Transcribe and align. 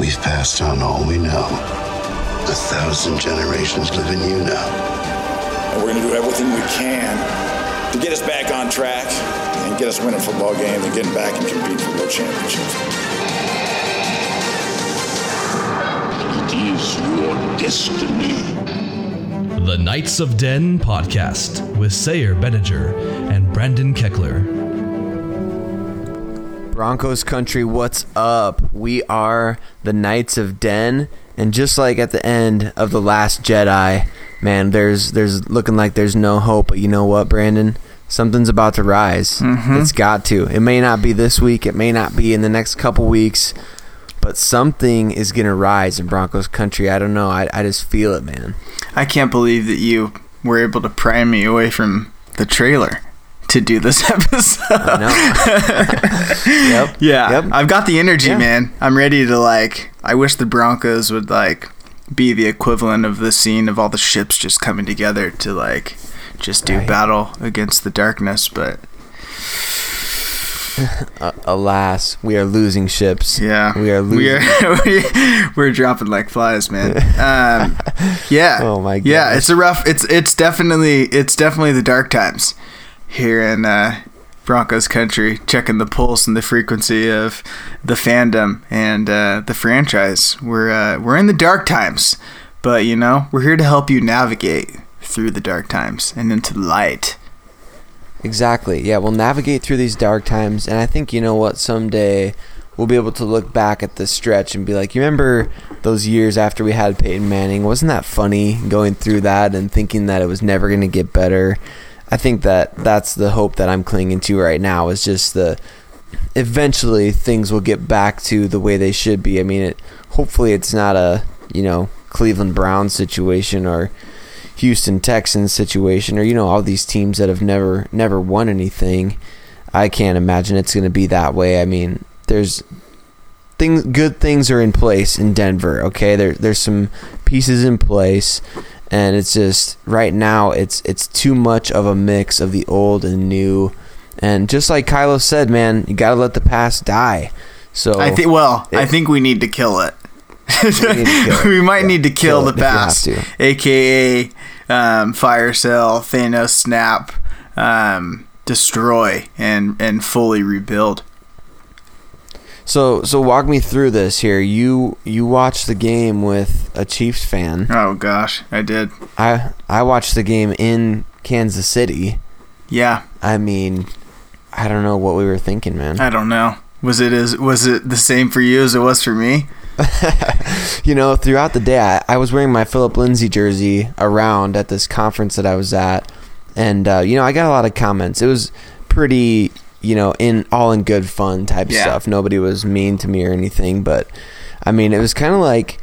We've 0.00 0.16
passed 0.22 0.62
on 0.62 0.82
all 0.82 1.06
we 1.06 1.18
know. 1.18 1.44
A 1.44 2.54
thousand 2.54 3.20
generations 3.20 3.90
live 3.94 4.06
in 4.06 4.30
you 4.30 4.38
now. 4.42 4.66
And 5.74 5.82
we're 5.82 5.92
going 5.92 6.02
to 6.02 6.08
do 6.08 6.14
everything 6.14 6.46
we 6.54 6.62
can 6.68 7.92
to 7.92 7.98
get 7.98 8.10
us 8.10 8.22
back 8.22 8.50
on 8.50 8.70
track 8.70 9.06
and 9.12 9.78
get 9.78 9.88
us 9.88 10.00
winning 10.00 10.18
football 10.18 10.54
games 10.54 10.82
and 10.82 10.94
getting 10.94 11.12
back 11.12 11.38
and 11.38 11.46
compete 11.46 11.78
for 11.82 11.90
world 11.98 12.08
championships. 12.08 12.74
It 16.34 16.54
is 16.56 16.98
your 16.98 17.34
destiny. 17.58 18.40
The 19.66 19.76
Knights 19.76 20.18
of 20.18 20.38
Den 20.38 20.78
podcast 20.78 21.76
with 21.76 21.92
Sayre 21.92 22.34
Bedinger 22.34 22.94
and 23.30 23.52
Brandon 23.52 23.92
Keckler. 23.92 24.59
Broncos 26.80 27.24
country, 27.24 27.62
what's 27.62 28.06
up? 28.16 28.72
We 28.72 29.02
are 29.02 29.58
the 29.82 29.92
Knights 29.92 30.38
of 30.38 30.58
Den, 30.58 31.08
and 31.36 31.52
just 31.52 31.76
like 31.76 31.98
at 31.98 32.10
the 32.10 32.24
end 32.24 32.72
of 32.74 32.90
the 32.90 33.02
Last 33.02 33.42
Jedi, 33.42 34.08
man, 34.40 34.70
there's 34.70 35.12
there's 35.12 35.46
looking 35.50 35.76
like 35.76 35.92
there's 35.92 36.16
no 36.16 36.38
hope. 36.40 36.68
But 36.68 36.78
you 36.78 36.88
know 36.88 37.04
what, 37.04 37.28
Brandon? 37.28 37.76
Something's 38.08 38.48
about 38.48 38.72
to 38.76 38.82
rise. 38.82 39.40
Mm-hmm. 39.40 39.74
It's 39.74 39.92
got 39.92 40.24
to. 40.24 40.46
It 40.46 40.60
may 40.60 40.80
not 40.80 41.02
be 41.02 41.12
this 41.12 41.38
week. 41.38 41.66
It 41.66 41.74
may 41.74 41.92
not 41.92 42.16
be 42.16 42.32
in 42.32 42.40
the 42.40 42.48
next 42.48 42.76
couple 42.76 43.04
weeks, 43.04 43.52
but 44.22 44.38
something 44.38 45.10
is 45.10 45.32
gonna 45.32 45.54
rise 45.54 46.00
in 46.00 46.06
Broncos 46.06 46.48
country. 46.48 46.88
I 46.88 46.98
don't 46.98 47.12
know. 47.12 47.28
I 47.28 47.46
I 47.52 47.62
just 47.62 47.84
feel 47.84 48.14
it, 48.14 48.24
man. 48.24 48.54
I 48.96 49.04
can't 49.04 49.30
believe 49.30 49.66
that 49.66 49.80
you 49.80 50.14
were 50.42 50.58
able 50.58 50.80
to 50.80 50.88
pry 50.88 51.24
me 51.24 51.44
away 51.44 51.68
from 51.68 52.10
the 52.38 52.46
trailer 52.46 53.02
to 53.50 53.60
do 53.60 53.80
this 53.80 54.08
episode. 54.10 54.70
Yep. 56.46 56.96
Yeah, 57.00 57.30
Yep. 57.30 57.44
I've 57.52 57.68
got 57.68 57.86
the 57.86 57.98
energy, 57.98 58.28
Yeah. 58.30 58.38
man. 58.38 58.72
I'm 58.80 58.96
ready 58.96 59.26
to 59.26 59.38
like. 59.38 59.90
I 60.02 60.14
wish 60.14 60.34
the 60.36 60.46
Broncos 60.46 61.10
would 61.12 61.28
like 61.30 61.68
be 62.14 62.32
the 62.32 62.46
equivalent 62.46 63.04
of 63.04 63.18
the 63.18 63.30
scene 63.32 63.68
of 63.68 63.78
all 63.78 63.88
the 63.88 63.98
ships 63.98 64.36
just 64.38 64.60
coming 64.60 64.86
together 64.86 65.30
to 65.30 65.52
like 65.52 65.96
just 66.38 66.64
do 66.66 66.78
Right. 66.78 66.88
battle 66.88 67.30
against 67.40 67.84
the 67.84 67.90
darkness. 67.90 68.48
But 68.48 68.80
alas, 71.44 72.16
we 72.22 72.36
are 72.36 72.44
losing 72.44 72.86
ships. 72.86 73.38
yeah, 73.38 73.78
We 73.78 73.90
are 73.90 74.02
we 74.02 74.30
losing. 74.30 74.48
are 74.64 75.52
we're 75.56 75.72
dropping 75.72 76.08
like 76.08 76.30
flies, 76.30 76.70
man. 76.70 76.96
Um, 77.18 77.76
yeah. 78.30 78.58
Oh 78.62 78.80
my 78.80 78.98
god. 79.00 79.06
Yeah, 79.06 79.34
it's 79.36 79.50
a 79.50 79.56
rough. 79.56 79.86
It's 79.86 80.04
it's 80.04 80.34
definitely 80.34 81.02
it's 81.06 81.36
definitely 81.36 81.72
the 81.72 81.82
dark 81.82 82.10
times 82.10 82.54
here 83.10 83.42
in 83.42 83.64
uh, 83.64 84.02
Broncos 84.44 84.88
country. 84.88 85.38
Checking 85.46 85.78
the 85.78 85.86
pulse 85.86 86.26
and 86.26 86.36
the 86.36 86.42
frequency 86.42 87.10
of 87.10 87.42
the 87.84 87.94
fandom 87.94 88.62
and 88.70 89.10
uh, 89.10 89.42
the 89.46 89.54
franchise. 89.54 90.40
We're 90.40 90.70
uh, 90.70 90.98
we're 91.00 91.16
in 91.16 91.26
the 91.26 91.32
dark 91.32 91.66
times, 91.66 92.16
but 92.62 92.84
you 92.84 92.96
know 92.96 93.26
we're 93.30 93.42
here 93.42 93.56
to 93.56 93.64
help 93.64 93.90
you 93.90 94.00
navigate 94.00 94.78
through 95.02 95.32
the 95.32 95.40
dark 95.40 95.68
times 95.68 96.14
and 96.16 96.32
into 96.32 96.54
the 96.54 96.60
light. 96.60 97.16
Exactly. 98.22 98.80
Yeah, 98.82 98.98
we'll 98.98 99.12
navigate 99.12 99.62
through 99.62 99.78
these 99.78 99.96
dark 99.96 100.24
times, 100.24 100.68
and 100.68 100.78
I 100.78 100.86
think 100.86 101.12
you 101.12 101.20
know 101.20 101.34
what. 101.34 101.58
Someday 101.58 102.34
we'll 102.76 102.86
be 102.86 102.96
able 102.96 103.12
to 103.12 103.24
look 103.24 103.52
back 103.52 103.82
at 103.82 103.96
this 103.96 104.10
stretch 104.10 104.54
and 104.54 104.66
be 104.66 104.74
like, 104.74 104.94
"You 104.94 105.02
remember 105.02 105.50
those 105.82 106.06
years 106.06 106.36
after 106.36 106.62
we 106.62 106.72
had 106.72 106.98
Peyton 106.98 107.28
Manning? 107.28 107.64
Wasn't 107.64 107.88
that 107.88 108.04
funny 108.04 108.58
going 108.68 108.94
through 108.94 109.22
that 109.22 109.54
and 109.54 109.70
thinking 109.70 110.06
that 110.06 110.22
it 110.22 110.26
was 110.26 110.42
never 110.42 110.68
going 110.68 110.80
to 110.80 110.88
get 110.88 111.12
better?" 111.12 111.56
I 112.10 112.16
think 112.16 112.42
that 112.42 112.74
that's 112.76 113.14
the 113.14 113.30
hope 113.30 113.56
that 113.56 113.68
I'm 113.68 113.84
clinging 113.84 114.20
to 114.20 114.38
right 114.38 114.60
now. 114.60 114.88
Is 114.88 115.04
just 115.04 115.34
the 115.34 115.58
eventually 116.34 117.12
things 117.12 117.52
will 117.52 117.60
get 117.60 117.86
back 117.86 118.20
to 118.22 118.48
the 118.48 118.60
way 118.60 118.76
they 118.76 118.92
should 118.92 119.22
be. 119.22 119.38
I 119.38 119.42
mean, 119.42 119.62
it, 119.62 119.80
hopefully 120.10 120.52
it's 120.52 120.74
not 120.74 120.96
a 120.96 121.24
you 121.52 121.62
know 121.62 121.88
Cleveland 122.08 122.54
Browns 122.54 122.92
situation 122.92 123.66
or 123.66 123.90
Houston 124.56 125.00
Texans 125.00 125.52
situation 125.52 126.18
or 126.18 126.22
you 126.22 126.34
know 126.34 126.48
all 126.48 126.62
these 126.62 126.84
teams 126.84 127.18
that 127.18 127.28
have 127.28 127.42
never 127.42 127.86
never 127.92 128.20
won 128.20 128.48
anything. 128.48 129.16
I 129.72 129.88
can't 129.88 130.18
imagine 130.18 130.56
it's 130.56 130.74
going 130.74 130.84
to 130.84 130.90
be 130.90 131.06
that 131.06 131.32
way. 131.32 131.62
I 131.62 131.64
mean, 131.64 132.04
there's 132.26 132.62
things 133.56 133.84
good 133.84 134.18
things 134.18 134.50
are 134.50 134.60
in 134.60 134.72
place 134.72 135.18
in 135.18 135.32
Denver, 135.32 135.82
okay? 135.82 136.16
There 136.16 136.32
there's 136.32 136.58
some 136.58 136.90
pieces 137.24 137.62
in 137.62 137.78
place 137.78 138.40
and 138.90 139.14
it's 139.16 139.32
just 139.32 139.78
right 139.86 140.12
now 140.12 140.50
it's 140.50 140.82
it's 140.84 141.06
too 141.06 141.34
much 141.34 141.70
of 141.72 141.86
a 141.86 141.94
mix 141.94 142.40
of 142.40 142.52
the 142.52 142.66
old 142.66 143.04
and 143.04 143.28
new. 143.28 143.72
And 144.18 144.48
just 144.50 144.68
like 144.68 144.86
Kylo 144.86 145.20
said, 145.20 145.48
man, 145.48 145.84
you 145.88 145.94
got 145.94 146.10
to 146.10 146.16
let 146.16 146.34
the 146.34 146.40
past 146.42 146.84
die. 146.84 147.30
So 147.72 147.98
I 147.98 148.10
think. 148.10 148.28
Well, 148.28 148.68
I 148.72 148.84
think 148.84 149.08
we 149.08 149.20
need 149.20 149.40
to 149.40 149.48
kill 149.48 149.80
it. 149.80 149.94
need 150.62 150.72
to 150.74 151.24
kill 151.24 151.38
it. 151.40 151.44
we 151.46 151.60
might 151.62 151.82
Yeah, 151.82 151.86
need 151.86 152.02
to 152.02 152.10
kill, 152.10 152.42
kill 152.42 152.52
the 152.52 152.52
if 152.52 152.56
you 152.58 152.64
have 152.64 152.98
past, 152.98 153.08
aka 153.38 154.30
um, 154.68 155.12
fire 155.14 155.52
sale, 155.52 156.00
Thanos 156.00 156.50
snap, 156.50 157.12
um, 157.56 158.26
destroy, 158.44 159.26
and 159.38 159.80
and 159.80 160.04
fully 160.04 160.42
rebuild. 160.42 161.02
So 162.70 163.02
so 163.02 163.20
walk 163.20 163.46
me 163.46 163.58
through 163.58 163.90
this 163.90 164.20
here. 164.20 164.38
You 164.38 164.96
you 165.02 165.26
watched 165.26 165.66
the 165.66 165.74
game 165.74 166.22
with 166.22 166.70
a 166.72 166.84
Chiefs 166.84 167.24
fan. 167.24 167.66
Oh 167.68 167.94
gosh, 167.94 168.44
I 168.52 168.62
did. 168.62 168.90
I 169.18 169.50
I 169.68 169.82
watched 169.82 170.14
the 170.14 170.22
game 170.22 170.54
in 170.56 171.04
Kansas 171.24 171.66
City. 171.66 172.20
Yeah, 172.68 173.02
I 173.20 173.38
mean, 173.38 173.86
I 174.52 174.68
don't 174.68 174.84
know 174.84 174.96
what 174.96 175.16
we 175.16 175.24
were 175.24 175.36
thinking, 175.36 175.76
man. 175.76 175.98
I 175.98 176.10
don't 176.10 176.28
know. 176.28 176.58
Was 176.80 177.00
it 177.00 177.12
as 177.12 177.36
was 177.36 177.66
it 177.66 177.88
the 177.88 177.96
same 177.96 178.30
for 178.30 178.40
you 178.40 178.62
as 178.62 178.76
it 178.76 178.78
was 178.78 179.02
for 179.02 179.16
me? 179.16 179.48
you 180.84 180.94
know, 180.94 181.16
throughout 181.16 181.54
the 181.54 181.58
day, 181.58 181.80
I, 181.80 182.04
I 182.06 182.18
was 182.18 182.32
wearing 182.32 182.52
my 182.52 182.62
Phillip 182.62 182.96
Lindsay 182.96 183.28
jersey 183.28 183.88
around 183.98 184.56
at 184.56 184.68
this 184.68 184.86
conference 184.86 185.34
that 185.34 185.44
I 185.44 185.56
was 185.56 185.74
at, 185.74 186.12
and 186.54 186.86
uh, 186.86 187.00
you 187.00 187.16
know, 187.16 187.24
I 187.24 187.32
got 187.32 187.46
a 187.46 187.50
lot 187.50 187.64
of 187.64 187.74
comments. 187.74 188.22
It 188.22 188.28
was 188.28 188.52
pretty, 188.88 189.50
you 189.80 189.94
know, 189.94 190.12
in 190.18 190.44
all 190.52 190.72
in 190.72 190.82
good 190.82 191.08
fun 191.08 191.46
type 191.46 191.68
Yeah. 191.70 191.82
stuff. 191.82 192.06
Nobody 192.06 192.38
was 192.38 192.64
mean 192.64 192.98
to 192.98 193.08
me 193.08 193.24
or 193.26 193.32
anything, 193.32 193.82
but 193.82 194.06
I 194.64 194.72
mean, 194.72 194.92
it 194.92 194.98
was 194.98 195.14
kind 195.14 195.34
of 195.34 195.40
like 195.40 195.78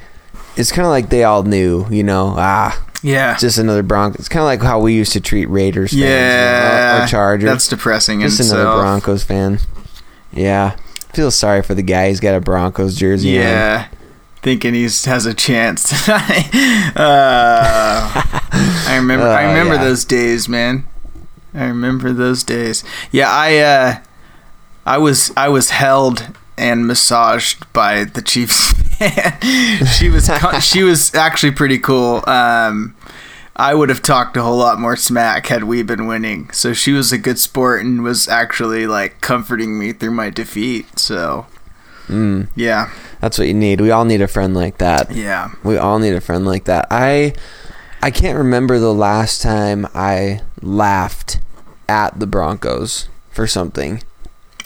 it's 0.55 0.71
kind 0.71 0.85
of 0.85 0.89
like 0.91 1.09
they 1.09 1.23
all 1.23 1.43
knew, 1.43 1.85
you 1.89 2.03
know, 2.03 2.33
ah, 2.37 2.83
Yeah, 3.03 3.35
just 3.37 3.57
another 3.59 3.83
Broncos. 3.83 4.19
It's 4.21 4.29
kind 4.29 4.41
of 4.41 4.45
like 4.47 4.61
how 4.61 4.79
we 4.79 4.93
used 4.93 5.13
to 5.13 5.19
treat 5.21 5.45
Raiders 5.49 5.91
fans, 5.91 5.99
you 6.01 6.05
know, 6.07 6.11
yeah, 6.15 7.03
or 7.03 7.07
Chargers. 7.07 7.47
That's 7.49 7.67
depressing. 7.67 8.21
in 8.21 8.27
just 8.29 8.39
another 8.39 8.61
itself. 8.63 8.81
Broncos 8.81 9.23
fan. 9.23 9.59
Yeah, 10.33 10.75
feel 11.13 11.29
sorry 11.31 11.61
for 11.63 11.73
the 11.75 11.83
guy. 11.83 12.09
He's 12.09 12.19
got 12.19 12.35
a 12.35 12.39
Broncos 12.41 12.95
jersey. 12.95 13.37
on. 13.37 13.43
Yeah, 13.43 13.87
thinking 14.41 14.73
he 14.73 14.83
has 14.83 15.25
a 15.25 15.33
chance 15.33 15.83
tonight. 16.05 16.49
uh, 16.95 18.11
I 18.11 18.95
remember. 18.97 19.27
I 19.27 19.43
Oh, 19.45 19.47
remember 19.49 19.75
yeah. 19.75 19.83
those 19.83 20.05
days, 20.05 20.49
man. 20.49 20.85
I 21.57 21.66
remember 21.66 22.13
those 22.13 22.44
days. 22.44 22.84
Yeah, 23.12 23.29
I. 23.29 23.57
Uh, 23.57 23.97
I 24.85 24.97
was. 24.97 25.31
I 25.35 25.50
was 25.50 25.72
held 25.72 26.28
and 26.57 26.88
massaged 26.88 27.72
by 27.73 28.03
the 28.06 28.22
Chiefs 28.22 28.72
fan. 28.97 29.85
she 29.88 30.09
was. 30.09 30.29
she 30.63 30.84
was 30.84 31.13
actually 31.16 31.51
pretty 31.51 31.78
cool. 31.79 32.23
Um, 32.29 32.95
I 33.56 33.73
would 33.73 33.90
have 33.90 34.01
talked 34.03 34.38
a 34.38 34.44
whole 34.44 34.57
lot 34.57 34.79
more 34.79 34.95
smack 34.95 35.47
had 35.47 35.63
we 35.63 35.81
been 35.84 36.06
winning. 36.07 36.50
So 36.51 36.73
she 36.73 36.91
was 36.94 37.12
a 37.12 37.18
good 37.18 37.40
sport 37.40 37.84
and 37.84 38.03
was 38.03 38.28
actually 38.28 38.85
like 38.88 39.19
comforting 39.22 39.79
me 39.79 39.94
through 39.94 40.12
my 40.12 40.29
defeat. 40.29 41.00
So 41.00 41.47
Mm, 42.07 42.47
yeah, 42.56 42.89
that's 43.19 43.38
what 43.38 43.47
you 43.47 43.53
need. 43.53 43.81
We 43.81 43.91
all 43.91 44.06
need 44.06 44.22
a 44.22 44.28
friend 44.29 44.53
like 44.53 44.78
that. 44.78 45.12
yeah. 45.12 45.50
We 45.63 45.75
all 45.78 46.00
need 46.00 46.13
a 46.13 46.22
friend 46.22 46.45
like 46.45 46.63
that. 46.66 46.88
I 46.91 47.34
I 48.01 48.12
can't 48.12 48.38
remember 48.38 48.79
the 48.79 48.94
last 48.94 49.41
time 49.41 49.85
I 49.94 50.41
laughed 50.62 51.39
at 51.87 52.19
the 52.19 52.27
Broncos 52.27 53.09
for 53.31 53.47
something. 53.47 54.03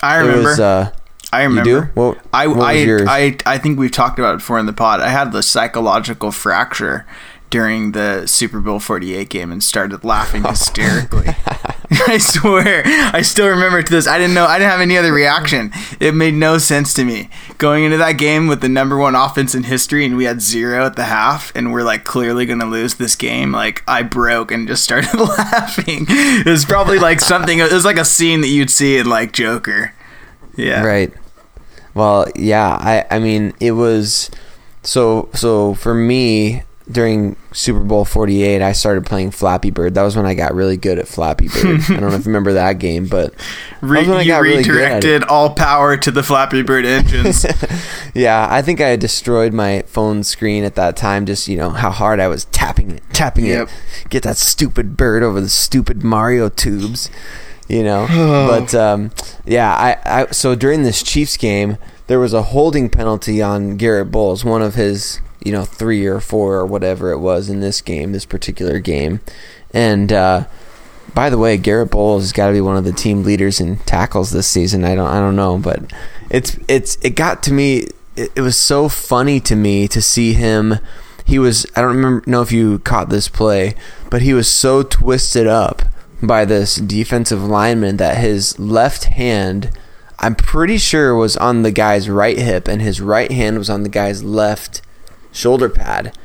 I 0.00 0.16
remember. 0.16 0.48
was 0.50 0.60
uh 0.60 0.92
I 1.32 1.44
remember. 1.44 1.86
do? 1.86 1.86
What, 1.94 2.18
I 2.32 2.46
what 2.46 2.60
I? 2.62 3.04
I 3.08 3.36
I 3.46 3.58
think 3.58 3.78
we've 3.78 3.90
talked 3.90 4.18
about 4.18 4.34
it 4.34 4.38
before 4.38 4.58
in 4.58 4.66
the 4.66 4.72
pod. 4.72 5.00
I 5.00 5.08
had 5.08 5.32
the 5.32 5.42
psychological 5.42 6.30
fracture 6.30 7.06
during 7.48 7.92
the 7.92 8.26
Super 8.26 8.60
Bowl 8.60 8.80
48 8.80 9.28
game 9.28 9.52
and 9.52 9.62
started 9.62 10.04
laughing 10.04 10.42
hysterically. 10.48 11.28
I 12.08 12.18
swear. 12.18 12.82
I 12.86 13.22
still 13.22 13.48
remember 13.48 13.82
to 13.82 13.90
this. 13.90 14.06
I 14.06 14.18
didn't 14.18 14.34
know 14.34 14.46
I 14.46 14.58
didn't 14.58 14.70
have 14.70 14.80
any 14.80 14.96
other 14.96 15.12
reaction. 15.12 15.72
It 16.00 16.14
made 16.14 16.34
no 16.34 16.58
sense 16.58 16.94
to 16.94 17.04
me. 17.04 17.28
Going 17.58 17.84
into 17.84 17.96
that 17.98 18.12
game 18.12 18.46
with 18.46 18.60
the 18.60 18.68
number 18.68 18.96
1 18.96 19.14
offense 19.14 19.54
in 19.54 19.64
history 19.64 20.04
and 20.04 20.16
we 20.16 20.24
had 20.24 20.40
0 20.40 20.86
at 20.86 20.96
the 20.96 21.04
half 21.04 21.54
and 21.54 21.72
we're 21.72 21.82
like 21.82 22.04
clearly 22.04 22.46
going 22.46 22.60
to 22.60 22.66
lose 22.66 22.94
this 22.94 23.16
game, 23.16 23.52
like 23.52 23.82
I 23.86 24.02
broke 24.02 24.50
and 24.50 24.66
just 24.66 24.84
started 24.84 25.14
laughing. 25.18 26.06
It 26.08 26.46
was 26.46 26.64
probably 26.64 26.98
like 26.98 27.20
something 27.20 27.58
it 27.58 27.72
was 27.72 27.84
like 27.84 27.98
a 27.98 28.04
scene 28.04 28.40
that 28.40 28.48
you'd 28.48 28.70
see 28.70 28.96
in 28.98 29.06
like 29.06 29.32
Joker. 29.32 29.94
Yeah. 30.56 30.84
Right. 30.84 31.12
Well, 31.94 32.26
yeah. 32.36 32.78
I 32.80 33.04
I 33.10 33.18
mean, 33.18 33.54
it 33.60 33.72
was 33.72 34.30
so 34.82 35.28
so 35.34 35.74
for 35.74 35.94
me. 35.94 36.62
During 36.90 37.36
Super 37.52 37.78
Bowl 37.80 38.04
48, 38.04 38.60
I 38.60 38.72
started 38.72 39.06
playing 39.06 39.30
Flappy 39.30 39.70
Bird. 39.70 39.94
That 39.94 40.02
was 40.02 40.16
when 40.16 40.26
I 40.26 40.34
got 40.34 40.52
really 40.52 40.76
good 40.76 40.98
at 40.98 41.06
Flappy 41.06 41.46
Bird. 41.48 41.80
I 41.82 41.86
don't 41.86 42.00
know 42.00 42.08
if 42.08 42.20
you 42.26 42.26
remember 42.26 42.54
that 42.54 42.80
game, 42.80 43.06
but 43.06 43.32
Re- 43.80 44.00
I 44.00 44.20
you 44.22 44.26
got 44.28 44.42
really 44.42 44.64
good 44.64 44.82
at 44.82 45.04
it. 45.04 45.06
redirected 45.08 45.24
all 45.24 45.50
power 45.54 45.96
to 45.96 46.10
the 46.10 46.22
Flappy 46.24 46.62
Bird 46.62 46.84
engines. 46.84 47.46
Yeah, 48.14 48.46
I 48.50 48.60
think 48.60 48.78
I 48.82 48.88
had 48.88 49.00
destroyed 49.00 49.54
my 49.54 49.84
phone 49.86 50.22
screen 50.22 50.64
at 50.64 50.74
that 50.74 50.96
time. 50.98 51.24
Just 51.24 51.48
you 51.48 51.56
know 51.56 51.70
how 51.70 51.90
hard 51.90 52.20
I 52.20 52.28
was 52.28 52.44
tapping 52.46 52.90
it, 52.90 53.02
tapping 53.14 53.46
Yep. 53.46 53.68
it, 53.68 54.10
get 54.10 54.22
that 54.24 54.36
stupid 54.36 54.98
bird 54.98 55.22
over 55.22 55.40
the 55.40 55.48
stupid 55.48 56.02
Mario 56.04 56.50
tubes. 56.50 57.08
You 57.68 57.82
know, 57.84 58.06
but 58.10 58.74
um, 58.74 59.12
yeah, 59.46 59.72
I, 59.72 59.96
I 60.24 60.26
so 60.26 60.54
during 60.54 60.82
this 60.82 61.02
Chiefs 61.02 61.38
game, 61.38 61.78
there 62.06 62.20
was 62.20 62.34
a 62.34 62.42
holding 62.42 62.90
penalty 62.90 63.40
on 63.40 63.78
Garett 63.78 64.10
Bolles, 64.10 64.44
one 64.44 64.60
of 64.60 64.74
his 64.74 65.20
you 65.44 65.52
know 65.52 65.64
three 65.64 66.06
or 66.06 66.20
four 66.20 66.56
or 66.56 66.66
whatever 66.66 67.10
it 67.10 67.18
was 67.18 67.48
in 67.48 67.60
this 67.60 67.80
game, 67.80 68.12
this 68.12 68.26
particular 68.26 68.78
game, 68.78 69.20
and. 69.72 70.12
uh 70.12 70.44
by 71.14 71.28
the 71.28 71.36
way, 71.36 71.58
Garett 71.58 71.90
Bolles 71.90 72.22
has 72.22 72.32
got 72.32 72.46
to 72.46 72.52
be 72.54 72.60
one 72.60 72.76
of 72.76 72.84
the 72.84 72.92
team 72.92 73.22
leaders 73.22 73.60
in 73.60 73.76
tackles 73.78 74.30
this 74.30 74.46
season. 74.46 74.84
I 74.84 74.94
don't, 74.94 75.08
I 75.08 75.20
don't 75.20 75.36
know, 75.36 75.58
but 75.58 75.92
it's, 76.30 76.58
it's, 76.68 76.96
it 77.02 77.16
got 77.16 77.42
to 77.42 77.52
me. 77.52 77.88
It, 78.16 78.30
it 78.34 78.40
was 78.40 78.56
so 78.56 78.88
funny 78.88 79.38
to 79.40 79.54
me 79.54 79.88
to 79.88 80.00
see 80.00 80.32
him. 80.32 80.78
He 81.26 81.38
was, 81.38 81.66
I 81.76 81.82
don't 81.82 81.96
remember, 81.96 82.30
know 82.30 82.40
if 82.40 82.50
you 82.50 82.78
caught 82.78 83.10
this 83.10 83.28
play, 83.28 83.74
but 84.08 84.22
he 84.22 84.32
was 84.32 84.50
so 84.50 84.82
twisted 84.82 85.46
up 85.46 85.82
by 86.22 86.46
this 86.46 86.76
defensive 86.76 87.42
lineman 87.44 87.98
that 87.98 88.16
his 88.16 88.58
left 88.58 89.04
hand, 89.04 89.70
I'm 90.18 90.34
pretty 90.34 90.78
sure, 90.78 91.14
was 91.14 91.36
on 91.36 91.62
the 91.62 91.72
guy's 91.72 92.08
right 92.08 92.38
hip, 92.38 92.68
and 92.68 92.80
his 92.80 93.02
right 93.02 93.30
hand 93.30 93.58
was 93.58 93.68
on 93.68 93.82
the 93.82 93.90
guy's 93.90 94.24
left 94.24 94.80
shoulder 95.32 95.68
pad. 95.68 96.16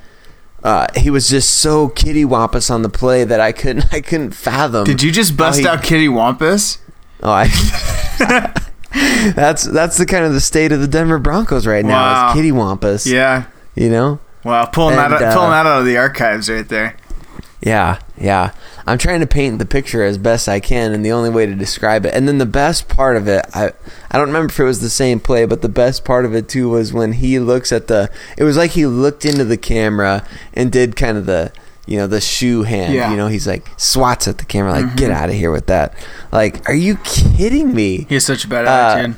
Uh, 0.63 0.88
he 0.95 1.09
was 1.09 1.30
just 1.30 1.56
so 1.56 1.88
kitty 1.89 2.25
wampus 2.25 2.69
on 2.69 2.81
the 2.81 2.89
play 2.89 3.24
that 3.24 3.39
I 3.39 3.51
couldn't 3.51 3.86
I 3.94 4.01
couldn't 4.01 4.31
fathom. 4.31 4.83
Did 4.86 5.01
you 5.04 5.12
just 5.12 5.38
bust 5.38 5.59
he- 5.59 5.68
out 5.68 5.83
Kitty 5.83 6.09
Wampus? 6.09 6.80
Oh, 7.24 7.31
I. 7.31 7.48
that's 9.36 9.63
that's 9.63 9.98
the 9.98 10.06
kind 10.06 10.25
of 10.25 10.33
the 10.33 10.42
state 10.42 10.71
of 10.71 10.80
the 10.81 10.88
Denver 10.88 11.19
Broncos 11.19 11.65
right 11.68 11.86
now. 11.86 11.94
Wow. 12.00 12.30
Is 12.30 12.36
kitty 12.36 12.51
wampus. 12.51 13.06
Yeah. 13.07 13.45
You 13.75 13.89
know. 13.89 14.19
Wow, 14.44 14.65
pulling 14.65 14.95
that 14.95 15.06
And, 15.12 15.15
out, 15.15 15.21
uh, 15.24 15.33
pulling 15.33 15.50
that 15.51 15.65
out 15.65 15.80
of 15.80 15.86
the 15.86 15.98
archives 15.98 16.50
right 16.50 16.68
there. 16.68 16.95
Yeah, 17.62 18.00
yeah. 18.18 18.51
I'm 18.88 18.98
trying 18.98 19.19
to 19.19 19.28
paint 19.28 19.60
the 19.60 19.66
picture 19.66 20.04
as 20.04 20.18
best 20.18 20.48
I 20.48 20.60
can, 20.60 20.94
and 20.94 21.06
the 21.06 21.12
only 21.12 21.30
way 21.30 21.45
to 21.45 21.54
describe 21.54 22.06
it. 22.06 22.13
And 22.13 22.28
then 22.28 22.38
the 22.38 22.45
best 22.45 22.88
part 22.88 23.18
of 23.18 23.28
it, 23.28 23.45
I 23.54 23.74
I 24.10 24.18
don't 24.18 24.28
remember 24.28 24.51
if 24.51 24.60
it 24.60 24.63
was 24.63 24.80
the 24.80 24.89
same 24.89 25.19
play, 25.19 25.45
but 25.45 25.62
the 25.62 25.69
best 25.69 26.06
part 26.06 26.24
of 26.25 26.34
it 26.34 26.48
too 26.48 26.69
was 26.69 26.94
when 26.94 27.13
he 27.13 27.38
looks 27.38 27.72
at 27.72 27.88
the. 27.88 28.10
It 28.38 28.44
was 28.44 28.56
like 28.57 28.72
he 28.72 28.86
looked 28.86 29.25
into 29.25 29.44
the 29.44 29.57
camera 29.57 30.25
and 30.54 30.72
did 30.72 30.95
kind 30.95 31.18
of 31.18 31.25
the. 31.25 31.51
You 31.89 31.95
know 32.00 32.07
the 32.07 32.19
shoe 32.19 32.63
hand. 32.63 32.94
Yeah. 32.94 33.12
You 33.12 33.16
know 33.16 33.28
he's 33.28 33.48
like 33.48 33.66
swats 33.78 34.28
at 34.28 34.39
the 34.39 34.44
camera, 34.45 34.74
like 34.74 34.98
get 34.98 35.10
out 35.10 35.30
of 35.30 35.36
here 35.36 35.51
with 35.51 35.68
that. 35.68 35.94
Like, 36.34 36.68
are 36.68 36.75
you 36.75 36.98
kidding 37.06 37.74
me? 37.74 38.06
he's 38.10 38.25
such 38.25 38.44
a 38.44 38.50
bad 38.50 38.66
Uh, 38.68 38.69
attitude. 38.69 39.16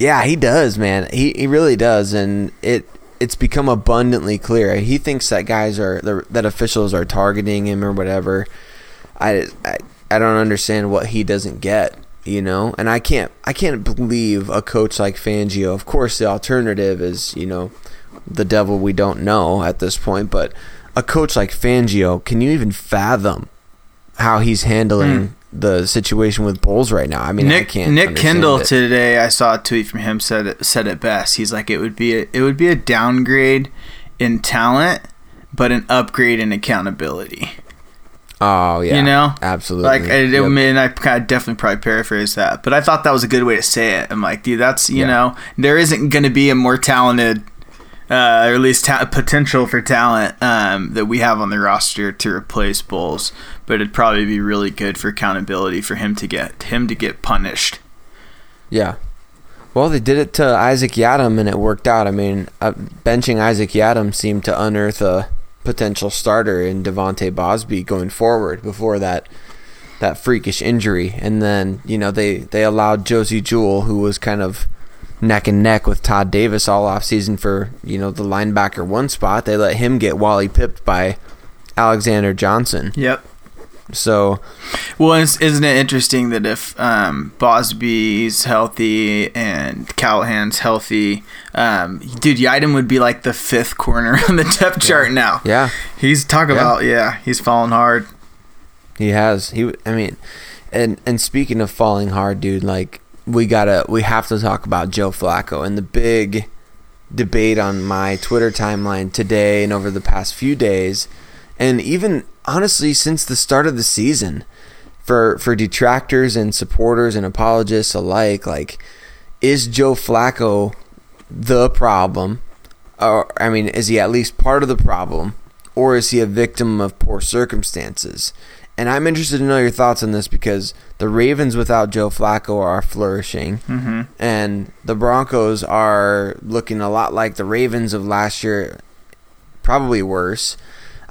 Yeah, 0.00 0.24
he 0.24 0.34
does, 0.34 0.76
man. 0.76 1.08
He 1.12 1.32
he 1.36 1.46
really 1.46 1.76
does, 1.76 2.12
and 2.12 2.50
it 2.60 2.88
it's 3.20 3.36
become 3.36 3.68
abundantly 3.68 4.36
clear. 4.36 4.74
He 4.80 4.98
thinks 4.98 5.28
that 5.28 5.42
guys 5.42 5.78
are 5.78 6.00
that 6.28 6.44
officials 6.44 6.92
are 6.92 7.04
targeting 7.04 7.66
him 7.66 7.84
or 7.84 7.92
whatever. 7.92 8.48
I, 9.20 9.46
I 9.64 9.78
I 10.10 10.18
don't 10.18 10.36
understand 10.36 10.90
what 10.90 11.08
he 11.08 11.24
doesn't 11.24 11.60
get, 11.60 11.96
you 12.24 12.40
know. 12.40 12.74
And 12.78 12.88
I 12.88 12.98
can't 12.98 13.32
I 13.44 13.52
can't 13.52 13.82
believe 13.82 14.48
a 14.48 14.62
coach 14.62 14.98
like 14.98 15.16
Fangio. 15.16 15.74
Of 15.74 15.86
course, 15.86 16.18
the 16.18 16.26
alternative 16.26 17.00
is 17.00 17.34
you 17.36 17.46
know 17.46 17.70
the 18.26 18.44
devil 18.44 18.78
we 18.78 18.92
don't 18.92 19.22
know 19.22 19.62
at 19.62 19.78
this 19.78 19.96
point, 19.96 20.30
but 20.30 20.52
a 20.94 21.02
coach 21.02 21.36
like 21.36 21.50
Fangio, 21.50 22.24
can 22.24 22.40
you 22.40 22.50
even 22.50 22.72
fathom 22.72 23.48
how 24.18 24.38
he's 24.38 24.62
handling 24.62 25.26
hmm. 25.26 25.32
the 25.52 25.86
situation 25.86 26.44
with 26.44 26.62
Bolles 26.62 26.90
right 26.90 27.08
now? 27.08 27.22
I 27.22 27.32
mean, 27.32 27.46
I 27.46 27.50
Nick 27.50 27.68
can't. 27.68 27.92
Nick 27.92 28.16
Kendall 28.16 28.58
it. 28.58 28.66
today, 28.66 29.18
I 29.18 29.28
saw 29.28 29.54
a 29.54 29.58
tweet 29.58 29.86
from 29.86 30.00
him 30.00 30.20
said 30.20 30.46
it, 30.46 30.64
said 30.64 30.86
it 30.86 30.98
best. 31.00 31.36
He's 31.36 31.52
like, 31.52 31.68
it 31.68 31.78
would 31.78 31.94
be 31.94 32.16
a, 32.16 32.28
it 32.32 32.40
would 32.40 32.56
be 32.56 32.68
a 32.68 32.74
downgrade 32.74 33.70
in 34.18 34.40
talent, 34.40 35.02
but 35.52 35.70
an 35.70 35.84
upgrade 35.88 36.40
in 36.40 36.50
accountability. 36.50 37.50
Oh 38.40 38.80
yeah, 38.80 38.96
You 38.96 39.02
know? 39.02 39.34
absolutely. 39.40 39.88
Like, 39.88 40.02
I, 40.10 40.20
Yep. 40.24 40.44
I 40.44 40.48
mean, 40.48 40.76
I 40.76 40.88
kind 40.88 41.22
of 41.22 41.26
definitely 41.26 41.58
probably 41.58 41.80
paraphrase 41.80 42.34
that, 42.34 42.62
but 42.62 42.74
I 42.74 42.80
thought 42.82 43.02
that 43.04 43.12
was 43.12 43.24
a 43.24 43.28
good 43.28 43.44
way 43.44 43.56
to 43.56 43.62
say 43.62 43.94
it. 43.98 44.08
I'm 44.10 44.20
like, 44.20 44.42
dude, 44.42 44.60
that's 44.60 44.90
you 44.90 45.00
Yeah. 45.00 45.06
know, 45.06 45.36
there 45.56 45.78
isn't 45.78 46.10
going 46.10 46.22
to 46.24 46.30
be 46.30 46.50
a 46.50 46.54
more 46.54 46.76
talented, 46.76 47.42
uh, 48.10 48.14
or 48.48 48.54
at 48.54 48.60
least 48.60 48.84
ta- 48.84 49.06
potential 49.10 49.66
for 49.66 49.80
talent 49.80 50.34
um, 50.42 50.92
that 50.92 51.06
we 51.06 51.20
have 51.20 51.40
on 51.40 51.48
the 51.48 51.58
roster 51.58 52.12
to 52.12 52.30
replace 52.30 52.82
Bolles, 52.82 53.32
but 53.64 53.76
it'd 53.76 53.94
probably 53.94 54.26
be 54.26 54.38
really 54.38 54.70
good 54.70 54.98
for 54.98 55.08
accountability 55.08 55.80
for 55.80 55.94
him 55.94 56.14
to 56.16 56.26
get 56.26 56.64
him 56.64 56.86
to 56.88 56.94
get 56.94 57.22
punished. 57.22 57.78
yeah. 58.68 58.96
Well, 59.72 59.90
they 59.90 60.00
did 60.00 60.16
it 60.16 60.32
to 60.34 60.44
Isaac 60.44 60.92
Yiadom, 60.92 61.38
and 61.38 61.50
it 61.50 61.58
worked 61.58 61.86
out. 61.86 62.06
I 62.06 62.10
mean, 62.10 62.48
uh, 62.62 62.72
benching 63.04 63.40
Isaac 63.40 63.70
Yiadom 63.72 64.14
seemed 64.14 64.42
to 64.46 64.58
unearth 64.62 65.02
a 65.02 65.28
potential 65.66 66.08
starter 66.08 66.62
in 66.62 66.82
De'Vante 66.82 67.30
Bausby 67.30 67.84
going 67.84 68.08
forward 68.08 68.62
before 68.62 68.98
that 68.98 69.28
that 69.98 70.18
freakish 70.18 70.62
injury, 70.62 71.14
and 71.18 71.42
then 71.42 71.80
you 71.84 71.98
know 71.98 72.10
they 72.10 72.38
they 72.38 72.64
allowed 72.64 73.04
Josey 73.04 73.42
Jewell, 73.42 73.82
who 73.82 73.98
was 73.98 74.18
kind 74.18 74.42
of 74.42 74.66
neck 75.20 75.48
and 75.48 75.62
neck 75.62 75.86
with 75.86 76.02
Todd 76.02 76.30
Davis 76.30 76.68
all 76.68 76.86
off 76.86 77.04
season 77.04 77.36
for 77.36 77.70
you 77.84 77.98
know 77.98 78.10
the 78.10 78.24
linebacker 78.24 78.86
one 78.86 79.08
spot. 79.08 79.44
They 79.44 79.56
let 79.56 79.76
him 79.76 79.98
get 79.98 80.18
Wally 80.18 80.48
pipped 80.48 80.84
by 80.84 81.18
Alexander 81.76 82.32
Johnson. 82.32 82.92
Yep. 82.94 83.24
So 83.92 84.40
Well, 84.98 85.14
is- 85.14 85.40
isn't 85.40 85.62
it 85.62 85.76
interesting 85.76 86.30
that 86.30 86.44
if 86.44 86.78
um, 86.80 87.32
Bausby's 87.38 88.44
healthy 88.44 89.34
and 89.34 89.94
Callahan's 89.96 90.58
healthy, 90.58 91.22
um, 91.54 91.98
dude, 92.20 92.38
Yiadom 92.38 92.74
would 92.74 92.88
be 92.88 92.98
like 92.98 93.22
the 93.22 93.32
fifth 93.32 93.76
corner 93.78 94.18
on 94.28 94.36
the 94.36 94.56
depth 94.58 94.80
chart 94.80 95.12
now. 95.12 95.40
yeah, 95.44 95.70
He's 95.98 96.24
talk 96.24 96.48
Yeah. 96.48 96.54
about 96.54 96.82
yeah, 96.84 97.18
he's 97.24 97.38
falling 97.40 97.70
hard. 97.70 98.06
He 98.98 99.10
has. 99.10 99.50
He. 99.50 99.72
I 99.84 99.92
mean, 99.94 100.16
and 100.72 101.00
and 101.06 101.20
speaking 101.20 101.60
of 101.60 101.70
falling 101.70 102.08
hard, 102.08 102.40
dude, 102.40 102.64
like 102.64 103.00
we 103.26 103.44
gotta, 103.46 103.84
we 103.88 104.02
have 104.02 104.26
to 104.28 104.38
talk 104.40 104.66
about 104.66 104.90
Joe 104.90 105.10
Flacco 105.10 105.66
and 105.66 105.76
the 105.76 105.82
big 105.82 106.48
debate 107.14 107.58
on 107.58 107.82
my 107.84 108.16
Twitter 108.16 108.50
timeline 108.50 109.12
today 109.12 109.62
and 109.62 109.72
over 109.72 109.90
the 109.90 110.00
past 110.00 110.34
few 110.34 110.56
days, 110.56 111.08
and 111.58 111.80
even 111.80 112.24
honestly 112.44 112.92
since 112.94 113.24
the 113.24 113.36
start 113.36 113.66
of 113.66 113.76
the 113.76 113.82
season, 113.82 114.44
for 115.02 115.38
for 115.38 115.54
detractors 115.56 116.36
and 116.36 116.54
supporters 116.54 117.14
and 117.16 117.24
apologists 117.26 117.94
alike, 117.94 118.46
like 118.46 118.82
is 119.40 119.66
Joe 119.66 119.94
Flacco 119.94 120.74
the 121.30 121.68
problem? 121.70 122.40
Or 122.98 123.30
I 123.40 123.50
mean, 123.50 123.68
is 123.68 123.88
he 123.88 124.00
at 124.00 124.10
least 124.10 124.38
part 124.38 124.62
of 124.62 124.68
the 124.68 124.76
problem, 124.76 125.34
or 125.74 125.96
is 125.96 126.10
he 126.10 126.20
a 126.20 126.26
victim 126.26 126.80
of 126.80 126.98
poor 126.98 127.20
circumstances? 127.20 128.32
And 128.78 128.90
I'm 128.90 129.06
interested 129.06 129.38
to 129.38 129.44
know 129.44 129.58
your 129.58 129.70
thoughts 129.70 130.02
on 130.02 130.12
this 130.12 130.28
because 130.28 130.74
the 130.98 131.08
Ravens 131.08 131.56
without 131.56 131.88
Joe 131.90 132.10
Flacco 132.10 132.58
are 132.60 132.82
flourishing, 132.82 133.58
Mm-hmm. 133.68 134.02
and 134.18 134.70
the 134.84 134.94
Broncos 134.94 135.62
are 135.64 136.36
looking 136.42 136.80
a 136.82 136.90
lot 136.90 137.14
like 137.14 137.36
the 137.36 137.44
Ravens 137.46 137.94
of 137.94 138.06
last 138.06 138.42
year, 138.44 138.78
probably 139.62 140.02
worse. 140.02 140.56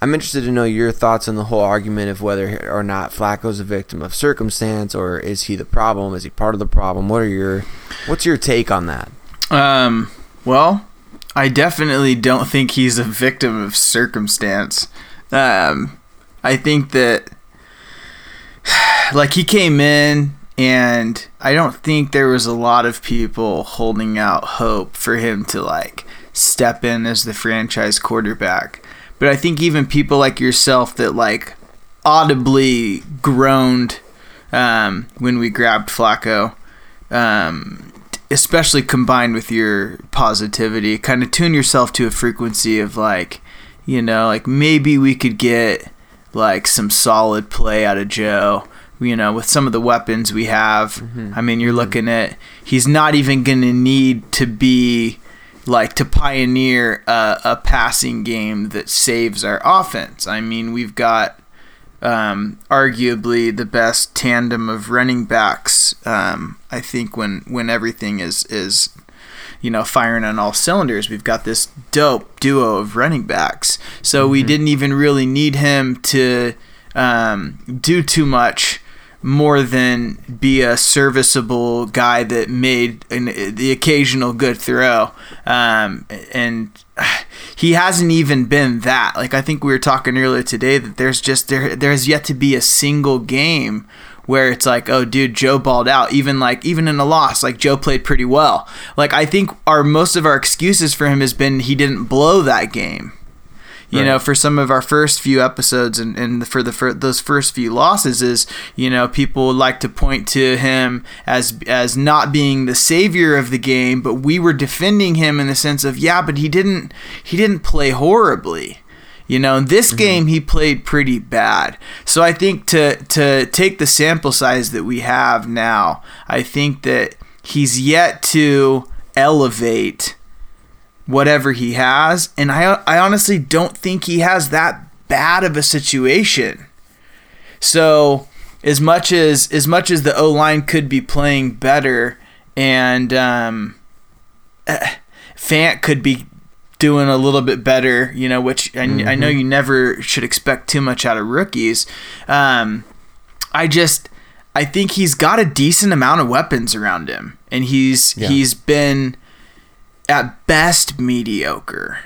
I'm 0.05 0.13
interested 0.13 0.43
to 0.43 0.51
know 0.51 0.65
your 0.65 0.91
thoughts 0.91 1.27
on 1.27 1.33
the 1.33 1.45
whole 1.45 1.61
argument 1.61 2.11
of 2.11 2.21
whether 2.21 2.71
or 2.71 2.83
not 2.83 3.09
Flacco's 3.09 3.59
a 3.59 3.63
victim 3.63 4.03
of 4.03 4.13
circumstance 4.13 4.93
or 4.93 5.17
is 5.17 5.45
he 5.45 5.55
the 5.55 5.65
problem? 5.65 6.13
Is 6.13 6.21
he 6.21 6.29
part 6.29 6.53
of 6.53 6.59
the 6.59 6.67
problem? 6.67 7.09
What 7.09 7.23
are 7.23 7.27
your 7.27 7.61
what's 8.05 8.23
your 8.23 8.37
take 8.37 8.69
on 8.69 8.85
that? 8.85 9.11
Um, 9.49 10.11
well, 10.45 10.85
I 11.35 11.49
definitely 11.49 12.13
don't 12.13 12.45
think 12.47 12.69
he's 12.69 12.99
a 12.99 13.03
victim 13.03 13.59
of 13.59 13.75
circumstance. 13.75 14.89
Um, 15.31 15.99
I 16.43 16.55
think 16.55 16.91
that 16.91 17.31
like 19.11 19.33
he 19.33 19.43
came 19.43 19.79
in 19.79 20.35
and 20.55 21.25
I 21.41 21.55
don't 21.55 21.77
think 21.77 22.11
there 22.11 22.27
was 22.27 22.45
a 22.45 22.53
lot 22.53 22.85
of 22.85 23.01
people 23.01 23.63
holding 23.63 24.19
out 24.19 24.43
hope 24.43 24.95
for 24.95 25.15
him 25.15 25.45
to 25.45 25.63
like 25.63 26.05
step 26.31 26.85
in 26.85 27.07
as 27.07 27.23
the 27.23 27.33
franchise 27.33 27.97
quarterback. 27.97 28.85
But 29.19 29.29
I 29.29 29.35
think 29.35 29.61
even 29.61 29.85
people 29.85 30.17
like 30.17 30.39
yourself 30.39 30.95
that 30.95 31.15
like 31.15 31.55
audibly 32.03 32.99
groaned 33.21 33.99
um, 34.51 35.07
when 35.17 35.39
we 35.39 35.49
grabbed 35.49 35.89
Flacco, 35.89 36.55
um, 37.09 37.91
especially 38.29 38.81
combined 38.81 39.33
with 39.33 39.51
your 39.51 39.97
positivity, 40.11 40.97
kind 40.97 41.23
of 41.23 41.31
tune 41.31 41.53
yourself 41.53 41.93
to 41.93 42.07
a 42.07 42.11
frequency 42.11 42.79
of 42.79 42.97
like, 42.97 43.41
you 43.85 44.01
know, 44.01 44.27
like 44.27 44.47
maybe 44.47 44.97
we 44.97 45.15
could 45.15 45.37
get 45.37 45.91
like 46.33 46.67
some 46.67 46.89
solid 46.89 47.49
play 47.49 47.85
out 47.85 47.97
of 47.97 48.07
Joe. 48.07 48.67
You 48.97 49.17
know, 49.17 49.33
with 49.33 49.45
some 49.45 49.67
of 49.67 49.73
the 49.73 49.81
weapons 49.81 50.31
we 50.31 50.45
have. 50.45 51.03
I 51.35 51.41
mean, 51.41 51.59
you're 51.59 51.73
looking 51.73 52.07
at 52.07 52.37
he's 52.63 52.87
not 52.87 53.13
even 53.13 53.43
going 53.43 53.61
to 53.61 53.73
need 53.73 54.31
to 54.31 54.45
be 54.45 55.19
like 55.67 55.93
to 55.93 56.05
pioneer 56.05 57.03
a, 57.07 57.39
a 57.43 57.55
passing 57.57 58.23
game 58.23 58.69
that 58.69 58.89
saves 58.89 59.43
our 59.43 59.61
offense. 59.63 60.27
I 60.27 60.41
mean, 60.41 60.73
we've 60.73 60.95
got 60.95 61.39
um, 62.01 62.59
arguably 62.69 63.55
the 63.55 63.65
best 63.65 64.15
tandem 64.15 64.69
of 64.69 64.89
running 64.89 65.25
backs. 65.25 65.95
Um, 66.05 66.59
I 66.71 66.81
think 66.81 67.17
when 67.17 67.41
when 67.47 67.69
everything 67.69 68.19
is 68.19 68.45
is 68.45 68.89
you 69.61 69.71
know 69.71 69.83
firing 69.83 70.23
on 70.23 70.37
all 70.37 70.53
cylinders, 70.53 71.09
we've 71.09 71.23
got 71.23 71.45
this 71.45 71.67
dope 71.91 72.39
duo 72.39 72.77
of 72.77 72.95
running 72.95 73.23
backs. 73.23 73.79
So 74.01 74.23
mm-hmm. 74.23 74.31
we 74.31 74.43
didn't 74.43 74.67
even 74.67 74.93
really 74.93 75.25
need 75.25 75.55
him 75.55 75.95
to 76.03 76.53
um, 76.93 77.79
do 77.81 78.03
too 78.03 78.25
much 78.25 78.81
more 79.25 79.63
than 79.63 80.19
be 80.39 80.61
a 80.61 80.77
serviceable 80.77 81.87
guy 81.87 82.23
that 82.23 82.47
made 82.47 83.03
an, 83.09 83.25
the 83.55 83.71
occasional 83.71 84.33
good 84.33 84.55
throw. 84.55 85.11
Um, 85.47 86.05
and 86.31 86.69
he 87.55 87.73
hasn't 87.73 88.11
even 88.11 88.45
been 88.45 88.81
that. 88.81 89.13
Like 89.15 89.33
I 89.33 89.41
think 89.41 89.63
we 89.63 89.73
were 89.73 89.79
talking 89.79 90.15
earlier 90.15 90.43
today 90.43 90.77
that 90.77 90.97
there's 90.97 91.19
just 91.19 91.49
there 91.49 91.75
there's 91.75 92.07
yet 92.07 92.23
to 92.25 92.35
be 92.35 92.53
a 92.53 92.61
single 92.61 93.17
game 93.17 93.87
where 94.27 94.51
it's 94.51 94.65
like, 94.65 94.89
oh, 94.89 95.05
dude, 95.05 95.33
Joe 95.33 95.57
balled 95.57 95.87
out. 95.87 96.13
Even 96.13 96.39
like 96.39 96.63
even 96.63 96.87
in 96.87 96.99
a 96.99 97.05
loss, 97.05 97.41
like 97.41 97.57
Joe 97.57 97.77
played 97.77 98.03
pretty 98.03 98.25
well. 98.25 98.67
Like 98.95 99.11
I 99.11 99.25
think 99.25 99.49
our 99.65 99.83
most 99.83 100.15
of 100.15 100.27
our 100.27 100.35
excuses 100.35 100.93
for 100.93 101.07
him 101.07 101.21
has 101.21 101.33
been 101.33 101.61
he 101.61 101.73
didn't 101.73 102.05
blow 102.05 102.43
that 102.43 102.71
game 102.71 103.13
you 103.95 104.01
right. 104.01 104.07
know 104.07 104.19
for 104.19 104.35
some 104.35 104.59
of 104.59 104.69
our 104.69 104.81
first 104.81 105.21
few 105.21 105.41
episodes 105.41 105.99
and, 105.99 106.17
and 106.17 106.47
for 106.47 106.61
the 106.61 106.71
for 106.71 106.93
those 106.93 107.19
first 107.19 107.53
few 107.53 107.71
losses 107.71 108.21
is 108.21 108.45
you 108.75 108.89
know 108.89 109.07
people 109.07 109.53
like 109.53 109.79
to 109.79 109.89
point 109.89 110.27
to 110.27 110.57
him 110.57 111.03
as 111.25 111.59
as 111.67 111.95
not 111.95 112.31
being 112.31 112.65
the 112.65 112.75
savior 112.75 113.35
of 113.35 113.49
the 113.49 113.57
game 113.57 114.01
but 114.01 114.15
we 114.15 114.37
were 114.37 114.53
defending 114.53 115.15
him 115.15 115.39
in 115.39 115.47
the 115.47 115.55
sense 115.55 115.83
of 115.83 115.97
yeah 115.97 116.21
but 116.21 116.37
he 116.37 116.49
didn't 116.49 116.93
he 117.23 117.37
didn't 117.37 117.59
play 117.59 117.89
horribly 117.89 118.79
you 119.27 119.39
know, 119.39 119.57
in 119.57 119.65
this 119.65 119.87
mm-hmm. 119.87 119.97
game 119.97 120.27
he 120.27 120.39
played 120.39 120.85
pretty 120.85 121.17
bad. 121.17 121.77
So 122.05 122.21
I 122.21 122.31
think 122.31 122.67
to 122.67 122.95
to 123.05 123.47
take 123.47 123.79
the 123.79 123.87
sample 123.87 124.31
size 124.31 124.71
that 124.71 124.83
we 124.83 124.99
have 124.99 125.47
now, 125.49 126.03
I 126.27 126.43
think 126.43 126.83
that 126.83 127.15
he's 127.41 127.81
yet 127.81 128.21
to 128.23 128.87
elevate 129.15 130.15
whatever 131.05 131.51
he 131.51 131.73
has. 131.73 132.29
And 132.37 132.51
I, 132.51 132.81
I 132.87 132.97
honestly 132.97 133.39
don't 133.39 133.77
think 133.77 134.05
he 134.05 134.19
has 134.19 134.49
that 134.49 134.81
bad 135.07 135.43
of 135.43 135.55
a 135.55 135.63
situation. 135.63 136.65
So 137.59 138.27
as 138.63 138.81
much 138.81 139.11
as 139.11 139.51
as 139.51 139.67
much 139.67 139.91
as 139.91 140.03
the 140.03 140.17
O 140.17 140.31
line 140.31 140.63
could 140.63 140.89
be 140.89 141.01
playing 141.01 141.53
better, 141.53 142.17
and 142.55 143.13
um, 143.13 143.75
Fant 145.35 145.81
could 145.81 146.01
be 146.01 146.25
doing 146.79 147.07
a 147.07 147.17
little 147.17 147.41
bit 147.41 147.63
better, 147.63 148.11
you 148.13 148.27
know, 148.27 148.41
which 148.41 148.75
I, 148.75 148.87
mm-hmm. 148.87 149.07
I 149.07 149.15
know 149.15 149.27
you 149.27 149.43
never 149.43 150.01
should 150.01 150.23
expect 150.23 150.69
too 150.69 150.81
much 150.81 151.05
out 151.05 151.17
of 151.17 151.27
rookies. 151.27 151.85
Um, 152.27 152.83
I 153.53 153.67
just 153.67 154.09
I 154.55 154.65
think 154.65 154.91
he's 154.91 155.15
got 155.15 155.39
a 155.39 155.45
decent 155.45 155.93
amount 155.93 156.21
of 156.21 156.27
weapons 156.27 156.75
around 156.75 157.09
him, 157.09 157.37
and 157.51 157.63
he's 157.65 158.17
yeah. 158.17 158.27
he's 158.27 158.53
been 158.53 159.15
at 160.07 160.45
best 160.47 160.99
mediocre. 160.99 161.99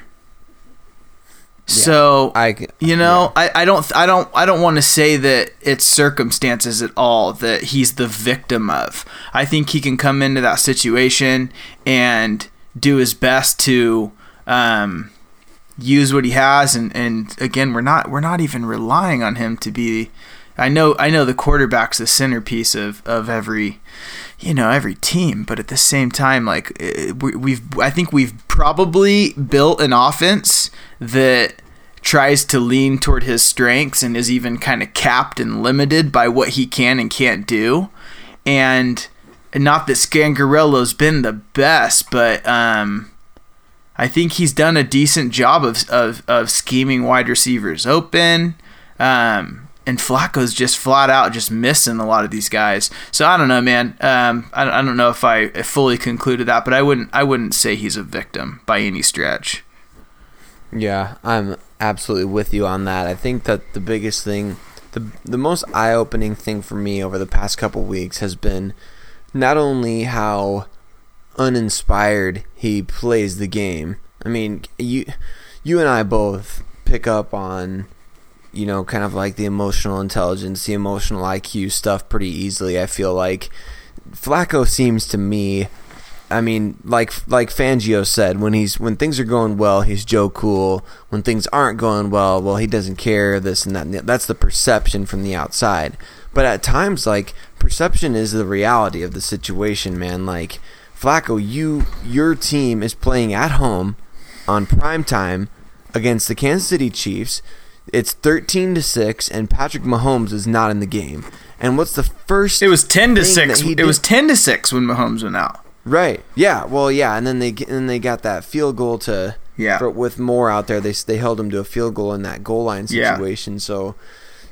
Yeah, 1.67 1.75
so 1.75 2.31
I, 2.33 2.67
you 2.79 2.95
know, 2.95 3.31
yeah. 3.35 3.51
I, 3.53 3.61
I 3.61 3.65
don't, 3.65 3.95
I 3.95 4.05
don't, 4.07 4.27
I 4.33 4.45
don't 4.45 4.61
want 4.61 4.77
to 4.77 4.81
say 4.81 5.17
that 5.17 5.51
it's 5.61 5.85
circumstances 5.85 6.81
at 6.81 6.89
all 6.97 7.31
that 7.33 7.65
he's 7.65 7.93
the 7.95 8.07
victim 8.07 8.71
of. 8.71 9.05
I 9.33 9.45
think 9.45 9.69
he 9.69 9.79
can 9.79 9.95
come 9.95 10.23
into 10.23 10.41
that 10.41 10.55
situation 10.55 11.51
and 11.85 12.47
do 12.77 12.95
his 12.95 13.13
best 13.13 13.59
to 13.61 14.11
um, 14.47 15.11
use 15.77 16.11
what 16.11 16.25
he 16.25 16.31
has, 16.31 16.75
and 16.75 16.95
and 16.95 17.39
again, 17.39 17.73
we're 17.73 17.81
not, 17.81 18.09
we're 18.09 18.19
not 18.19 18.41
even 18.41 18.65
relying 18.65 19.21
on 19.21 19.35
him 19.35 19.55
to 19.57 19.71
be. 19.71 20.09
I 20.57 20.69
know, 20.69 20.95
I 20.97 21.09
know 21.09 21.23
the 21.23 21.33
quarterback's 21.35 21.99
the 21.99 22.07
centerpiece 22.07 22.73
of 22.73 23.05
of 23.05 23.29
every 23.29 23.79
you 24.39 24.53
know 24.53 24.69
every 24.69 24.95
team 24.95 25.43
but 25.43 25.59
at 25.59 25.67
the 25.67 25.77
same 25.77 26.09
time 26.09 26.45
like 26.45 26.71
eh, 26.79 27.11
we've 27.11 27.61
i 27.79 27.89
think 27.89 28.11
we've 28.11 28.33
probably 28.47 29.33
built 29.33 29.81
an 29.81 29.93
offense 29.93 30.71
that 30.99 31.55
tries 32.01 32.45
to 32.45 32.59
lean 32.59 32.97
toward 32.97 33.23
his 33.23 33.43
strengths 33.43 34.01
and 34.01 34.15
is 34.15 34.31
even 34.31 34.57
kind 34.57 34.81
of 34.81 34.93
capped 34.93 35.39
and 35.39 35.61
limited 35.61 36.11
by 36.11 36.27
what 36.27 36.49
he 36.49 36.65
can 36.65 36.99
and 36.99 37.09
can't 37.09 37.45
do 37.45 37.89
and 38.45 39.07
not 39.55 39.87
that 39.87 39.93
Scangarello's 39.93 40.93
been 40.93 41.21
the 41.21 41.33
best 41.33 42.09
but 42.09 42.45
um 42.47 43.11
I 43.99 44.07
think 44.07 44.33
he's 44.33 44.53
done 44.53 44.77
a 44.77 44.83
decent 44.83 45.33
job 45.33 45.65
of, 45.65 45.89
of, 45.89 46.23
of 46.25 46.49
scheming 46.49 47.03
wide 47.03 47.27
receivers 47.27 47.85
open. 47.85 48.55
Um, 48.97 49.67
and 49.89 49.97
Flacco's 49.97 50.53
just 50.53 50.77
flat 50.77 51.09
out 51.09 51.33
just 51.33 51.49
missing 51.49 51.97
a 51.99 52.05
lot 52.05 52.23
of 52.23 52.29
these 52.29 52.47
guys. 52.47 52.91
So 53.09 53.25
I 53.25 53.37
don't 53.37 53.47
know, 53.47 53.59
man. 53.59 53.97
Um, 54.01 54.47
I, 54.53 54.69
I 54.69 54.83
don't 54.83 54.97
know 54.97 55.09
if 55.09 55.23
I 55.23 55.49
fully 55.63 55.97
concluded 55.97 56.45
that, 56.45 56.63
but 56.63 56.75
I 56.75 56.83
wouldn't 56.83 57.09
I 57.11 57.23
wouldn't 57.23 57.55
say 57.55 57.75
he's 57.75 57.97
a 57.97 58.03
victim 58.03 58.61
by 58.67 58.81
any 58.81 59.01
stretch. 59.01 59.63
Yeah, 60.71 61.15
I'm 61.23 61.57
absolutely 61.79 62.25
with 62.25 62.53
you 62.53 62.67
on 62.67 62.85
that. 62.85 63.07
I 63.07 63.15
think 63.15 63.45
that 63.45 63.73
the 63.73 63.79
biggest 63.79 64.23
thing, 64.23 64.57
the 64.91 65.07
the 65.25 65.39
most 65.39 65.63
eye 65.73 65.93
opening 65.93 66.35
thing 66.35 66.61
for 66.61 66.75
me 66.75 67.03
over 67.03 67.17
the 67.17 67.25
past 67.25 67.57
couple 67.57 67.81
weeks 67.81 68.19
has 68.19 68.35
been 68.35 68.75
not 69.33 69.57
only 69.57 70.03
how 70.03 70.67
uninspired 71.35 72.43
he 72.53 72.83
plays 72.83 73.39
the 73.39 73.47
game. 73.47 73.95
I 74.23 74.29
mean, 74.29 74.65
you 74.77 75.05
you 75.63 75.79
and 75.79 75.89
I 75.89 76.03
both 76.03 76.63
pick 76.85 77.07
up 77.07 77.33
on 77.33 77.87
you 78.51 78.65
know, 78.65 78.83
kind 78.83 79.03
of 79.03 79.13
like 79.13 79.35
the 79.35 79.45
emotional 79.45 80.01
intelligence, 80.01 80.65
the 80.65 80.73
emotional 80.73 81.23
IQ 81.23 81.71
stuff 81.71 82.09
pretty 82.09 82.29
easily. 82.29 82.79
I 82.79 82.85
feel 82.85 83.13
like 83.13 83.49
Flacco 84.11 84.67
seems 84.67 85.07
to 85.07 85.17
me, 85.17 85.67
I 86.31 86.41
mean, 86.41 86.77
like 86.83 87.27
like 87.27 87.49
Fangio 87.49 88.05
said, 88.05 88.39
when 88.39 88.53
he's 88.53 88.79
when 88.79 88.95
things 88.95 89.19
are 89.19 89.25
going 89.25 89.57
well, 89.57 89.81
he's 89.81 90.05
Joe 90.05 90.29
Cool. 90.29 90.85
When 91.09 91.23
things 91.23 91.47
aren't 91.47 91.79
going 91.79 92.09
well, 92.09 92.41
well, 92.41 92.57
he 92.57 92.67
doesn't 92.67 92.97
care. 92.97 93.39
This 93.39 93.65
and 93.65 93.75
that. 93.75 93.87
And 93.87 93.93
that's 94.07 94.25
the 94.27 94.35
perception 94.35 95.05
from 95.05 95.23
the 95.23 95.35
outside. 95.35 95.97
But 96.33 96.45
at 96.45 96.63
times, 96.63 97.07
like 97.07 97.33
perception 97.57 98.15
is 98.15 98.31
the 98.31 98.45
reality 98.45 99.01
of 99.01 99.13
the 99.13 99.21
situation, 99.21 99.97
man. 99.97 100.25
Like 100.25 100.59
Flacco, 100.97 101.39
you 101.43 101.85
your 102.05 102.35
team 102.35 102.83
is 102.83 102.93
playing 102.93 103.33
at 103.33 103.51
home 103.51 103.95
on 104.47 104.65
prime 104.65 105.03
time 105.03 105.49
against 105.93 106.27
the 106.27 106.35
Kansas 106.35 106.67
City 106.67 106.89
Chiefs 106.89 107.41
it's 107.93 108.13
13 108.13 108.75
to 108.75 108.81
6 108.81 109.29
and 109.29 109.49
Patrick 109.49 109.83
Mahomes 109.83 110.31
is 110.31 110.47
not 110.47 110.71
in 110.71 110.79
the 110.79 110.85
game. 110.85 111.25
And 111.59 111.77
what's 111.77 111.93
the 111.93 112.03
first 112.03 112.61
It 112.61 112.69
was 112.69 112.83
10 112.83 113.15
to 113.15 113.25
6. 113.25 113.61
It 113.61 113.83
was 113.83 113.99
10 113.99 114.29
to 114.29 114.35
6 114.35 114.73
when 114.73 114.83
Mahomes 114.83 115.23
went 115.23 115.35
out. 115.35 115.65
Right. 115.85 116.23
Yeah. 116.35 116.65
Well, 116.65 116.91
yeah, 116.91 117.17
and 117.17 117.25
then 117.25 117.39
they 117.39 117.53
and 117.67 117.89
they 117.89 117.99
got 117.99 118.21
that 118.23 118.43
field 118.43 118.77
goal 118.77 118.99
to 118.99 119.35
yeah. 119.57 119.77
For, 119.77 119.89
with 119.89 120.17
more 120.17 120.49
out 120.49 120.67
there, 120.67 120.79
they 120.79 120.93
they 120.93 121.17
held 121.17 121.39
him 121.39 121.51
to 121.51 121.59
a 121.59 121.65
field 121.65 121.95
goal 121.95 122.13
in 122.13 122.21
that 122.21 122.43
goal 122.43 122.63
line 122.63 122.87
situation. 122.87 123.53
Yeah. 123.53 123.59
So 123.59 123.95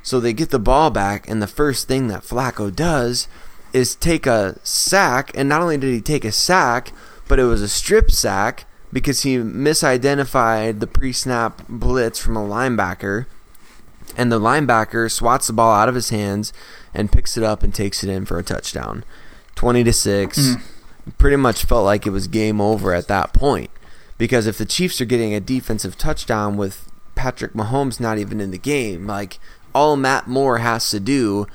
so 0.03 0.19
they 0.19 0.33
get 0.33 0.49
the 0.49 0.59
ball 0.59 0.89
back 0.89 1.29
and 1.29 1.41
the 1.41 1.47
first 1.47 1.87
thing 1.87 2.07
that 2.07 2.23
Flacco 2.23 2.73
does 2.75 3.27
is 3.73 3.95
take 3.95 4.25
a 4.25 4.57
sack, 4.63 5.31
and 5.35 5.47
not 5.47 5.61
only 5.61 5.77
did 5.77 5.93
he 5.93 6.01
take 6.01 6.25
a 6.25 6.31
sack, 6.31 6.91
but 7.27 7.39
it 7.39 7.43
was 7.43 7.61
a 7.61 7.69
strip 7.69 8.11
sack 8.11 8.65
because 8.91 9.23
he 9.23 9.37
misidentified 9.37 10.79
the 10.79 10.87
pre-snap 10.87 11.61
blitz 11.67 12.19
from 12.19 12.37
a 12.37 12.47
linebacker 12.47 13.25
and 14.15 14.31
the 14.31 14.39
linebacker 14.39 15.11
swats 15.11 15.47
the 15.47 15.53
ball 15.53 15.73
out 15.73 15.89
of 15.89 15.95
his 15.95 16.09
hands 16.09 16.53
and 16.93 17.11
picks 17.11 17.37
it 17.37 17.43
up 17.43 17.63
and 17.63 17.73
takes 17.73 18.03
it 18.03 18.09
in 18.09 18.25
for 18.25 18.39
a 18.39 18.43
touchdown. 18.43 19.03
20 19.55 19.83
to 19.83 19.93
6 19.93 20.37
mm. 20.37 20.61
pretty 21.17 21.35
much 21.35 21.65
felt 21.65 21.83
like 21.83 22.05
it 22.05 22.11
was 22.11 22.27
game 22.27 22.61
over 22.61 22.93
at 22.93 23.07
that 23.07 23.33
point 23.33 23.71
because 24.17 24.47
if 24.47 24.57
the 24.57 24.65
Chiefs 24.65 25.01
are 25.01 25.05
getting 25.05 25.33
a 25.33 25.39
defensive 25.39 25.97
touchdown 25.97 26.57
with 26.57 26.91
Patrick 27.15 27.53
Mahomes 27.53 27.99
not 27.99 28.19
even 28.19 28.39
in 28.39 28.51
the 28.51 28.59
game 28.59 29.07
like 29.07 29.39
all 29.73 29.95
Matt 29.95 30.27
Moore 30.27 30.59
has 30.59 30.89
to 30.91 30.99
do 30.99 31.47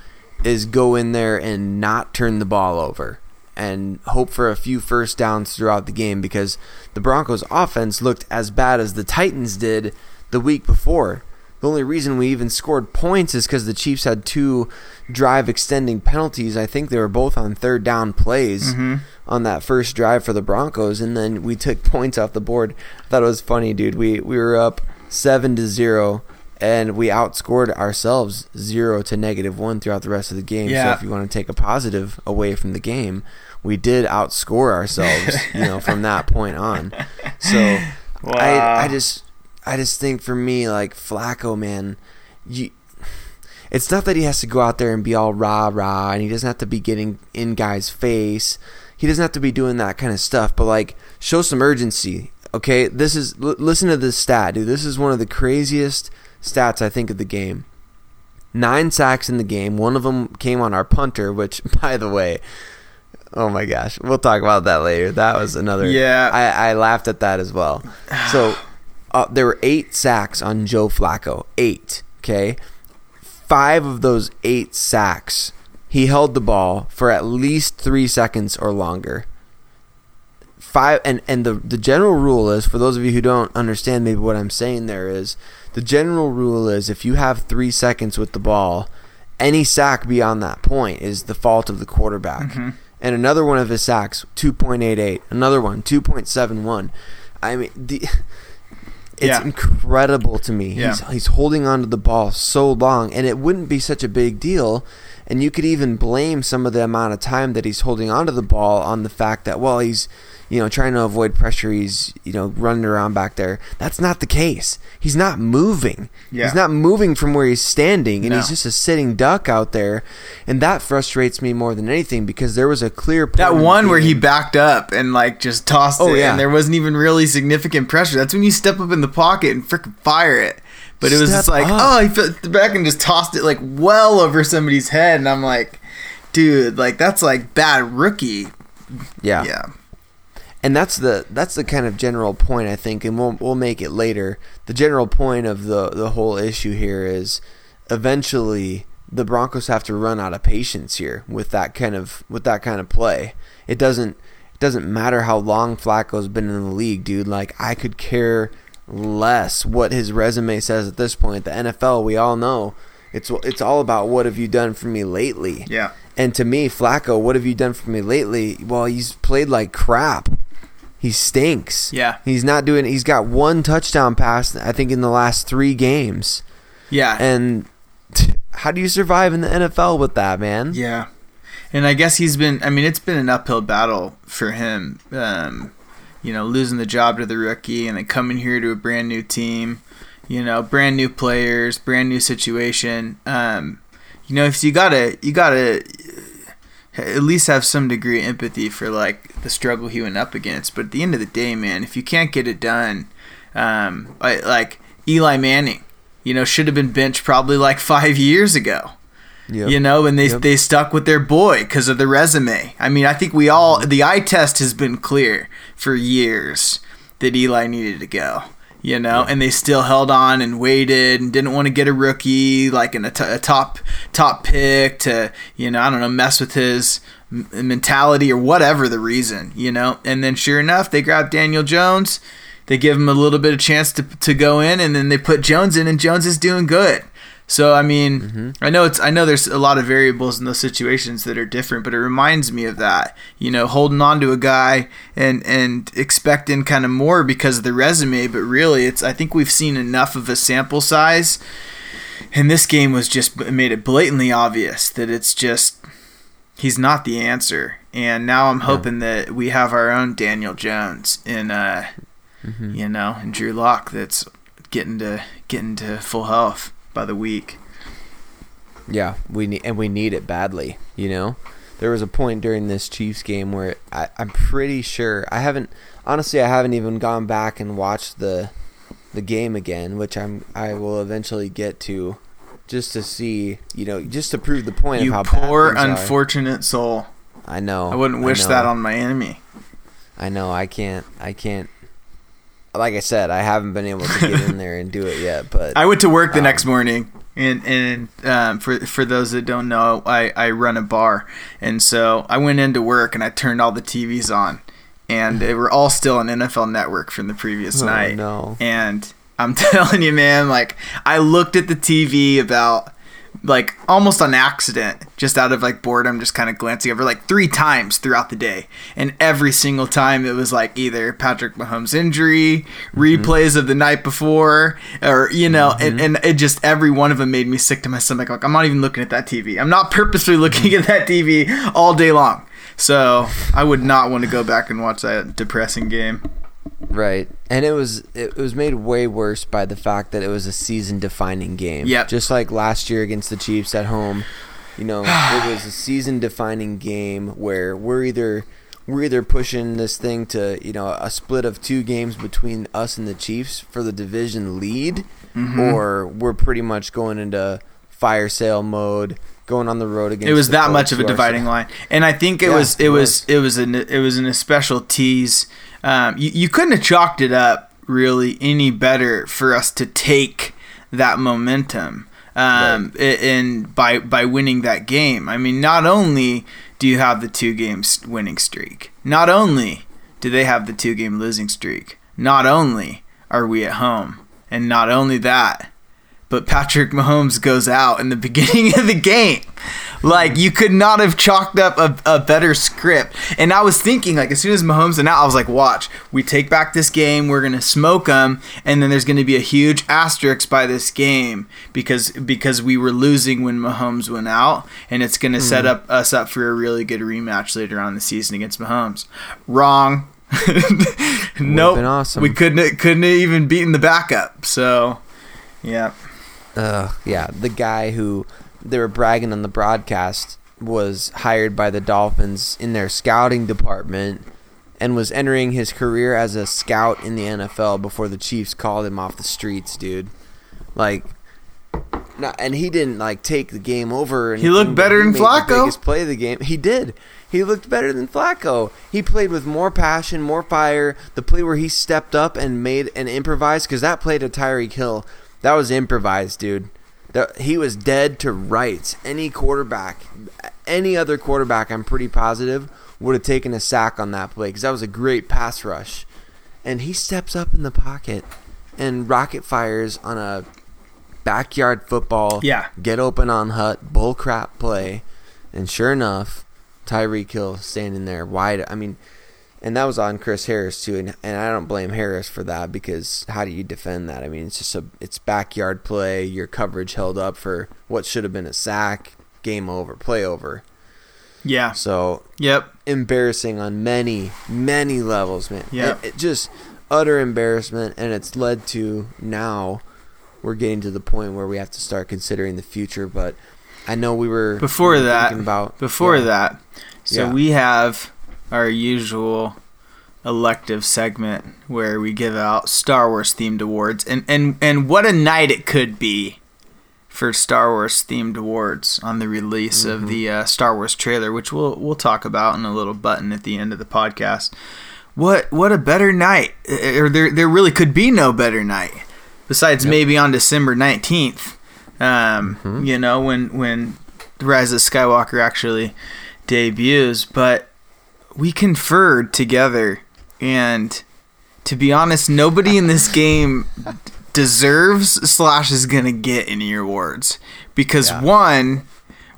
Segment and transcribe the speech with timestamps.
[0.42, 3.20] is go in there and not turn the ball over
[3.62, 6.58] and hope for a few first downs throughout the game because
[6.94, 9.94] the Broncos offense looked as bad as the Titans did
[10.32, 11.22] the week before.
[11.60, 14.68] The only reason we even scored points is because the Chiefs had two
[15.08, 16.56] drive extending penalties.
[16.56, 18.96] I think they were both on third down plays mm-hmm.
[19.28, 22.74] on that first drive for the Broncos, and then we took points off the board.
[23.04, 23.94] I thought it was funny, dude.
[23.94, 26.24] We we were up seven to zero
[26.62, 30.70] and we outscored ourselves zero to negative one throughout the rest of the game.
[30.70, 30.84] Yeah.
[30.84, 33.24] So if you want to take a positive away from the game,
[33.62, 36.92] we did outscore ourselves, you know, from that point on.
[37.38, 37.78] So
[38.22, 38.32] Wow.
[38.34, 39.24] I I just
[39.66, 41.96] I just think for me like Flacco, man,
[42.46, 42.70] you.
[43.70, 46.20] It's not that he has to go out there and be all rah rah, and
[46.22, 48.58] he doesn't have to be getting in guys' face.
[48.96, 50.54] He doesn't have to be doing that kind of stuff.
[50.54, 52.30] But like, show some urgency.
[52.54, 54.68] Okay, this is l- listen to this stat, dude.
[54.68, 56.10] This is one of the craziest
[56.42, 57.64] stats I think of the game.
[58.52, 59.78] Nine sacks in the game.
[59.78, 62.40] One of them came on our punter, which, by the way,
[63.34, 65.12] oh my gosh, we'll talk about that later.
[65.12, 65.90] That was another.
[65.90, 66.30] Yeah.
[66.32, 67.82] I, I laughed at that as well.
[68.30, 68.54] So
[69.12, 71.46] uh, there were eight sacks on Joe Flacco.
[71.58, 72.02] Eight.
[72.18, 72.56] Okay,
[73.20, 75.52] five of those eight sacks,
[75.88, 79.26] he held the ball for at least three seconds or longer.
[80.58, 84.04] Five and and the the general rule is for those of you who don't understand
[84.04, 85.36] maybe what I'm saying there is
[85.74, 88.88] the general rule is if you have three seconds with the ball,
[89.40, 92.56] any sack beyond that point is the fault of the quarterback.
[93.02, 95.22] And another one of his sacks, two point eight eight.
[95.28, 96.90] Another one, two point seven one.
[97.42, 98.02] I mean the.
[99.18, 99.42] It's Yeah.
[99.42, 100.68] incredible to me.
[100.72, 100.88] Yeah.
[100.96, 104.08] He's he's holding on to the ball so long, and it wouldn't be such a
[104.08, 104.84] big deal.
[105.26, 108.26] And you could even blame some of the amount of time that he's holding on
[108.26, 110.08] to the ball on the fact that well he's
[110.52, 111.72] you know trying to avoid pressure.
[111.72, 113.58] He's you know running around back there.
[113.78, 114.78] That's not the case.
[115.00, 116.10] He's not moving.
[116.30, 116.44] Yeah.
[116.44, 118.36] He's not moving from where he's standing, and No.
[118.36, 120.04] he's just a sitting duck out there.
[120.46, 123.88] And that frustrates me more than anything because there was a clear point That one
[123.88, 126.30] where he backed up and like just tossed Oh, it, yeah.
[126.32, 128.18] and there wasn't even really significant pressure.
[128.18, 130.60] That's when you step up in the pocket and freaking fire it.
[131.00, 131.80] But it was Step just like, up.
[131.82, 135.42] oh, he flipped back and just tossed it like well over somebody's head, and I'm
[135.42, 135.80] like,
[136.32, 138.46] dude, like that's like bad rookie.
[139.22, 139.42] yeah.
[139.44, 139.62] Yeah,
[140.62, 143.82] and that's the that's the kind of general point I think, and we'll we'll make
[143.82, 144.38] it later.
[144.66, 147.40] The general point of the the whole issue here is
[147.90, 152.44] eventually the Broncos have to run out of patience here with that kind of with
[152.44, 153.34] that kind of play.
[153.66, 154.16] It doesn't
[154.54, 157.28] it doesn't matter how long Flacco's been in the league, dude.
[157.28, 158.50] Like I could care
[158.86, 161.44] less what his resume says at this point.
[161.44, 162.74] The NFL, we all know,
[163.12, 165.66] it's it's all about what have you done for me lately.
[165.68, 168.56] yeah, And to me, Flacco, what have you done for me lately?
[168.64, 170.28] Well, he's played like crap.
[171.02, 171.92] He stinks.
[171.92, 172.18] Yeah.
[172.24, 176.44] He's not doing he's got one touchdown pass I think in the last 3 games.
[176.90, 177.66] yeah, And
[178.52, 180.72] how do you survive in the NFL with that, man?
[180.74, 181.06] yeah.
[181.74, 182.62] And I guess he's been.
[182.62, 185.00] I mean, it's been an uphill battle for him.
[185.10, 185.72] Um,
[186.22, 189.08] you know, losing the job to the rookie and then coming here to a brand
[189.08, 189.80] new team.
[190.28, 193.18] You know, brand new players, brand new situation.
[193.24, 193.80] Um,
[194.26, 195.82] you know, if you gotta, you gotta
[196.96, 200.74] at least have some degree of empathy for like the struggle he went up against.
[200.74, 203.08] But at the end of the day, man, if you can't get it done,
[203.54, 204.78] um, I, like
[205.08, 205.84] Eli Manning,
[206.22, 208.90] you know, should have been benched probably like five years ago.
[209.48, 209.70] Yep.
[209.70, 210.40] You know, and they Yep.
[210.42, 212.74] they stuck with their boy because of the resume.
[212.78, 216.78] I mean, I think we all the eye test has been clear for years
[217.18, 218.44] that Eli needed to go.
[218.82, 221.92] You know, and they still held on and waited and didn't want to get a
[221.92, 223.78] rookie like in a, t- a top
[224.12, 228.88] top pick to you know I don't know mess with his m- mentality or whatever
[228.88, 229.52] the reason.
[229.54, 232.18] You know, and then sure enough they grabbed Daniel Jones.
[232.66, 235.18] They give him a little bit of chance to to go in, and then they
[235.18, 237.04] put Jones in, and Jones is doing good.
[237.52, 240.58] So I mean, I know it's I know there's a lot of variables in those
[240.58, 243.14] situations that are different, but it reminds me of that.
[243.38, 247.64] You know, holding on to a guy and and expecting kind of more because of
[247.64, 251.38] the resume, but really it's I think we've seen enough of a sample size.
[252.34, 255.76] And this game was just made it blatantly obvious that it's just
[256.56, 257.76] he's not the answer.
[257.92, 261.88] And now I'm hoping that we have our own Daniel Jones in uh
[262.74, 264.24] you know, and Drew Lock that's
[264.70, 267.58] getting to getting to full health by the week.
[268.88, 270.76] Yeah, we need and we need it badly.
[270.96, 271.36] You know,
[271.78, 275.70] there was a point during this Chiefs game where I, I'm pretty sure I haven't
[276.06, 278.50] honestly I haven't even gone back and watched the
[279.14, 282.16] the game again, which I'm I will eventually get to,
[282.66, 285.78] just to see you know just to prove the point You of how poor, things
[285.84, 285.90] are.
[285.90, 287.06] unfortunate soul.
[287.46, 287.90] I know.
[287.90, 289.40] I wouldn't wish know, that on my enemy.
[290.18, 290.50] I know.
[290.50, 291.06] I can't.
[291.20, 291.68] I can't.
[292.74, 295.50] Like I said, I haven't been able to get in there and do it yet.
[295.50, 299.32] But I went to work the Um, next morning, and and um, for for those
[299.32, 301.26] that don't know, I I run a bar,
[301.60, 304.62] and so I went into work and I turned all the TVs on,
[305.08, 308.16] and they were all still on NFL Network from the previous Oh, night.
[308.16, 308.56] no.
[308.58, 312.94] And I'm telling you, man, like I looked at the TV about
[313.44, 317.26] like almost on accident, just out of like boredom, just kind of glancing over like
[317.26, 318.66] three times throughout the day.
[318.94, 324.04] And every single time it was like either Patrick Mahomes' injury, replays of the night
[324.04, 326.16] before, or you know, and, mm-hmm.
[326.16, 328.28] and it just every one of them made me sick to my stomach.
[328.28, 329.60] Like I'm not even looking at that TV.
[329.60, 332.46] I'm not purposely looking at that TV all day long.
[332.76, 336.22] So I would not want to go back and watch that depressing game.
[336.88, 340.46] Right, and it was it was made way worse by the fact that it was
[340.46, 341.86] a season-defining game.
[341.86, 342.08] Yep.
[342.08, 344.24] just like last year against the Chiefs at home.
[344.78, 348.44] You know, it was a season-defining game where we're either
[348.86, 352.98] we're either pushing this thing to you know a split of two games between us
[352.98, 355.60] and the Chiefs for the division lead, Mm-hmm.
[355.60, 360.28] or we're pretty much going into fire sale mode, going on the road against.
[360.28, 362.86] it was that much of a dividing line, and I think it Yeah, was it
[362.86, 365.46] it was it was an it was an especial tease.
[365.84, 370.54] Um, you, you couldn't have chalked it up really any better for us to take
[370.92, 372.08] that momentum.
[372.34, 376.46] Um, i- and by by winning that game, I mean not only
[376.78, 379.84] do you have the two games winning streak, not only
[380.20, 384.68] do they have the two game losing streak, not only are we at home, and
[384.68, 385.71] not only that,
[386.32, 389.42] but Patrick Mahomes goes out in the beginning of the game.
[390.02, 393.14] Like you could not have chalked up a, a better script.
[393.38, 395.90] And I was thinking, like as soon as Mahomes went out, I was like, "Watch,
[396.10, 397.28] we take back this game.
[397.28, 401.46] We're gonna smoke them, and then there's gonna be a huge asterisk by this game
[401.72, 405.46] because because we were losing when Mahomes went out, and it's gonna mm-hmm.
[405.46, 408.58] set up us up for a really good rematch later on in the season against
[408.58, 409.06] Mahomes."
[409.46, 410.08] Wrong.
[411.38, 411.78] nope.
[411.78, 412.22] awesome.
[412.22, 414.46] We couldn't couldn't have even beaten the backup.
[414.46, 414.98] So,
[415.62, 415.92] yeah.
[416.56, 418.26] Ugh, yeah, the guy who
[418.64, 424.22] they were bragging on the broadcast was hired by the Dolphins in their scouting department
[424.78, 428.84] and was entering his career as a scout in the NFL before the Chiefs called
[428.86, 430.08] him off the streets, dude.
[430.74, 431.04] Like,
[432.18, 434.34] no, and he didn't like take the game over.
[434.34, 435.62] And He looked better than made the Flacco.
[435.62, 436.40] biggest play of the game.
[436.40, 436.94] He did.
[437.30, 438.70] He looked better than Flacco.
[438.90, 440.96] He played with more passion, more fire.
[441.14, 444.74] The play where he stepped up and made an improvised because that play to Tyreek
[444.74, 445.06] Hill,
[445.42, 446.68] that was improvised, dude.
[447.12, 448.96] That- he was dead to rights.
[449.04, 450.00] Any quarterback,
[450.66, 454.62] any other quarterback, I'm pretty positive would have taken a sack on that play because
[454.62, 456.06] that was a great pass rush.
[456.64, 458.24] And he steps up in the pocket
[458.78, 460.44] and rocket fires on a
[461.24, 462.40] backyard football.
[462.42, 462.66] Yeah.
[462.80, 465.02] Get open on hut bull crap play,
[465.52, 466.44] and sure enough,
[466.86, 468.64] Tyreek Hill standing there wide.
[468.68, 468.96] I mean,
[469.62, 472.72] and that was on Chris Harris too, and, and I don't blame Harris for that
[472.72, 474.22] because how do you defend that?
[474.24, 476.24] I mean, it's just a it's backyard play.
[476.24, 479.12] Your coverage held up for what should have been a sack.
[479.42, 480.62] Game over, play over.
[481.44, 481.72] Yeah.
[481.72, 482.72] So Yep.
[482.86, 485.64] embarrassing on many, many levels, man.
[485.72, 485.98] Yeah.
[486.02, 486.48] It, it just
[486.90, 489.80] utter embarrassment, and it's led to now
[490.42, 493.06] we're getting to the point where we have to start considering the future.
[493.08, 493.34] But
[493.88, 496.24] I know we were Before we were that, about before yeah.
[496.24, 496.60] that,
[497.04, 497.32] so Yeah.
[497.32, 498.12] we have
[498.52, 499.56] our usual
[500.24, 505.12] elective segment where we give out Star Wars themed awards, and and and what a
[505.12, 506.38] night it could be
[507.08, 511.52] for Star Wars themed awards on the release of the uh, Star Wars trailer, which
[511.52, 514.52] we'll we'll talk about in a little button at the end of the podcast.
[515.14, 518.92] What what a better night, Uh, or there there really could be no better night
[519.48, 521.58] besides maybe on December nineteenth.
[522.00, 523.96] Um, You know when when
[524.40, 525.94] Rise of Skywalker actually
[526.46, 527.68] debuts, but
[528.36, 530.00] we conferred together,
[530.40, 531.02] and
[531.64, 533.66] to be honest, nobody in this game
[534.32, 537.38] deserves slash is gonna get any awards.
[537.74, 538.86] Because one,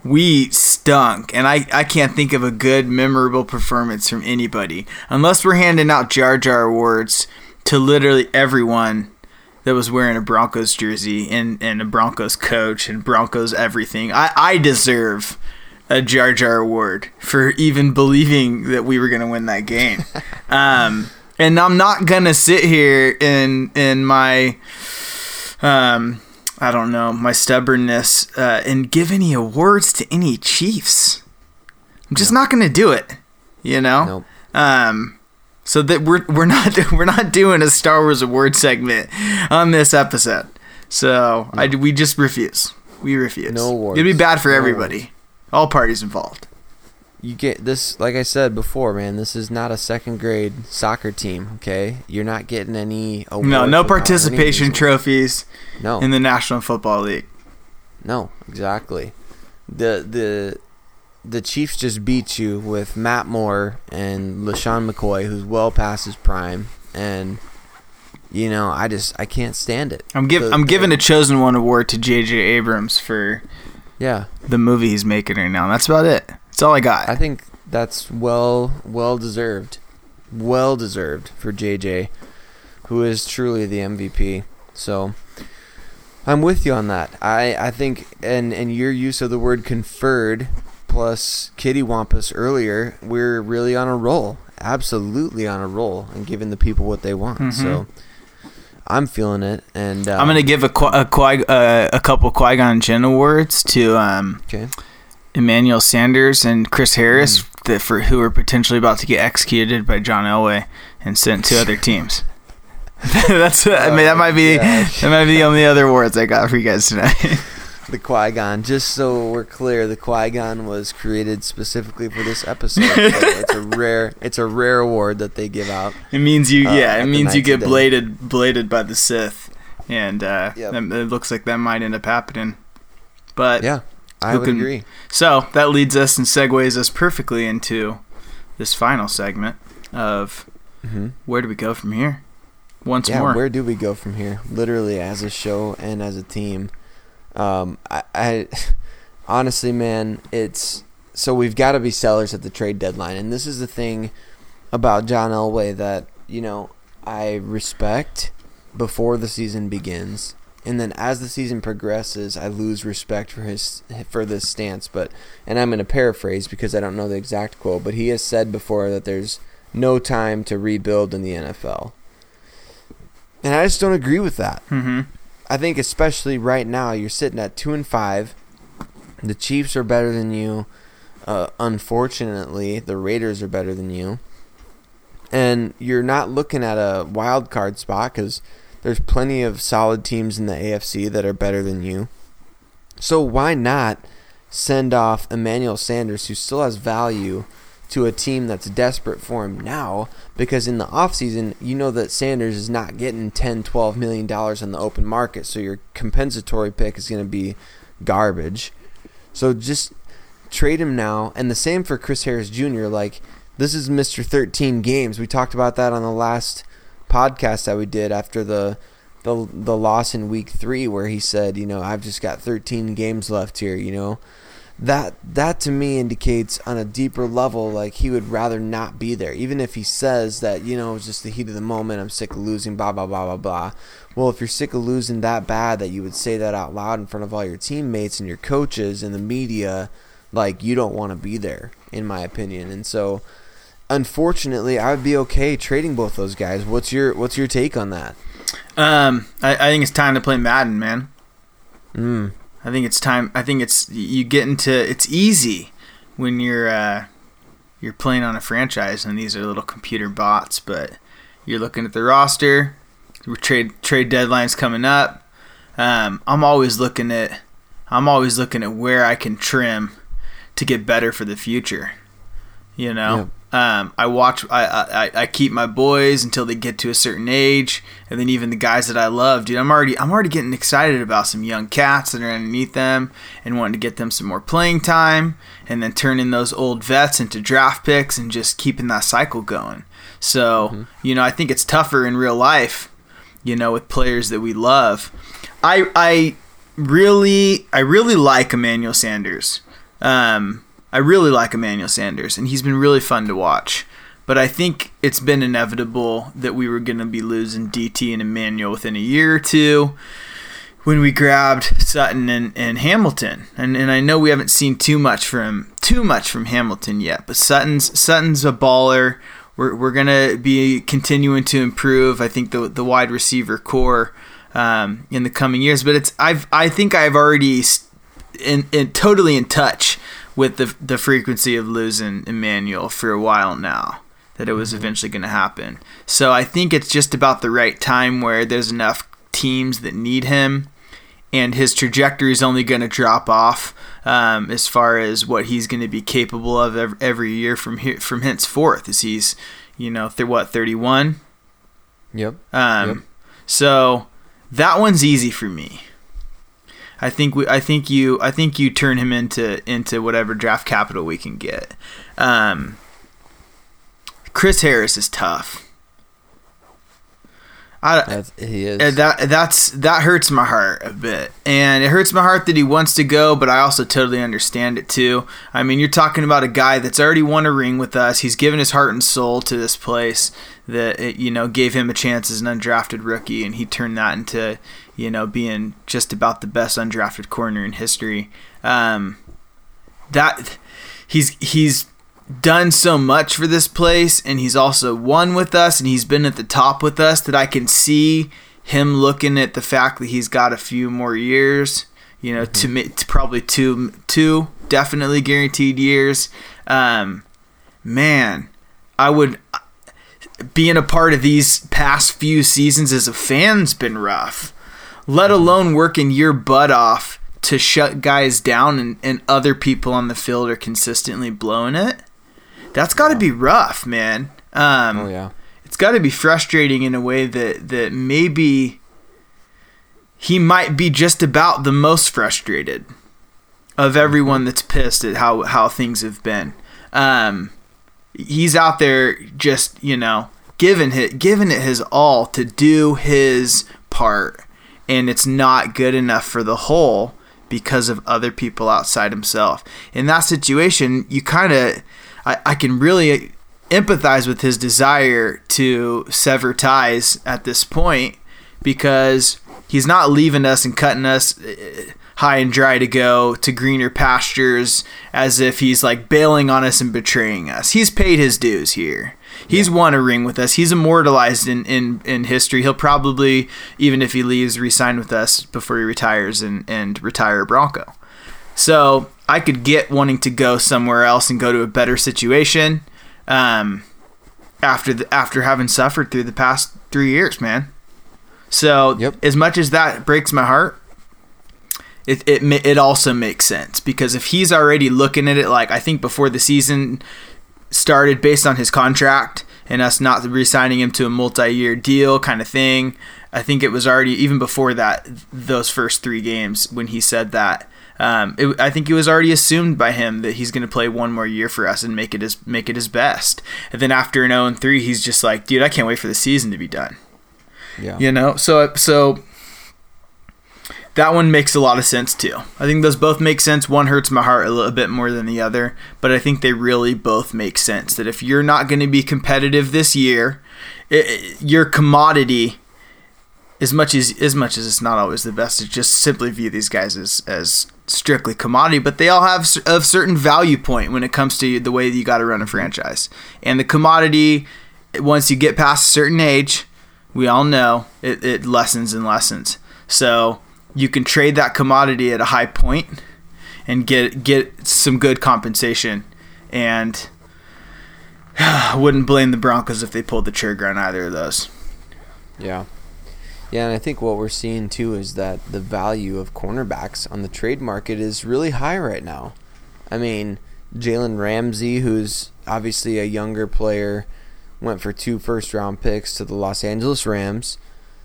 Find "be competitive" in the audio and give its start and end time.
528.87-529.73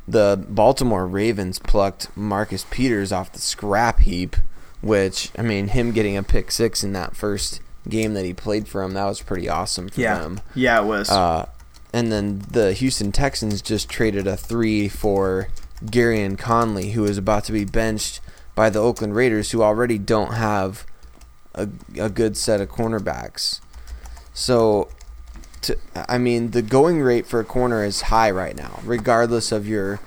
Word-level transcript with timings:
The 0.10 0.44
Baltimore 0.50 1.06
Ravens 1.06 1.60
plucked 1.60 2.16
Marcus 2.18 2.66
Peters 2.72 3.12
off 3.12 3.32
the 3.32 3.40
scrap 3.40 4.00
heap, 4.00 4.36
which, 4.82 5.32
I 5.38 5.44
mean, 5.44 5.68
him 5.68 5.92
getting 5.92 6.18
a 6.18 6.24
pick 6.24 6.52
six 6.52 6.84
in 6.84 6.94
that 6.94 7.16
first 7.16 7.62
game 7.88 8.14
that 8.16 8.26
he 8.26 8.34
played 8.34 8.68
for 8.68 8.82
him, 8.82 8.94
that 8.94 9.06
was 9.06 9.22
pretty 9.22 9.48
awesome 9.48 9.88
for 9.90 10.02
them. 10.20 10.42
yeah, 10.56 10.82
it 10.82 10.86
was. 10.86 11.10
Uh, 11.10 11.48
and 11.94 12.12
then 12.12 12.40
the 12.50 12.74
Houston 12.74 13.12
Texans 13.12 13.62
just 13.62 13.90
traded 13.90 14.26
a 14.26 14.36
three 14.38 14.88
for 14.88 15.50
Gareon 15.86 16.38
Conley, 16.38 16.92
who 16.92 17.06
is 17.06 17.18
about 17.18 17.44
to 17.46 17.52
be 17.52 17.66
benched 17.66 18.20
by 18.56 18.70
the 18.70 18.80
Oakland 18.80 19.16
Raiders, 19.16 19.52
who 19.52 19.62
already 19.62 19.98
don't 19.98 20.34
have 20.34 20.86
a, 21.54 21.70
a 22.00 22.10
good 22.10 22.36
set 22.36 22.62
of 22.62 22.70
cornerbacks. 22.70 23.60
So, 24.34 24.90
to, 25.62 25.78
I 25.96 26.18
mean, 26.18 26.52
the 26.52 26.62
going 26.62 27.02
rate 27.02 27.28
for 27.28 27.40
a 27.40 27.46
corner 27.46 27.84
is 27.84 28.04
high 28.04 28.32
right 28.32 28.56
now, 28.56 28.80
regardless 28.84 29.52
of 29.52 29.68
your 29.68 30.00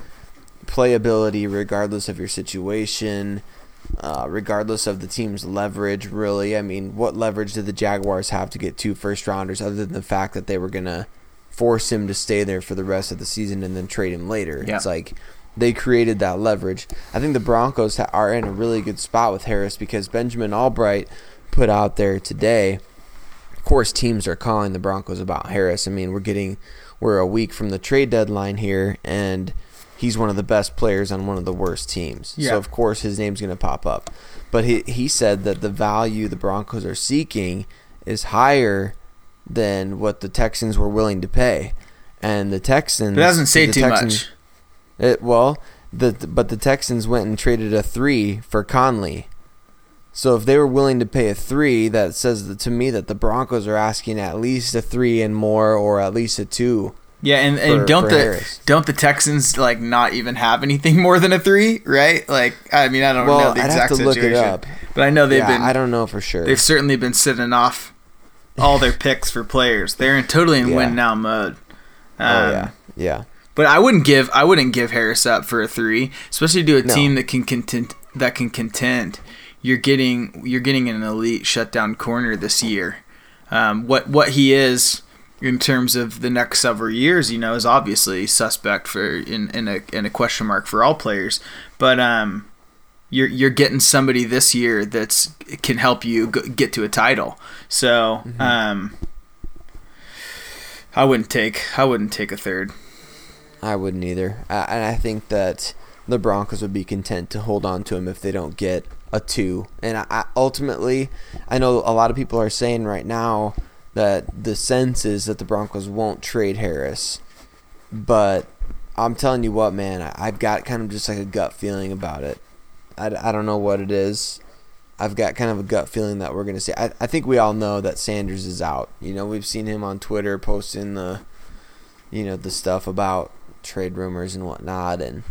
playability, 0.67 1.51
regardless 1.53 2.09
of 2.09 2.19
your 2.19 2.29
situation, 2.29 3.43
uh, 3.99 4.27
regardless 4.29 4.87
of 4.87 5.01
the 5.01 5.07
team's 5.07 5.45
leverage, 5.45 6.07
really. 6.07 6.57
I 6.57 6.63
mean, 6.63 6.97
what 6.97 7.17
leverage 7.17 7.53
did 7.53 7.67
the 7.67 7.73
Jaguars 7.73 8.31
have 8.31 8.51
to 8.51 8.59
get 8.59 8.79
two 8.79 8.95
first 8.95 9.27
rounders 9.27 9.61
other 9.61 9.75
than 9.75 9.93
the 9.93 10.03
fact 10.03 10.35
that 10.35 10.47
they 10.47 10.59
were 10.59 10.71
going 10.71 10.87
to 10.87 11.07
force 11.51 11.93
him 11.93 12.07
to 12.07 12.15
stay 12.15 12.45
there 12.45 12.63
for 12.63 12.75
the 12.75 12.85
rest 12.85 13.13
of 13.13 13.19
the 13.19 13.27
season 13.27 13.63
and 13.63 13.77
then 13.77 13.87
trade 13.87 14.13
him 14.13 14.29
later? 14.29 14.65
Yeah. 14.67 14.77
It's 14.77 14.87
like 14.87 15.15
they 15.57 15.73
created 15.73 16.19
that 16.21 16.39
leverage. 16.39 16.87
I 17.13 17.21
think 17.21 17.35
the 17.35 17.41
Broncos 17.41 17.99
ha- 17.99 18.09
are 18.13 18.33
in 18.33 18.45
a 18.45 18.53
really 18.53 18.81
good 18.81 18.99
spot 18.99 19.33
with 19.33 19.45
Harris 19.45 19.77
because 19.77 20.09
Benjamin 20.09 20.55
Albright 20.55 21.09
put 21.51 21.69
out 21.69 21.97
there 21.97 22.19
today. 22.19 22.79
Of 23.63 23.67
course, 23.67 23.93
teams 23.93 24.27
are 24.27 24.35
calling 24.35 24.73
the 24.73 24.81
Broncos 24.81 25.21
about 25.21 25.51
Harris. 25.51 25.87
I 25.87 25.93
mean, 25.93 26.11
we're 26.11 26.19
getting 26.19 26.57
we're 26.99 27.19
a 27.19 27.27
week 27.27 27.53
from 27.53 27.71
the 27.71 27.79
trade 27.79 28.11
deadline 28.11 28.57
here, 28.57 28.99
and 29.05 29.55
he's 29.97 30.19
one 30.19 30.29
of 30.29 30.35
the 30.35 30.43
best 30.43 30.77
players 30.77 31.13
on 31.13 31.29
one 31.29 31.39
of 31.39 31.45
the 31.45 31.53
worst 31.53 31.89
teams. 31.89 32.35
Yeah. 32.37 32.51
So 32.51 32.59
of 32.59 32.73
course 32.73 33.03
his 33.03 33.21
name's 33.21 33.41
going 33.41 33.51
to 33.51 33.57
pop 33.57 33.87
up. 33.87 34.11
But 34.51 34.65
he 34.65 34.83
he 34.87 35.07
said 35.07 35.45
that 35.45 35.61
the 35.61 35.69
value 35.69 36.27
the 36.27 36.35
Broncos 36.35 36.85
are 36.85 36.97
seeking 36.97 37.65
is 38.05 38.25
higher 38.25 38.95
than 39.49 40.01
what 40.01 40.23
the 40.23 40.29
Texans 40.29 40.77
were 40.77 40.89
willing 40.89 41.21
to 41.21 41.29
pay, 41.29 41.73
and 42.21 42.53
the 42.53 42.59
Texans. 42.59 43.17
It 43.17 43.21
doesn't 43.21 43.47
say 43.47 43.67
too 43.69 43.81
Texans- 43.81 44.29
much. 44.99 45.09
It, 45.09 45.23
well, 45.23 45.63
the 45.93 46.13
but 46.29 46.49
the 46.49 46.57
Texans 46.57 47.07
went 47.07 47.29
and 47.29 47.39
traded 47.39 47.73
a 47.73 47.83
three 47.83 48.41
for 48.41 48.65
Conley. 48.65 49.29
So 50.13 50.37
if 50.37 50.45
they 50.45 50.59
were 50.59 50.67
willing 50.67 50.99
to 51.01 51.07
pay 51.07 51.31
a 51.31 51.35
three, 51.35 51.89
that 51.89 52.15
says 52.15 52.47
that, 52.49 52.59
to 52.61 52.71
me 52.71 52.91
that 52.91 53.07
the 53.07 53.15
Broncos 53.15 53.67
are 53.67 53.77
asking 53.77 54.21
at 54.21 54.39
least 54.39 54.75
a 54.75 54.83
three 54.83 55.23
and 55.23 55.35
more, 55.35 55.73
or 55.75 56.01
at 56.01 56.13
least 56.13 56.39
a 56.39 56.45
two. 56.45 56.95
Yeah, 57.23 57.37
and, 57.39 57.59
and 57.59 57.81
for- 57.83 57.87
don't 57.87 58.03
for 58.05 58.09
the 58.11 58.19
Harris. 58.19 58.61
don't 58.67 58.85
the 58.85 58.93
Texans 58.93 59.57
like 59.57 59.79
not 59.81 60.13
even 60.13 60.35
have 60.35 60.63
anything 60.63 61.01
more 61.03 61.19
than 61.21 61.33
a 61.33 61.39
three, 61.39 61.81
right? 61.87 62.29
Like, 62.29 62.55
I 62.73 62.89
mean, 62.89 63.05
I 63.05 63.13
don't 63.13 63.27
Well, 63.27 63.39
know 63.41 63.55
the 63.55 63.61
I'd 63.63 63.67
exact 63.67 63.91
have 63.91 63.99
to 63.99 64.05
look 64.05 64.17
it 64.17 64.23
situation, 64.23 64.45
up. 64.45 64.67
but 64.95 65.03
I 65.05 65.11
know 65.11 65.27
they've 65.27 65.39
yeah, 65.39 65.47
been 65.47 65.63
I 65.63 65.73
don't 65.73 65.91
know 65.91 66.07
for 66.07 66.21
sure. 66.21 66.45
they've 66.45 66.61
certainly 66.61 66.97
been 66.97 67.15
sitting 67.15 67.53
off 67.53 67.95
all 68.59 68.79
their 68.79 68.93
picks 68.93 69.31
for 69.31 69.45
players. 69.45 69.95
They're 69.95 70.19
in 70.19 70.27
totally 70.27 70.59
in 70.59 70.69
Yeah. 70.69 70.77
win 70.77 70.95
now 70.95 71.15
mode. 71.15 71.57
oh 72.21 72.25
Um, 72.47 72.51
yeah, 72.53 72.71
yeah, 72.97 73.23
But 73.55 73.67
I 73.67 73.79
wouldn't 73.79 74.05
give 74.05 74.29
I 74.35 74.45
wouldn't 74.45 74.73
give 74.75 74.91
Harris 74.91 75.25
up 75.25 75.45
for 75.47 75.63
a 75.63 75.69
three, 75.69 76.11
especially 76.29 76.65
to 76.65 76.77
a 76.79 76.83
No. 76.83 76.93
team 76.95 77.15
that 77.15 77.29
can 77.29 77.45
contend 77.45 77.95
that 78.17 78.35
can 78.35 78.51
contend. 78.51 79.21
You're 79.63 79.79
getting 79.79 80.43
you're 80.45 80.61
getting 80.61 80.89
an 80.89 81.03
elite 81.03 81.47
shutdown 81.47 81.95
corner 81.95 82.37
this 82.37 82.63
year. 82.63 82.99
um, 83.53 83.87
what 83.87 84.09
what 84.09 84.31
he 84.31 84.53
is 84.53 85.03
in 85.41 85.59
terms 85.59 85.95
of 85.95 86.21
the 86.21 86.31
next 86.31 86.61
several 86.61 86.91
years, 86.91 87.31
you 87.31 87.39
know, 87.39 87.55
is 87.55 87.67
obviously 87.67 88.27
suspect 88.27 88.89
for 88.89 89.17
in, 89.17 89.51
in 89.51 89.69
a 89.69 89.81
in 89.93 90.07
a 90.07 90.11
question 90.11 90.47
mark 90.47 90.67
for 90.67 90.83
all 90.83 90.95
players. 90.95 91.39
But 91.79 92.01
um, 92.01 92.49
you're 93.11 93.29
you're 93.29 93.51
getting 93.51 93.79
somebody 93.79 94.25
this 94.25 94.55
year 94.55 94.87
that's 94.87 95.35
can 95.61 95.79
help 95.79 96.05
you 96.05 96.29
get 96.29 96.73
to 96.73 96.83
a 96.83 96.89
title. 96.89 97.39
So 97.69 98.23
um, 98.39 98.97
I 100.97 101.05
wouldn't 101.05 101.31
take 101.31 101.79
I 101.79 101.85
wouldn't 101.85 102.13
take 102.13 102.33
a 102.33 102.37
third. 102.39 102.73
I 103.63 103.77
wouldn't 103.77 104.03
either. 104.03 104.45
Uh, 104.49 104.67
and 104.69 104.83
I 104.83 104.95
think 104.95 105.29
that 105.29 105.75
the 106.09 106.19
Broncos 106.19 106.63
would 106.63 106.73
be 106.73 106.85
content 106.85 107.31
to 107.31 107.41
hold 107.41 107.67
on 107.67 107.85
to 107.85 107.97
him 107.97 108.09
if 108.09 108.21
they 108.21 108.33
don't 108.33 108.57
get 108.57 108.87
a 109.13 109.21
two. 109.21 109.67
And 109.83 109.99
I, 109.99 110.07
I, 110.11 110.25
ultimately, 110.37 111.11
I 111.49 111.59
know 111.59 111.83
a 111.85 111.93
lot 111.93 112.11
of 112.11 112.17
people 112.17 112.41
are 112.41 112.51
saying 112.51 112.85
right 112.85 113.07
now 113.07 113.55
that 113.95 114.45
the 114.45 114.57
sense 114.57 115.05
is 115.05 115.27
that 115.27 115.39
the 115.39 115.45
Broncos 115.45 115.89
won't 115.89 116.23
trade 116.23 116.57
Harris. 116.57 117.21
But 117.93 118.47
I'm 118.97 119.15
telling 119.15 119.45
you 119.45 119.53
what, 119.53 119.75
man, 119.75 120.03
I, 120.03 120.15
I've 120.17 120.39
got 120.39 120.65
kind 120.65 120.83
of 120.83 120.89
just 120.89 121.09
like 121.09 121.19
a 121.19 121.25
gut 121.25 121.53
feeling 121.53 121.93
about 121.93 122.25
it. 122.25 122.39
I, 122.97 123.07
I 123.07 123.33
don't 123.33 123.47
know 123.47 123.59
what 123.59 123.81
it 123.81 123.91
is. 123.91 124.41
I've 124.99 125.17
got 125.17 125.35
kind 125.35 125.51
of 125.51 125.59
a 125.59 125.65
gut 125.65 125.89
feeling 125.89 126.19
that 126.21 126.35
we're 126.35 126.45
going 126.45 126.55
to 126.55 126.61
see. 126.61 126.73
I, 126.77 126.93
I 127.01 127.07
think 127.07 127.27
we 127.27 127.39
all 127.39 127.55
know 127.55 127.81
that 127.81 127.99
Sanders 127.99 128.47
is 128.47 128.63
out. 128.63 128.89
You 129.01 129.13
know, 129.13 129.27
we've 129.27 129.47
seen 129.47 129.67
him 129.67 129.83
on 129.83 129.99
Twitter 129.99 130.39
posting 130.39 130.95
the, 130.95 131.21
you 132.11 132.25
know, 132.25 132.37
the 132.37 132.51
stuff 132.51 132.87
about 132.87 133.33
trade 133.63 133.97
rumors 133.97 134.35
and 134.35 134.47
whatnot. 134.47 135.03
And 135.03 135.25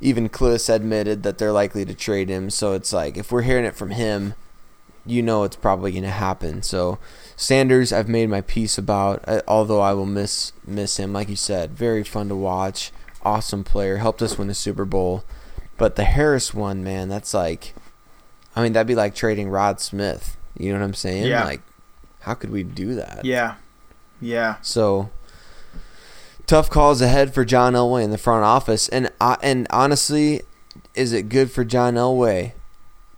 even 0.00 0.28
Klis 0.28 0.72
admitted 0.72 1.22
that 1.22 1.38
they're 1.38 1.52
likely 1.52 1.84
to 1.84 1.94
trade 1.94 2.28
him. 2.28 2.50
So 2.50 2.72
it's 2.72 2.92
like, 2.92 3.16
if 3.16 3.30
we're 3.30 3.42
hearing 3.42 3.64
it 3.64 3.76
from 3.76 3.90
him, 3.90 4.34
you 5.06 5.22
know 5.22 5.44
it's 5.44 5.56
probably 5.56 5.92
going 5.92 6.04
to 6.04 6.10
happen. 6.10 6.62
So 6.62 6.98
Sanders, 7.36 7.92
I've 7.92 8.08
made 8.08 8.28
my 8.28 8.40
peace 8.42 8.76
about. 8.78 9.24
uh, 9.26 9.42
Although 9.48 9.80
I 9.80 9.92
will 9.92 10.06
miss 10.06 10.52
miss 10.66 10.98
him, 10.98 11.12
like 11.12 11.28
you 11.28 11.36
said, 11.36 11.72
very 11.72 12.04
fun 12.04 12.28
to 12.28 12.36
watch, 12.36 12.92
awesome 13.22 13.64
player, 13.64 13.96
helped 13.96 14.22
us 14.22 14.36
win 14.38 14.48
the 14.48 14.54
Super 14.54 14.84
Bowl. 14.84 15.24
But 15.78 15.96
the 15.96 16.04
Harris 16.04 16.52
one, 16.52 16.84
man, 16.84 17.08
that's 17.08 17.32
like, 17.32 17.74
I 18.54 18.62
mean, 18.62 18.74
that'd 18.74 18.86
be 18.86 18.94
like 18.94 19.14
trading 19.14 19.48
Rod 19.48 19.80
Smith. 19.80 20.36
You 20.58 20.72
know 20.72 20.80
what 20.80 20.84
I'm 20.84 20.94
saying? 20.94 21.26
Yeah. 21.26 21.44
Like, 21.44 21.62
how 22.20 22.34
could 22.34 22.50
we 22.50 22.62
do 22.62 22.94
that? 22.96 23.24
Yeah, 23.24 23.54
yeah. 24.20 24.56
So 24.60 25.08
tough 26.50 26.68
calls 26.68 27.00
ahead 27.00 27.32
for 27.32 27.44
John 27.44 27.74
Elway 27.74 28.02
in 28.02 28.10
the 28.10 28.18
front 28.18 28.42
office, 28.42 28.88
and 28.88 29.12
uh, 29.20 29.36
and 29.40 29.68
honestly, 29.70 30.42
is 30.96 31.12
it 31.12 31.28
good 31.28 31.52
for 31.52 31.62
John 31.62 31.94
Elway 31.94 32.54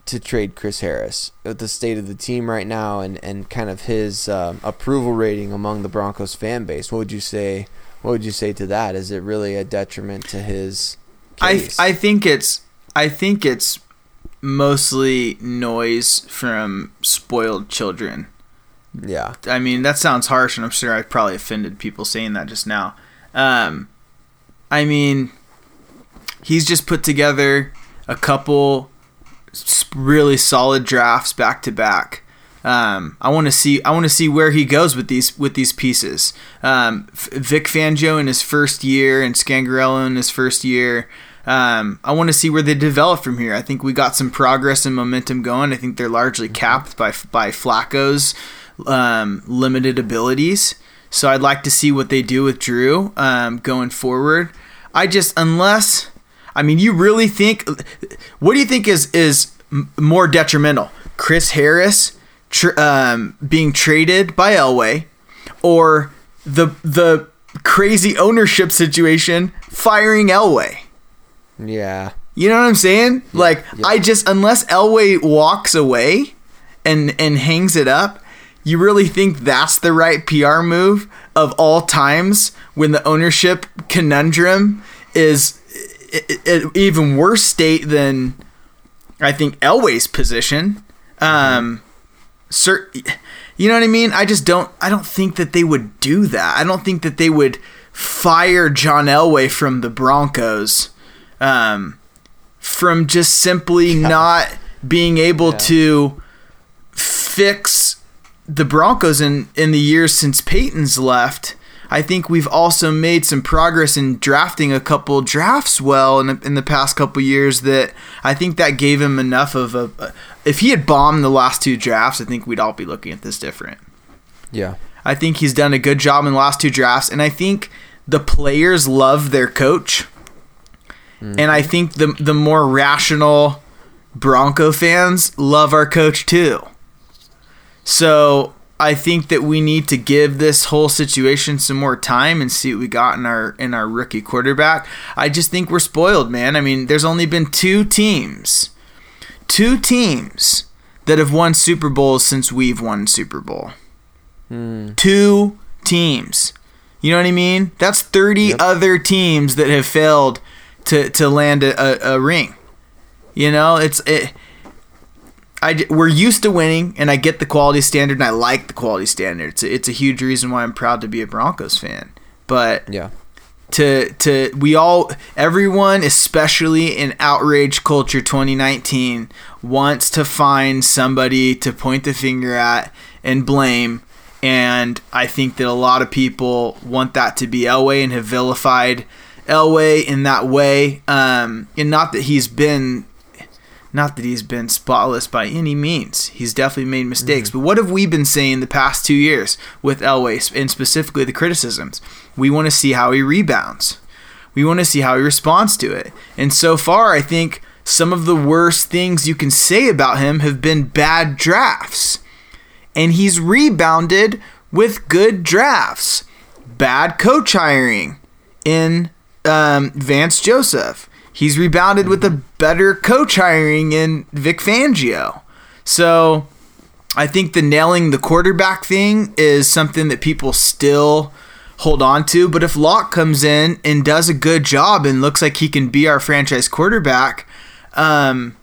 to 0.04 0.20
trade 0.20 0.54
Chris 0.54 0.80
Harris 0.80 1.32
with 1.42 1.58
the 1.58 1.66
state 1.66 1.96
of 1.96 2.08
the 2.08 2.14
team 2.14 2.50
right 2.50 2.66
now 2.66 3.00
and 3.00 3.18
and 3.24 3.48
kind 3.48 3.70
of 3.70 3.82
his 3.82 4.28
um, 4.28 4.60
approval 4.62 5.14
rating 5.14 5.50
among 5.50 5.82
the 5.82 5.88
Broncos 5.88 6.34
fan 6.34 6.66
base? 6.66 6.92
What 6.92 6.98
would 6.98 7.12
you 7.12 7.20
say? 7.20 7.66
What 8.02 8.10
would 8.10 8.24
you 8.24 8.32
say 8.32 8.52
to 8.52 8.66
that? 8.66 8.94
Is 8.94 9.10
it 9.10 9.22
really 9.22 9.56
a 9.56 9.64
detriment 9.64 10.28
to 10.28 10.42
his 10.42 10.98
I 11.40 11.54
case? 11.54 11.78
I 11.78 11.94
think 11.94 12.26
it's 12.26 12.60
I 12.94 13.08
think 13.08 13.46
it's 13.46 13.80
mostly 14.42 15.38
noise 15.40 16.20
from 16.28 16.92
spoiled 17.00 17.70
children. 17.70 18.26
yeah, 19.02 19.36
I 19.46 19.58
mean, 19.58 19.80
that 19.80 19.96
sounds 19.96 20.26
harsh, 20.26 20.58
and 20.58 20.66
I'm 20.66 20.70
sure 20.70 20.92
I 20.92 21.00
probably 21.00 21.36
offended 21.36 21.78
people 21.78 22.04
saying 22.04 22.34
that 22.34 22.46
just 22.46 22.66
now. 22.66 22.94
Um, 23.34 23.88
I 24.70 24.84
mean, 24.84 25.30
he's 26.42 26.66
just 26.66 26.86
put 26.86 27.02
together 27.02 27.72
a 28.08 28.16
couple 28.16 28.90
really 29.94 30.36
solid 30.36 30.84
drafts 30.84 31.32
back 31.32 31.62
to 31.62 31.72
back. 31.72 32.22
Um, 32.64 33.16
I 33.20 33.28
want 33.30 33.46
to 33.46 33.52
see. 33.52 33.82
I 33.82 33.90
want 33.90 34.04
to 34.04 34.08
see 34.10 34.28
where 34.28 34.52
he 34.52 34.64
goes 34.64 34.94
with 34.94 35.08
these 35.08 35.36
with 35.36 35.54
these 35.54 35.72
pieces. 35.72 36.32
Um, 36.62 37.08
Vic 37.12 37.64
Fangio 37.64 38.20
in 38.20 38.28
his 38.28 38.40
first 38.40 38.84
year 38.84 39.22
and 39.22 39.34
Scangarello 39.34 40.06
in 40.06 40.16
his 40.16 40.30
first 40.30 40.62
year. 40.62 41.08
Um, 41.44 41.98
I 42.04 42.12
want 42.12 42.28
to 42.28 42.32
see 42.32 42.50
where 42.50 42.62
they 42.62 42.74
develop 42.74 43.24
from 43.24 43.38
here. 43.38 43.52
I 43.52 43.62
think 43.62 43.82
we 43.82 43.92
got 43.92 44.14
some 44.14 44.30
progress 44.30 44.86
and 44.86 44.94
momentum 44.94 45.42
going. 45.42 45.72
I 45.72 45.76
think 45.76 45.96
they're 45.96 46.08
largely 46.08 46.48
capped 46.48 46.96
by 46.96 47.12
by 47.32 47.50
Flacco's 47.50 48.32
um, 48.86 49.42
limited 49.48 49.98
abilities. 49.98 50.76
So 51.12 51.28
I'd 51.28 51.40
like 51.42 51.62
to 51.64 51.70
see 51.70 51.92
what 51.92 52.08
they 52.08 52.22
do 52.22 52.42
with 52.42 52.58
Drew 52.58 53.12
um, 53.16 53.58
going 53.58 53.90
forward. 53.90 54.48
I 54.94 55.06
just 55.06 55.32
unless 55.36 56.10
I 56.56 56.62
mean 56.62 56.78
you 56.78 56.92
really 56.92 57.28
think 57.28 57.68
what 58.40 58.54
do 58.54 58.58
you 58.58 58.64
think 58.66 58.88
is 58.88 59.08
is 59.12 59.52
more 59.96 60.26
detrimental? 60.26 60.90
Chris 61.16 61.50
Harris 61.52 62.16
tr- 62.50 62.78
um, 62.80 63.36
being 63.46 63.72
traded 63.72 64.34
by 64.34 64.54
Elway 64.54 65.04
or 65.62 66.10
the 66.44 66.68
the 66.82 67.28
crazy 67.62 68.16
ownership 68.16 68.72
situation 68.72 69.52
firing 69.68 70.28
Elway? 70.28 70.78
yeah, 71.58 72.12
You 72.34 72.48
know 72.48 72.58
what 72.58 72.66
I'm 72.66 72.74
saying? 72.74 73.22
like 73.34 73.64
yeah. 73.76 73.86
I 73.86 73.98
just 73.98 74.26
unless 74.28 74.64
Elway 74.66 75.22
walks 75.22 75.74
away 75.74 76.34
and 76.84 77.14
and 77.18 77.38
hangs 77.38 77.76
it 77.76 77.86
up, 77.88 78.21
you 78.64 78.78
really 78.78 79.08
think 79.08 79.38
that's 79.40 79.78
the 79.78 79.92
right 79.92 80.24
PR 80.26 80.60
move 80.62 81.08
of 81.34 81.52
all 81.58 81.82
times 81.82 82.52
when 82.74 82.92
the 82.92 83.02
ownership 83.06 83.66
conundrum 83.88 84.82
is 85.14 85.58
i- 86.46 86.64
even 86.74 87.16
worse 87.16 87.42
state 87.42 87.88
than 87.88 88.34
I 89.20 89.32
think 89.32 89.58
Elway's 89.60 90.06
position. 90.06 90.82
Um 91.20 91.82
cer- 92.50 92.90
you 93.56 93.68
know 93.68 93.74
what 93.74 93.82
I 93.82 93.88
mean? 93.88 94.12
I 94.12 94.24
just 94.24 94.44
don't 94.44 94.70
I 94.80 94.88
don't 94.88 95.06
think 95.06 95.36
that 95.36 95.52
they 95.52 95.64
would 95.64 95.98
do 96.00 96.26
that. 96.26 96.56
I 96.58 96.64
don't 96.64 96.84
think 96.84 97.02
that 97.02 97.16
they 97.18 97.30
would 97.30 97.58
fire 97.92 98.68
John 98.70 99.06
Elway 99.06 99.50
from 99.50 99.80
the 99.82 99.90
Broncos 99.90 100.90
um, 101.40 101.98
from 102.58 103.06
just 103.06 103.34
simply 103.34 103.94
not 103.94 104.48
being 104.86 105.18
able 105.18 105.52
to 105.52 106.22
fix 106.92 107.81
the 108.54 108.64
Broncos 108.64 109.20
in, 109.20 109.48
in 109.56 109.70
the 109.70 109.78
years 109.78 110.14
since 110.14 110.40
Peyton's 110.40 110.98
left. 110.98 111.56
I 111.90 112.00
think 112.00 112.30
we've 112.30 112.48
also 112.48 112.90
made 112.90 113.26
some 113.26 113.42
progress 113.42 113.98
in 113.98 114.18
drafting 114.18 114.72
a 114.72 114.80
couple 114.80 115.20
drafts 115.20 115.78
well 115.78 116.20
in, 116.20 116.40
in 116.42 116.54
the 116.54 116.62
past 116.62 116.96
couple 116.96 117.20
years 117.20 117.62
that 117.62 117.92
I 118.24 118.32
think 118.32 118.56
that 118.56 118.72
gave 118.72 119.00
him 119.00 119.18
enough 119.18 119.54
of 119.54 119.74
a. 119.74 120.14
If 120.44 120.60
he 120.60 120.70
had 120.70 120.86
bombed 120.86 121.22
the 121.22 121.28
last 121.28 121.60
two 121.60 121.76
drafts, 121.76 122.20
I 122.20 122.24
think 122.24 122.46
we'd 122.46 122.60
all 122.60 122.72
be 122.72 122.86
looking 122.86 123.12
at 123.12 123.20
this 123.20 123.38
different. 123.38 123.78
yeah, 124.50 124.76
I 125.04 125.14
think 125.14 125.38
he's 125.38 125.52
done 125.52 125.74
a 125.74 125.78
good 125.78 125.98
job 125.98 126.24
in 126.24 126.32
the 126.32 126.38
last 126.38 126.60
two 126.60 126.70
drafts, 126.70 127.10
and 127.10 127.20
I 127.20 127.28
think 127.28 127.70
the 128.08 128.20
players 128.20 128.88
love 128.88 129.30
their 129.30 129.48
coach. 129.48 130.06
Mm-hmm. 131.20 131.38
And 131.38 131.50
I 131.50 131.60
think 131.60 131.94
the 131.94 132.14
the 132.18 132.34
more 132.34 132.66
rational 132.66 133.62
Bronco 134.14 134.72
fans 134.72 135.36
love 135.38 135.74
our 135.74 135.86
coach 135.86 136.24
too. 136.24 136.66
So 137.84 138.54
I 138.78 138.94
think 138.94 139.28
that 139.28 139.42
we 139.42 139.60
need 139.60 139.86
to 139.88 139.96
give 139.96 140.38
this 140.38 140.66
whole 140.66 140.88
situation 140.88 141.58
some 141.58 141.76
more 141.76 141.96
time 141.96 142.40
and 142.40 142.50
see 142.50 142.74
what 142.74 142.80
we 142.80 142.88
got 142.88 143.18
in 143.18 143.26
our 143.26 143.54
in 143.58 143.74
our 143.74 143.88
rookie 143.88 144.22
quarterback. 144.22 144.86
I 145.16 145.28
just 145.28 145.50
think 145.50 145.70
we're 145.70 145.78
spoiled, 145.78 146.30
man. 146.30 146.56
I 146.56 146.60
mean, 146.60 146.86
there's 146.86 147.04
only 147.04 147.26
been 147.26 147.46
two 147.46 147.84
teams, 147.84 148.70
two 149.46 149.78
teams 149.78 150.64
that 151.06 151.18
have 151.18 151.32
won 151.32 151.54
Super 151.54 151.88
Bowls 151.88 152.26
since 152.26 152.52
we've 152.52 152.80
won 152.80 153.06
Super 153.06 153.40
Bowl. 153.40 153.70
Hmm. 154.48 154.94
Two 154.94 155.58
teams. 155.84 156.52
You 157.00 157.10
know 157.10 157.16
what 157.18 157.26
I 157.26 157.32
mean? 157.32 157.72
That's 157.78 158.00
30 158.02 158.54
other 158.58 158.98
teams 158.98 159.56
that 159.56 159.68
have 159.68 159.86
failed 159.86 160.40
to, 160.84 161.10
to 161.10 161.28
land 161.28 161.64
a, 161.64 161.74
a, 161.80 162.14
a 162.14 162.20
ring. 162.20 162.54
You 163.34 163.50
know, 163.50 163.76
it's 163.76 164.00
it. 164.06 164.32
I 165.62 165.86
we're 165.88 166.08
used 166.08 166.42
to 166.42 166.50
winning, 166.50 166.94
and 166.98 167.10
I 167.10 167.16
get 167.16 167.38
the 167.38 167.46
quality 167.46 167.80
standard, 167.80 168.18
and 168.18 168.24
I 168.24 168.30
like 168.30 168.66
the 168.66 168.74
quality 168.74 169.06
standard. 169.06 169.50
It's 169.50 169.62
a, 169.62 169.72
it's 169.72 169.88
a 169.88 169.92
huge 169.92 170.20
reason 170.20 170.50
why 170.50 170.64
I'm 170.64 170.74
proud 170.74 171.00
to 171.02 171.08
be 171.08 171.22
a 171.22 171.26
Broncos 171.26 171.78
fan. 171.78 172.12
But 172.48 172.92
yeah, 172.92 173.10
to 173.72 174.12
to 174.14 174.50
we 174.56 174.74
all 174.74 175.10
everyone 175.36 176.02
especially 176.02 176.96
in 176.96 177.14
outrage 177.18 177.82
culture 177.82 178.20
2019 178.20 179.30
wants 179.62 180.10
to 180.10 180.24
find 180.24 180.84
somebody 180.84 181.54
to 181.54 181.72
point 181.72 182.04
the 182.04 182.12
finger 182.12 182.54
at 182.54 182.92
and 183.24 183.44
blame 183.46 184.02
and 184.42 185.00
I 185.12 185.26
think 185.26 185.56
that 185.56 185.66
a 185.66 185.72
lot 185.72 186.02
of 186.02 186.10
people 186.10 186.76
want 186.84 187.14
that 187.14 187.36
to 187.38 187.46
be 187.46 187.62
Elway 187.62 188.04
and 188.04 188.12
have 188.12 188.24
vilified 188.24 189.06
Elway 189.46 190.04
in 190.04 190.24
that 190.24 190.46
way 190.46 191.02
um, 191.08 191.68
and 191.76 191.88
not 191.90 192.12
that 192.12 192.22
he's 192.22 192.48
been 192.48 193.06
not 193.92 194.16
that 194.16 194.24
he's 194.24 194.42
been 194.42 194.68
spotless 194.68 195.26
by 195.26 195.46
any 195.46 195.74
means. 195.74 196.28
He's 196.28 196.54
definitely 196.54 196.90
made 196.90 197.06
mistakes. 197.06 197.50
But 197.50 197.60
what 197.60 197.76
have 197.76 197.90
we 197.90 198.06
been 198.06 198.24
saying 198.24 198.60
the 198.60 198.66
past 198.66 199.04
two 199.04 199.14
years 199.14 199.58
with 199.82 200.00
Elway, 200.00 200.50
and 200.54 200.70
specifically 200.70 201.24
the 201.24 201.32
criticisms? 201.32 202.00
We 202.36 202.48
want 202.50 202.66
to 202.66 202.70
see 202.70 202.92
how 202.92 203.12
he 203.12 203.22
rebounds. 203.22 203.98
We 204.54 204.64
want 204.64 204.80
to 204.80 204.84
see 204.84 205.00
how 205.00 205.16
he 205.16 205.22
responds 205.22 205.76
to 205.78 205.92
it. 205.92 206.12
And 206.36 206.52
so 206.52 206.76
far, 206.76 207.12
I 207.14 207.20
think 207.22 207.62
some 207.84 208.12
of 208.12 208.26
the 208.26 208.36
worst 208.36 208.90
things 208.90 209.26
you 209.28 209.34
can 209.34 209.50
say 209.50 209.88
about 209.88 210.18
him 210.18 210.40
have 210.40 210.60
been 210.60 210.84
bad 210.84 211.36
drafts. 211.36 212.18
and 212.94 213.12
he's 213.12 213.40
rebounded 213.40 214.40
with 214.70 215.08
good 215.08 215.42
drafts. 215.42 216.24
Bad 216.78 217.18
coach 217.18 217.52
hiring 217.52 218.18
in 218.64 219.10
um, 219.44 219.90
Vance 219.94 220.40
Joseph. 220.40 221.08
He's 221.32 221.58
rebounded 221.58 222.08
with 222.08 222.24
a 222.24 222.42
better 222.58 222.94
coach 222.94 223.36
hiring 223.36 223.92
in 223.92 224.26
Vic 224.32 224.60
Fangio. 224.60 225.40
So 225.84 226.46
I 227.16 227.26
think 227.26 227.52
the 227.52 227.62
nailing 227.62 228.10
the 228.10 228.18
quarterback 228.18 228.84
thing 228.84 229.34
is 229.36 229.70
something 229.70 230.08
that 230.08 230.20
people 230.20 230.52
still 230.52 231.32
hold 231.78 232.02
on 232.02 232.24
to. 232.26 232.48
But 232.48 232.62
if 232.62 232.76
Lock 232.76 233.10
comes 233.10 233.44
in 233.44 233.78
and 233.84 234.04
does 234.04 234.28
a 234.28 234.34
good 234.34 234.64
job 234.64 235.04
and 235.06 235.20
looks 235.20 235.42
like 235.42 235.58
he 235.58 235.68
can 235.68 235.88
be 235.88 236.06
our 236.06 236.20
franchise 236.20 236.68
quarterback, 236.68 237.46
um, 237.94 238.56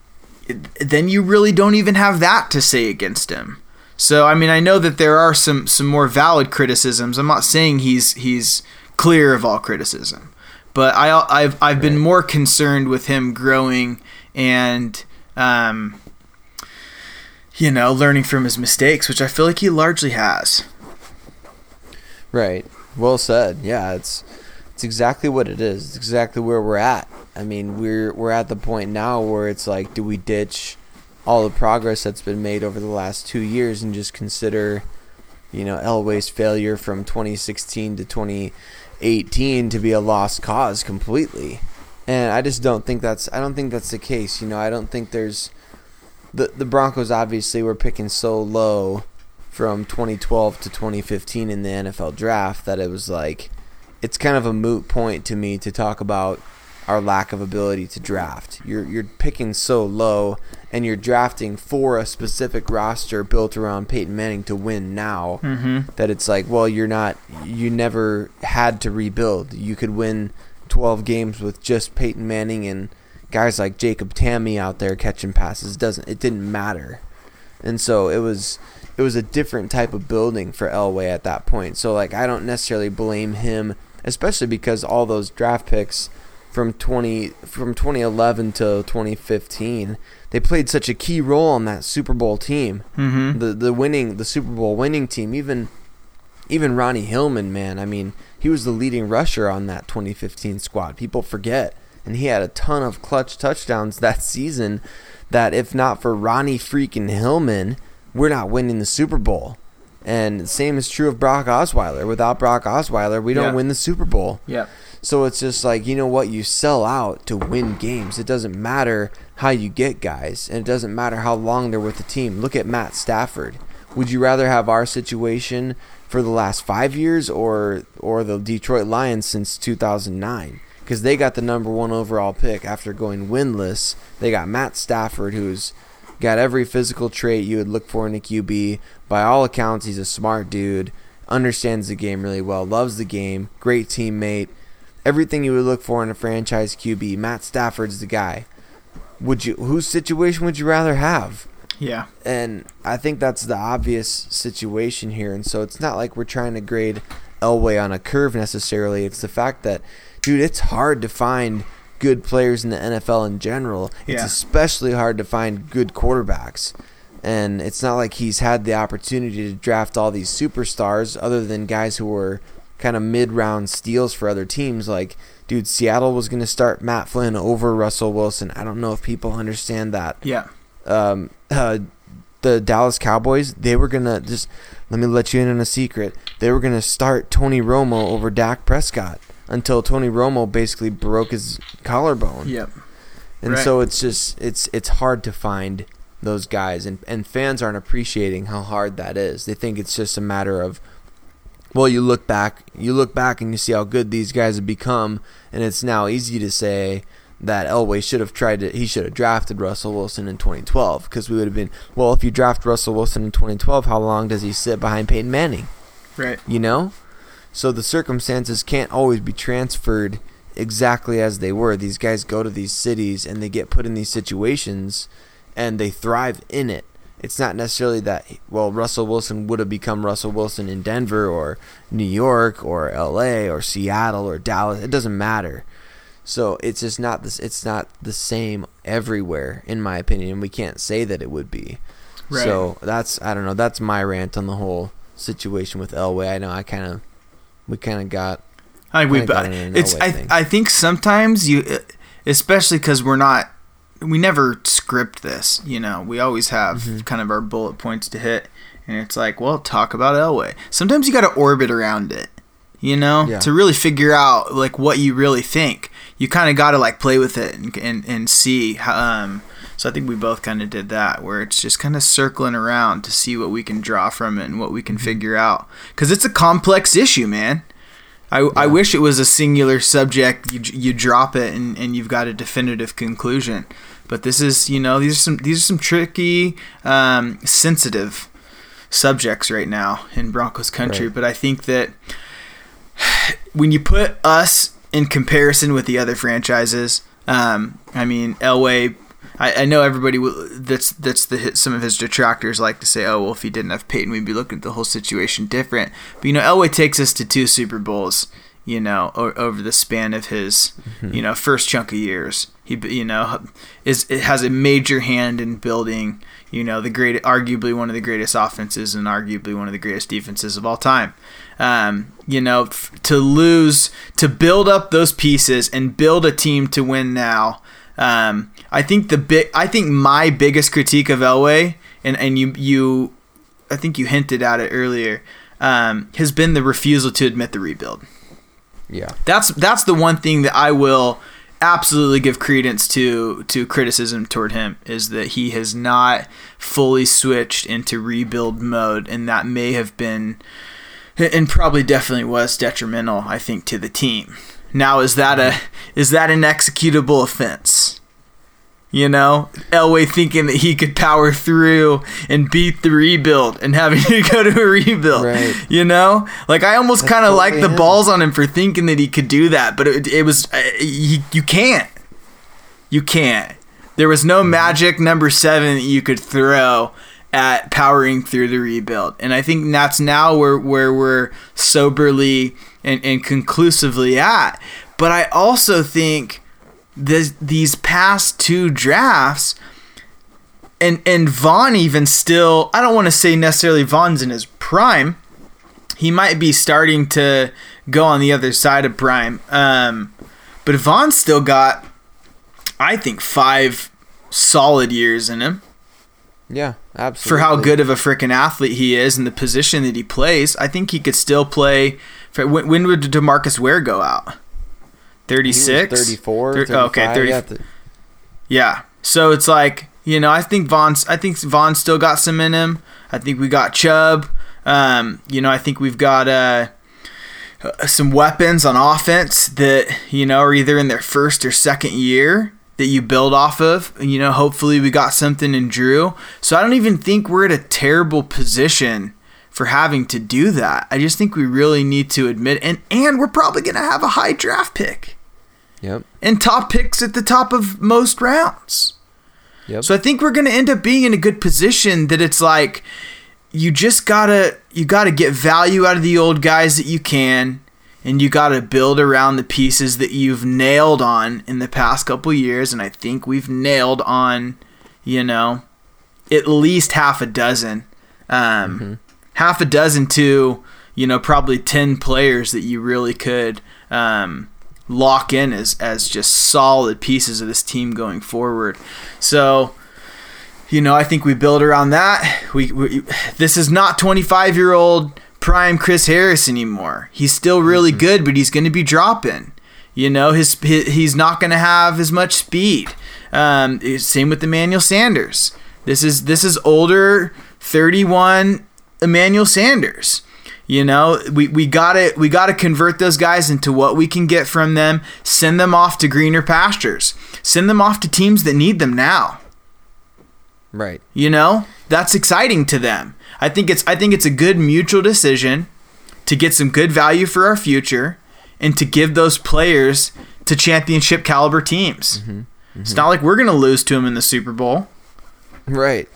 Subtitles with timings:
[0.79, 3.61] then you really don't even have that to say against him.
[3.97, 7.17] So I mean, I know that there are some some more valid criticisms.
[7.17, 8.63] I'm not saying he's he's
[8.95, 10.28] clear of all criticism,
[10.79, 13.99] but I I've I've been more concerned with him growing
[14.33, 15.03] and
[15.35, 15.99] um,
[17.57, 20.63] you know learning from his mistakes, which I feel like he largely has.
[22.31, 22.65] Right.
[22.95, 23.57] Well said.
[23.61, 24.23] Yeah, it's
[24.73, 25.83] it's exactly what it is.
[25.83, 27.09] It's exactly where we're at.
[27.35, 30.77] I mean, we're we're at the point now where it's like, do we ditch
[31.27, 34.83] all the progress that's been made over the last two years and just consider,
[35.51, 38.05] you know, Elway's failure from 2016 to
[38.99, 41.59] 2018 to be a lost cause completely.
[42.07, 44.41] And I just don't think that's I don't think that's the case.
[44.41, 45.51] You know, I don't think there's
[46.33, 49.03] the the Broncos obviously were picking so low
[49.49, 53.49] from 2012 to 2015 in the NFL draft that it was like
[54.01, 56.39] it's kind of a moot point to me to talk about
[56.89, 58.61] our lack of ability to draft.
[58.65, 60.37] You're you're picking so low
[60.71, 65.91] and you're drafting for a specific roster built around Peyton Manning to win now Mm-hmm.
[65.95, 67.15] that it's like, well, you're not
[67.45, 69.53] you never had to rebuild.
[69.53, 70.31] You could win
[70.69, 72.89] 12 games with just Peyton Manning and
[73.31, 75.75] guys like Jacob Tamme out there catching passes.
[75.75, 77.01] It Doesn't it didn't matter.
[77.63, 78.57] And so it was
[78.97, 81.77] it was a different type of building for Elway at that point.
[81.77, 86.09] So like I don't necessarily blame him especially because all those draft picks
[86.51, 89.97] from 20 from 2011 to 2015
[90.31, 93.39] they played such a key role on that Super Bowl team Mm-hmm.
[93.39, 95.67] the the winning the Super Bowl winning team even
[96.49, 100.97] even Ronnie Hillman man I mean he was the leading rusher on that 2015 squad
[100.97, 101.75] people forget
[102.05, 104.81] and he had a ton of clutch touchdowns that season
[105.29, 107.77] that if not for Ronnie freaking Hillman
[108.15, 109.57] we're not winning the Super Bowl
[110.03, 113.53] and the same is true of Brock Osweiler without Brock Osweiler we don't Yeah.
[113.53, 114.65] win the Super Bowl Yeah.
[115.01, 116.29] So it's just like, you know what?
[116.29, 118.19] You sell out to win games.
[118.19, 121.97] It doesn't matter how you get guys, and it doesn't matter how long they're with
[121.97, 122.41] the team.
[122.41, 123.57] Look at Matt Stafford.
[123.95, 125.75] Would you rather have our situation
[126.07, 130.59] for the last five years or or the Detroit Lions since 2009?
[130.81, 133.95] Because they got the number one overall pick after going winless.
[134.19, 135.71] They got Matt Stafford, who's
[136.19, 138.79] got every physical trait you would look for in a QB.
[139.07, 140.91] By all accounts, he's a smart dude,
[141.27, 144.49] understands the game really well, loves the game, great teammate
[145.09, 147.17] everything you would look for in a franchise QB.
[147.17, 148.45] Matt Stafford's the guy.
[149.19, 151.47] Would you whose situation would you rather have?
[151.79, 152.05] Yeah.
[152.23, 155.33] And I think that's the obvious situation here.
[155.33, 157.01] And so it's not like we're trying to grade
[157.41, 159.05] Elway on a curve necessarily.
[159.05, 159.81] It's the fact that,
[160.21, 161.63] dude, it's hard to find
[161.97, 163.91] good players in the NFL in general.
[164.07, 164.25] It's Yeah.
[164.25, 166.73] especially hard to find good quarterbacks.
[167.23, 171.65] And it's not like he's had the opportunity to draft all these superstars other than
[171.65, 172.39] guys who were
[172.79, 174.87] kind of mid round steals for other teams.
[174.87, 175.15] Like,
[175.47, 178.51] dude, Seattle was going to start Matt Flynn over Russell Wilson.
[178.55, 180.47] I don't know if people understand that Yeah.
[180.85, 181.79] um, uh,
[182.41, 184.47] the Dallas Cowboys, they were gonna just
[184.89, 186.15] let me let you in on a secret.
[186.39, 189.19] They were gonna start Tony Romo over Dak Prescott
[189.49, 192.47] until Tony Romo basically broke his collarbone.
[192.47, 192.69] Yep.
[193.41, 193.63] And Right.
[193.63, 195.83] so it's just it's it's hard to find
[196.23, 199.43] those guys and and fans aren't appreciating how hard that is.
[199.45, 200.79] They think it's just a matter of
[201.73, 204.65] well, you look back, you look back and you see how good these guys have
[204.65, 207.03] become and it's now easy to say
[207.41, 211.29] that Elway should have tried to he should have drafted Russell Wilson in 2012 because
[211.29, 214.41] we would have been well, if you draft Russell Wilson in 2012, how long does
[214.41, 215.67] he sit behind Peyton Manning?
[216.17, 216.39] Right.
[216.45, 216.91] you know
[217.53, 220.19] so the circumstances can't always be transferred
[220.55, 223.93] exactly as they were these guys go to these cities and they get put in
[223.93, 225.07] these situations
[225.55, 226.83] and they thrive in it
[227.21, 231.57] it's not necessarily that well Russell Wilson would have become Russell Wilson in Denver or
[231.91, 235.63] New York or LA or Seattle or Dallas it doesn't matter
[236.23, 240.79] so it's just not this it's not the same everywhere in my opinion we can't
[240.79, 241.77] say that it would be
[242.31, 242.43] Right.
[242.43, 246.31] so that's I don't know that's my rant on the whole situation with Elway.
[246.31, 247.01] I know I kind of
[247.67, 248.43] we kind of got
[248.93, 250.27] I we got it's I thing.
[250.29, 251.79] I think sometimes you
[252.27, 253.49] especially cuz we're not
[254.01, 256.01] we never script this, you know.
[256.01, 256.99] We always have Mm-hmm.
[257.01, 258.47] kind of our bullet points to hit
[258.87, 260.55] and it's like, well, talk about Elway.
[260.71, 262.27] Sometimes you got to orbit around it,
[262.79, 263.39] you know, Yeah.
[263.39, 265.91] to really figure out like what you really think.
[266.17, 268.93] you kind of got to like play with it and and, and see how.
[268.99, 269.41] Um,
[269.77, 272.53] so I think we both kind of did that, where it's just kind of circling
[272.55, 275.69] around to see what we can draw from it and what we can figure out,
[275.95, 277.61] because it's a complex issue, man.
[278.29, 280.51] I, I wish it was a singular subject.
[280.51, 283.65] You, you drop it and, and you've got a definitive conclusion.
[284.09, 288.27] But this is, you know, these are some these are some tricky, um, sensitive
[288.89, 291.07] subjects right now in Broncos country.
[291.07, 291.15] Right.
[291.15, 291.91] But I think that
[293.53, 298.95] when you put us in comparison with the other franchises, um, I mean, Elway.
[299.41, 301.55] I, I know everybody will, that's that's the.
[301.55, 304.25] Some of his detractors like to say, "Oh, well, if he didn't have Peyton, we'd
[304.25, 307.47] be looking at the whole situation different." But you know, Elway takes us to two
[307.47, 308.27] Super Bowls.
[308.65, 312.75] You know, o- over the span of his, you know, first chunk of years, he
[312.87, 313.41] you know
[313.83, 316.21] is it has a major hand in building.
[316.51, 319.77] You know, the great, arguably one of the greatest offenses and arguably one of the
[319.77, 321.13] greatest defenses of all time.
[321.59, 326.67] Um, you know, f- to lose, to build up those pieces and build a team
[326.69, 327.61] to win now.
[327.99, 332.53] Um, I think the big, I think my biggest critique of Elway, and and you
[332.57, 333.13] you,
[333.69, 335.21] I think you hinted at it earlier,
[335.59, 338.03] um, has been the refusal to admit the rebuild.
[338.89, 339.13] Yeah.
[339.25, 341.19] That's that's the one thing that I will
[341.61, 346.27] absolutely give credence to to criticism toward him is that he has not
[346.57, 350.41] fully switched into rebuild mode, and that may have been
[351.17, 354.37] and probably definitely was detrimental, I think, to the team.
[354.73, 355.59] Now, is that a
[355.95, 357.98] is that an executable offense?
[358.91, 364.01] You know, Elway thinking that he could power through and beat the rebuild and having
[364.07, 365.25] to go to a rebuild.
[365.25, 365.55] Right.
[365.69, 368.97] You know, like I almost kind of like the balls on him for thinking that
[368.97, 371.89] he could do that, but it, it was uh, you, you can't.
[372.89, 373.55] You can't.
[373.95, 376.91] There was no magic number seven that you could throw
[377.31, 379.15] at powering through the rebuild.
[379.19, 384.59] And I think that's now where, where we're soberly and, and conclusively at.
[384.97, 386.41] But I also think
[386.95, 389.55] this, these past two drafts,
[390.81, 395.17] and, and Von even still, I don't want to say necessarily Von's in his prime.
[395.97, 397.51] He might be starting to
[397.89, 399.41] go on the other side of prime.
[399.49, 400.13] Um,
[400.63, 401.85] but Von's still got,
[402.79, 403.91] I think, five
[404.29, 405.61] solid years in him
[406.47, 406.75] Yeah.
[406.95, 407.29] Absolutely.
[407.29, 410.55] for how good of a freaking athlete he is and the position that he plays.
[410.57, 411.97] I think he could still play.
[412.31, 414.35] For, when, when would Demarcus Ware go out?
[415.29, 416.05] He 36?
[416.07, 416.65] 34.
[416.65, 417.29] Thir- okay, 30.
[417.29, 417.61] yeah, th-
[418.47, 418.81] Yeah.
[419.01, 422.53] So it's like, you know, I think Von's I think Von still got some in
[422.53, 422.81] him.
[423.11, 424.27] I think we got Chubb.
[424.65, 426.67] Um, you know, I think we've got uh,
[427.63, 431.93] uh, some weapons on offense that, you know, are either in their first or second
[431.93, 433.93] year that you build off of.
[434.01, 436.13] You know, hopefully we got something in Drew.
[436.41, 439.13] So I don't even think we're at a terrible position
[439.49, 440.87] for having to do that.
[440.91, 444.03] I just think we really need to admit and and we're probably going to have
[444.03, 445.17] a high draft pick
[445.81, 446.03] Yep.
[446.21, 448.93] and top picks at the top of most rounds.
[449.67, 449.83] Yep.
[449.83, 452.41] So I think we're going to end up being in a good position that it's
[452.41, 452.83] like
[453.51, 456.85] you just got to you got to get value out of the old guys that
[456.85, 457.61] you can
[458.03, 462.05] and you got to build around the pieces that you've nailed on in the past
[462.05, 464.57] couple years and I think we've nailed on
[465.03, 465.63] you know
[466.31, 467.85] at least half a dozen
[468.29, 468.99] um,
[469.33, 470.63] half a dozen to
[470.95, 474.49] you know probably 10 players that you really could um,
[474.89, 478.77] lock in as as just solid pieces of this team going forward
[479.19, 479.73] so
[480.69, 482.45] you know, I think we build around that.
[482.53, 483.01] We, we
[483.37, 487.09] this is not 25 year old prime Chris Harris anymore.
[487.11, 489.51] He's still really good, but he's going to be dropping.
[489.95, 492.93] You know, his, his he's not going to have as much speed.
[493.31, 495.51] Um, same with Emmanuel Sanders.
[495.85, 498.65] This is this is older 31
[499.01, 500.21] Emmanuel Sanders.
[500.69, 504.45] You know, we, we gotta we gotta convert those guys into what we can get
[504.45, 505.01] from them.
[505.23, 507.15] Send them off to greener pastures.
[507.41, 509.39] Send them off to teams that need them now.
[510.71, 511.01] Right.
[511.15, 513.15] You know, that's exciting to them.
[513.41, 515.67] I think it's I think it's a good mutual decision
[516.27, 518.19] to get some good value for our future
[518.59, 520.11] and to give those players
[520.45, 522.19] to championship caliber teams.
[522.19, 522.41] Mm-hmm.
[522.81, 524.87] It's not like we're going to lose to them in the Super Bowl.
[525.65, 526.07] Right.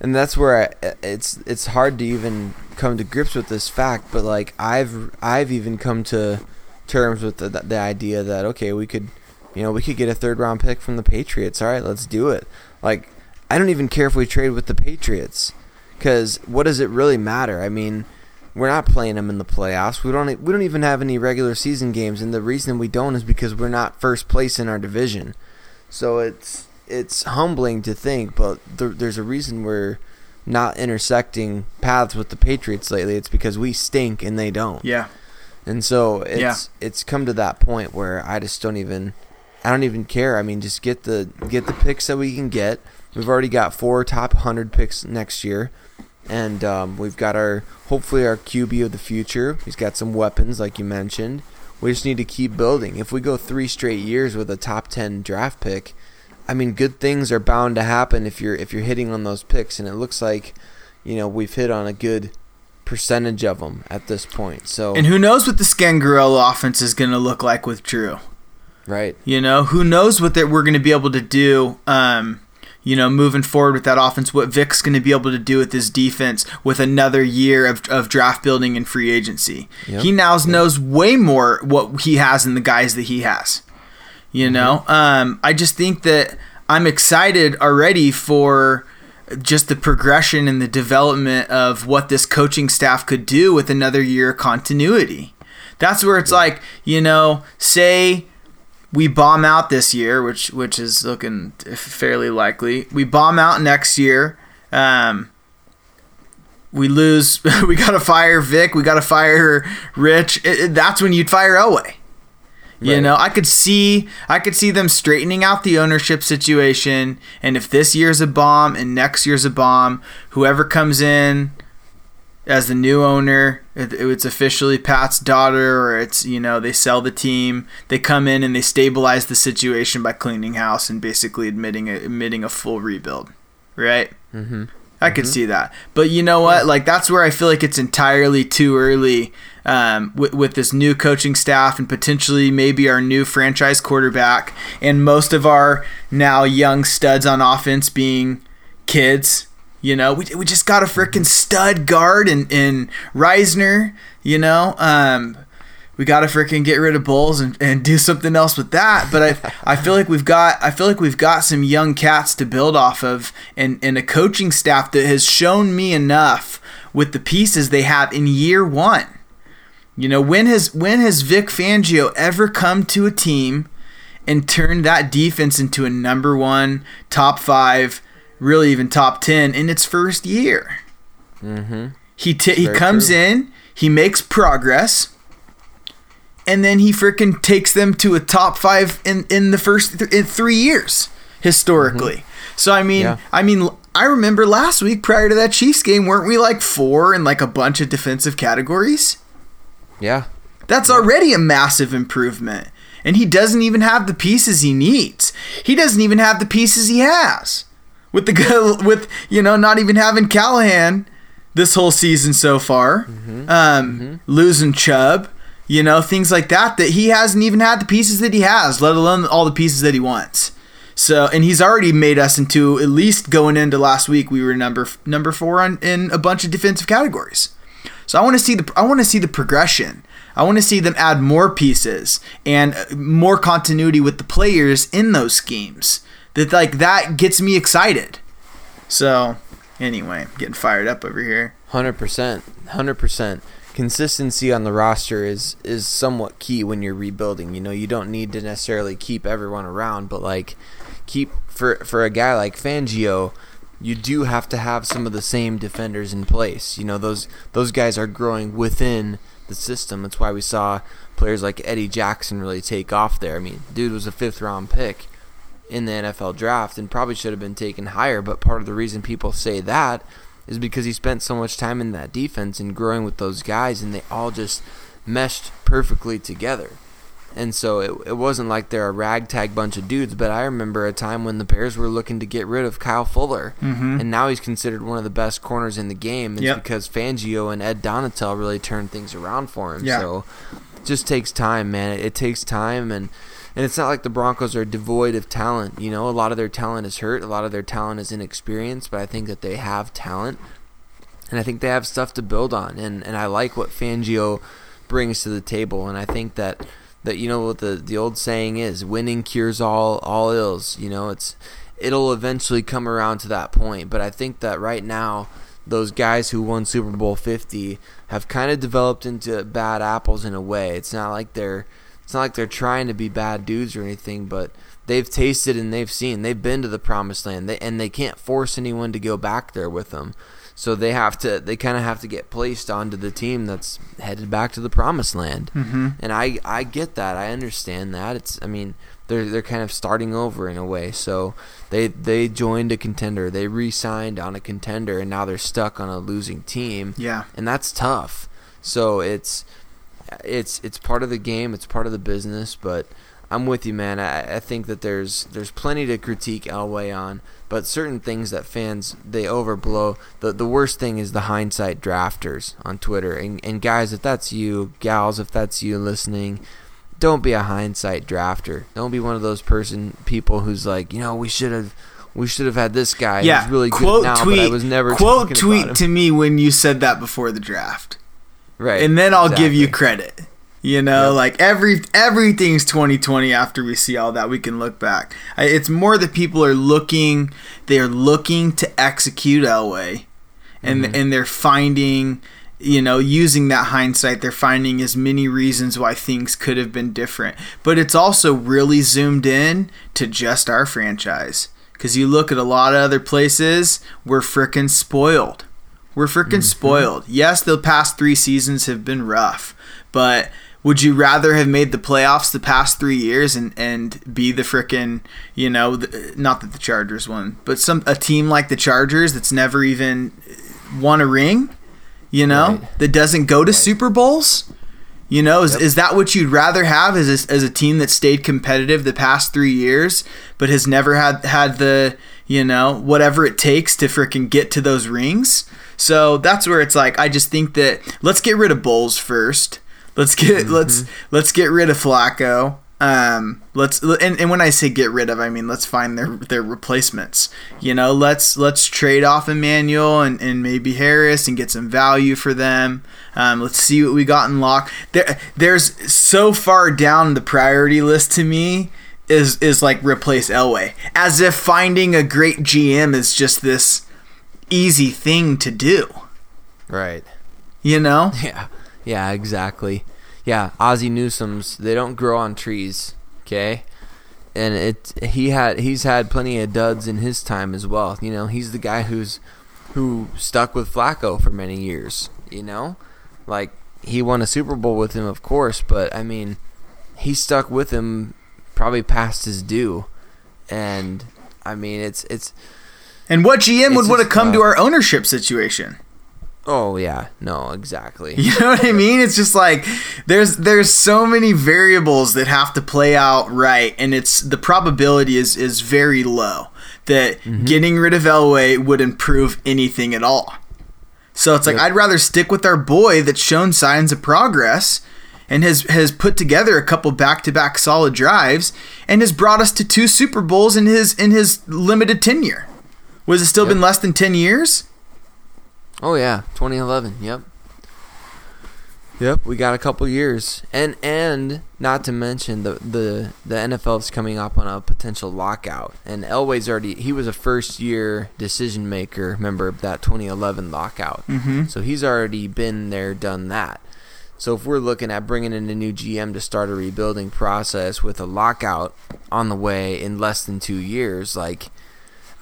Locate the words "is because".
23.16-23.54, 270.46-270.84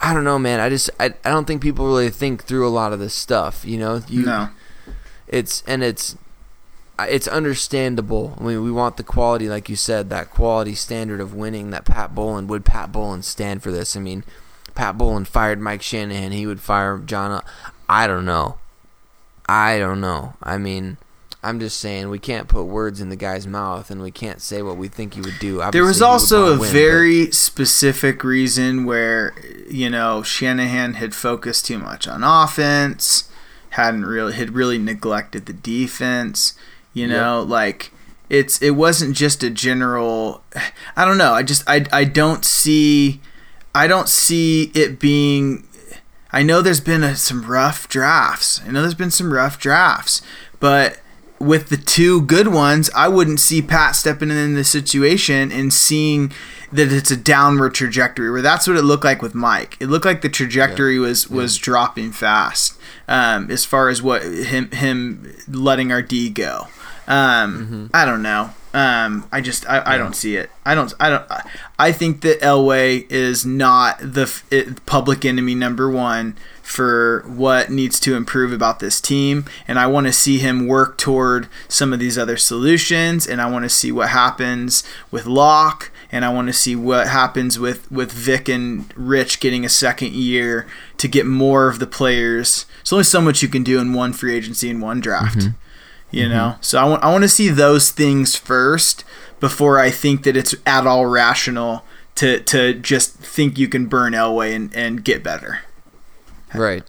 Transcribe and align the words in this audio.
I 0.00 0.14
don't 0.14 0.24
know, 0.24 0.38
man. 0.38 0.60
I 0.60 0.68
just 0.68 0.90
I, 1.00 1.06
I 1.24 1.30
don't 1.30 1.46
think 1.46 1.60
people 1.62 1.86
really 1.86 2.10
think 2.10 2.44
through 2.44 2.66
a 2.66 2.70
lot 2.70 2.92
of 2.92 2.98
this 3.00 3.14
stuff. 3.14 3.64
You 3.64 3.78
know, 3.78 4.02
you 4.08 4.24
No. 4.24 4.50
it's 5.26 5.62
and 5.66 5.82
it's 5.82 6.16
it's 7.00 7.28
understandable. 7.28 8.36
I 8.40 8.42
mean, 8.44 8.62
we 8.62 8.72
want 8.72 8.96
the 8.96 9.02
quality, 9.04 9.48
like 9.48 9.68
you 9.68 9.76
said, 9.76 10.10
that 10.10 10.30
quality 10.30 10.74
standard 10.74 11.20
of 11.20 11.34
winning. 11.34 11.70
That 11.70 11.84
Pat 11.84 12.14
Bowlen 12.14 12.46
would 12.48 12.64
Pat 12.64 12.90
Bowlen 12.92 13.22
stand 13.22 13.62
for 13.62 13.70
this? 13.70 13.96
I 13.96 14.00
mean, 14.00 14.24
Pat 14.74 14.98
Bowlen 14.98 15.24
fired 15.24 15.60
Mike 15.60 15.82
Shanahan. 15.82 16.32
He 16.32 16.46
would 16.46 16.60
fire 16.60 16.98
John. 16.98 17.42
I 17.88 18.06
don't 18.06 18.24
know. 18.24 18.58
I 19.48 19.78
don't 19.78 20.00
know. 20.00 20.34
I 20.42 20.58
mean, 20.58 20.98
I'm 21.42 21.60
just 21.60 21.78
saying 21.78 22.08
we 22.08 22.18
can't 22.18 22.48
put 22.48 22.64
words 22.64 23.00
in 23.00 23.10
the 23.10 23.16
guy's 23.16 23.46
mouth, 23.46 23.90
and 23.90 24.02
we 24.02 24.10
can't 24.10 24.40
say 24.42 24.60
what 24.60 24.76
we 24.76 24.88
think 24.88 25.14
he 25.14 25.20
would 25.20 25.38
do. 25.38 25.62
There 25.70 25.84
was 25.84 26.02
Obviously, 26.02 26.36
he 26.36 26.42
would 26.42 26.46
also 26.46 26.46
a 26.46 26.50
win, 26.50 26.58
but- 26.58 26.70
very 26.70 27.30
specific 27.32 28.24
reason 28.24 28.84
where 28.84 29.34
you 29.68 29.88
know 29.88 30.22
Shanahan 30.22 30.94
had 30.94 31.14
focused 31.14 31.66
too 31.66 31.78
much 31.78 32.08
on 32.08 32.24
offense, 32.24 33.30
hadn't 33.70 34.04
really 34.04 34.32
had 34.32 34.54
really 34.54 34.78
neglected 34.78 35.46
the 35.46 35.52
defense. 35.52 36.54
You 36.92 37.06
know, 37.06 37.42
like 37.42 37.92
it's 38.28 38.60
it 38.60 38.72
wasn't 38.72 39.14
just 39.14 39.42
a 39.44 39.50
general. 39.50 40.42
I 40.96 41.04
don't 41.04 41.18
know. 41.18 41.32
I 41.32 41.44
just 41.44 41.62
I 41.68 41.86
I 41.92 42.04
don't 42.04 42.44
see 42.44 43.20
I 43.74 43.86
don't 43.86 44.08
see 44.08 44.72
it 44.74 44.98
being. 44.98 45.64
I 46.32 46.42
know 46.42 46.60
there's 46.60 46.80
been 46.80 47.04
a, 47.04 47.14
some 47.16 47.42
rough 47.44 47.88
drafts. 47.88 48.60
I 48.66 48.70
know 48.70 48.82
there's 48.82 48.94
been 48.94 49.10
some 49.10 49.32
rough 49.32 49.58
drafts, 49.58 50.20
but 50.58 50.98
with 51.38 51.68
the 51.68 51.76
two 51.76 52.22
good 52.22 52.48
ones, 52.48 52.90
I 52.94 53.08
wouldn't 53.08 53.40
see 53.40 53.62
Pat 53.62 53.94
stepping 53.96 54.30
in 54.30 54.54
the 54.54 54.64
situation 54.64 55.52
and 55.52 55.72
seeing 55.72 56.32
that 56.72 56.92
it's 56.92 57.10
a 57.10 57.16
downward 57.16 57.74
trajectory. 57.74 58.30
Where 58.30 58.42
that's 58.42 58.66
what 58.66 58.76
it 58.76 58.82
looked 58.82 59.04
like 59.04 59.22
with 59.22 59.34
Mike. 59.34 59.76
It 59.80 59.86
looked 59.86 60.04
like 60.04 60.22
the 60.22 60.28
trajectory 60.28 60.98
was 60.98 61.28
was 61.28 61.56
dropping 61.56 62.12
fast 62.12 62.78
um, 63.06 63.50
as 63.50 63.64
far 63.64 63.88
as 63.88 64.02
what 64.02 64.22
him 64.22 64.70
him 64.70 65.32
letting 65.48 65.92
our 65.92 66.02
D 66.02 66.28
go. 66.30 66.68
Um, 67.06 67.90
I 67.94 68.04
don't 68.04 68.22
know. 68.22 68.50
Um, 68.74 69.26
I 69.32 69.40
just 69.40 69.68
I, 69.68 69.94
I 69.94 69.96
don't 69.96 70.14
see 70.14 70.36
it. 70.36 70.50
I 70.66 70.74
don't 70.74 70.92
I 71.00 71.08
don't 71.08 71.24
I 71.78 71.90
think 71.90 72.20
that 72.20 72.40
Elway 72.40 73.10
is 73.10 73.46
not 73.46 73.98
the 74.00 74.22
f- 74.22 74.44
it, 74.50 74.84
public 74.84 75.24
enemy 75.24 75.54
number 75.54 75.90
one 75.90 76.36
for 76.68 77.24
what 77.26 77.70
needs 77.70 77.98
to 77.98 78.14
improve 78.14 78.52
about 78.52 78.78
this 78.78 79.00
team 79.00 79.46
and 79.66 79.78
I 79.78 79.86
want 79.86 80.06
to 80.06 80.12
see 80.12 80.38
him 80.38 80.66
work 80.66 80.98
toward 80.98 81.48
some 81.66 81.94
of 81.94 81.98
these 81.98 82.18
other 82.18 82.36
solutions 82.36 83.26
and 83.26 83.40
I 83.40 83.50
want 83.50 83.64
to 83.64 83.70
see 83.70 83.90
what 83.90 84.10
happens 84.10 84.84
with 85.10 85.24
Lock 85.24 85.90
and 86.12 86.24
I 86.24 86.32
want 86.32 86.48
to 86.48 86.52
see 86.52 86.76
what 86.76 87.08
happens 87.08 87.58
with 87.58 87.90
with 87.90 88.12
Vic 88.12 88.48
and 88.48 88.92
Rich 88.96 89.40
getting 89.40 89.64
a 89.64 89.70
second 89.70 90.12
year 90.12 90.66
to 90.98 91.08
get 91.08 91.26
more 91.26 91.68
of 91.68 91.78
the 91.78 91.86
players. 91.86 92.66
There's 92.78 92.92
only 92.92 93.04
so 93.04 93.20
much 93.20 93.42
you 93.42 93.48
can 93.48 93.62
do 93.62 93.80
in 93.80 93.94
one 93.94 94.12
free 94.12 94.34
agency 94.34 94.70
and 94.70 94.82
one 94.82 95.00
draft. 95.00 95.38
Mm-hmm. 95.38 95.50
You 96.10 96.22
mm-hmm. 96.24 96.32
know? 96.32 96.56
So 96.60 96.78
I 96.78 96.84
want 96.88 97.02
I 97.02 97.10
want 97.10 97.22
to 97.22 97.28
see 97.28 97.48
those 97.48 97.90
things 97.90 98.36
first 98.36 99.04
before 99.40 99.78
I 99.78 99.90
think 99.90 100.24
that 100.24 100.36
it's 100.36 100.54
at 100.66 100.86
all 100.86 101.06
rational 101.06 101.84
to 102.16 102.40
to 102.40 102.74
just 102.74 103.14
think 103.14 103.58
you 103.58 103.68
can 103.68 103.86
burn 103.86 104.12
Elway 104.12 104.54
and, 104.54 104.74
and 104.74 105.04
get 105.04 105.22
better. 105.22 105.60
Right. 106.54 106.82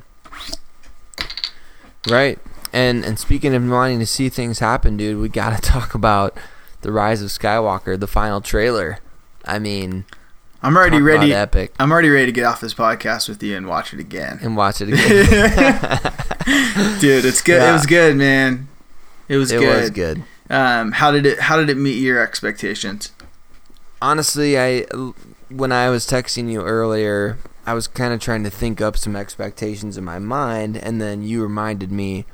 Right. 2.09 2.39
And 2.71 3.03
and 3.03 3.17
speaking 3.19 3.53
of 3.55 3.67
wanting 3.67 3.99
to 3.99 4.05
see 4.05 4.29
things 4.29 4.59
happen, 4.59 4.97
dude, 4.97 5.19
we 5.21 5.29
got 5.29 5.55
to 5.55 5.61
talk 5.69 5.95
about 5.95 6.37
the 6.81 6.91
Rise 6.91 7.21
of 7.21 7.29
Skywalker, 7.29 7.99
the 7.99 8.07
final 8.07 8.41
trailer. 8.41 8.99
I 9.45 9.59
mean, 9.59 10.05
I'm 10.61 10.75
already 10.77 11.01
ready. 11.01 11.33
epic. 11.33 11.73
I'm 11.79 11.91
already 11.91 12.09
ready 12.09 12.27
to 12.27 12.31
get 12.31 12.45
off 12.45 12.61
this 12.61 12.73
podcast 12.73 13.27
with 13.27 13.41
you 13.41 13.55
and 13.57 13.67
watch 13.67 13.93
it 13.93 13.99
again. 13.99 14.39
and 14.41 14.55
watch 14.55 14.81
it 14.81 14.89
again. 14.93 16.09
Dude, 16.99 17.25
it's 17.25 17.41
good. 17.41 17.61
It 17.61 17.71
was 17.71 17.85
good, 17.85 18.15
man. 18.15 18.67
It 19.27 19.37
was 19.37 19.51
it 19.51 19.59
good. 19.59 19.81
was 19.81 19.89
good. 19.91 20.23
Um, 20.49 20.93
how 20.93 21.11
did 21.11 21.25
it 21.25 21.39
how 21.39 21.57
did 21.57 21.69
it 21.69 21.75
meet 21.77 21.99
your 21.99 22.19
expectations? 22.21 23.11
Honestly, 24.01 24.59
I 24.59 24.85
when 25.49 25.71
I 25.71 25.89
was 25.89 26.05
texting 26.05 26.51
you 26.51 26.61
earlier, 26.61 27.37
I 27.69 27.73
was 27.73 27.87
kind 27.87 28.13
of 28.13 28.19
trying 28.19 28.43
to 28.45 28.49
think 28.49 28.81
up 28.81 28.97
some 28.97 29.15
expectations 29.15 29.95
in 29.95 30.03
my 30.03 30.17
mind, 30.17 30.75
and 30.75 30.99
then 30.99 31.21
you 31.21 31.43
reminded 31.43 31.91
me 31.91 32.25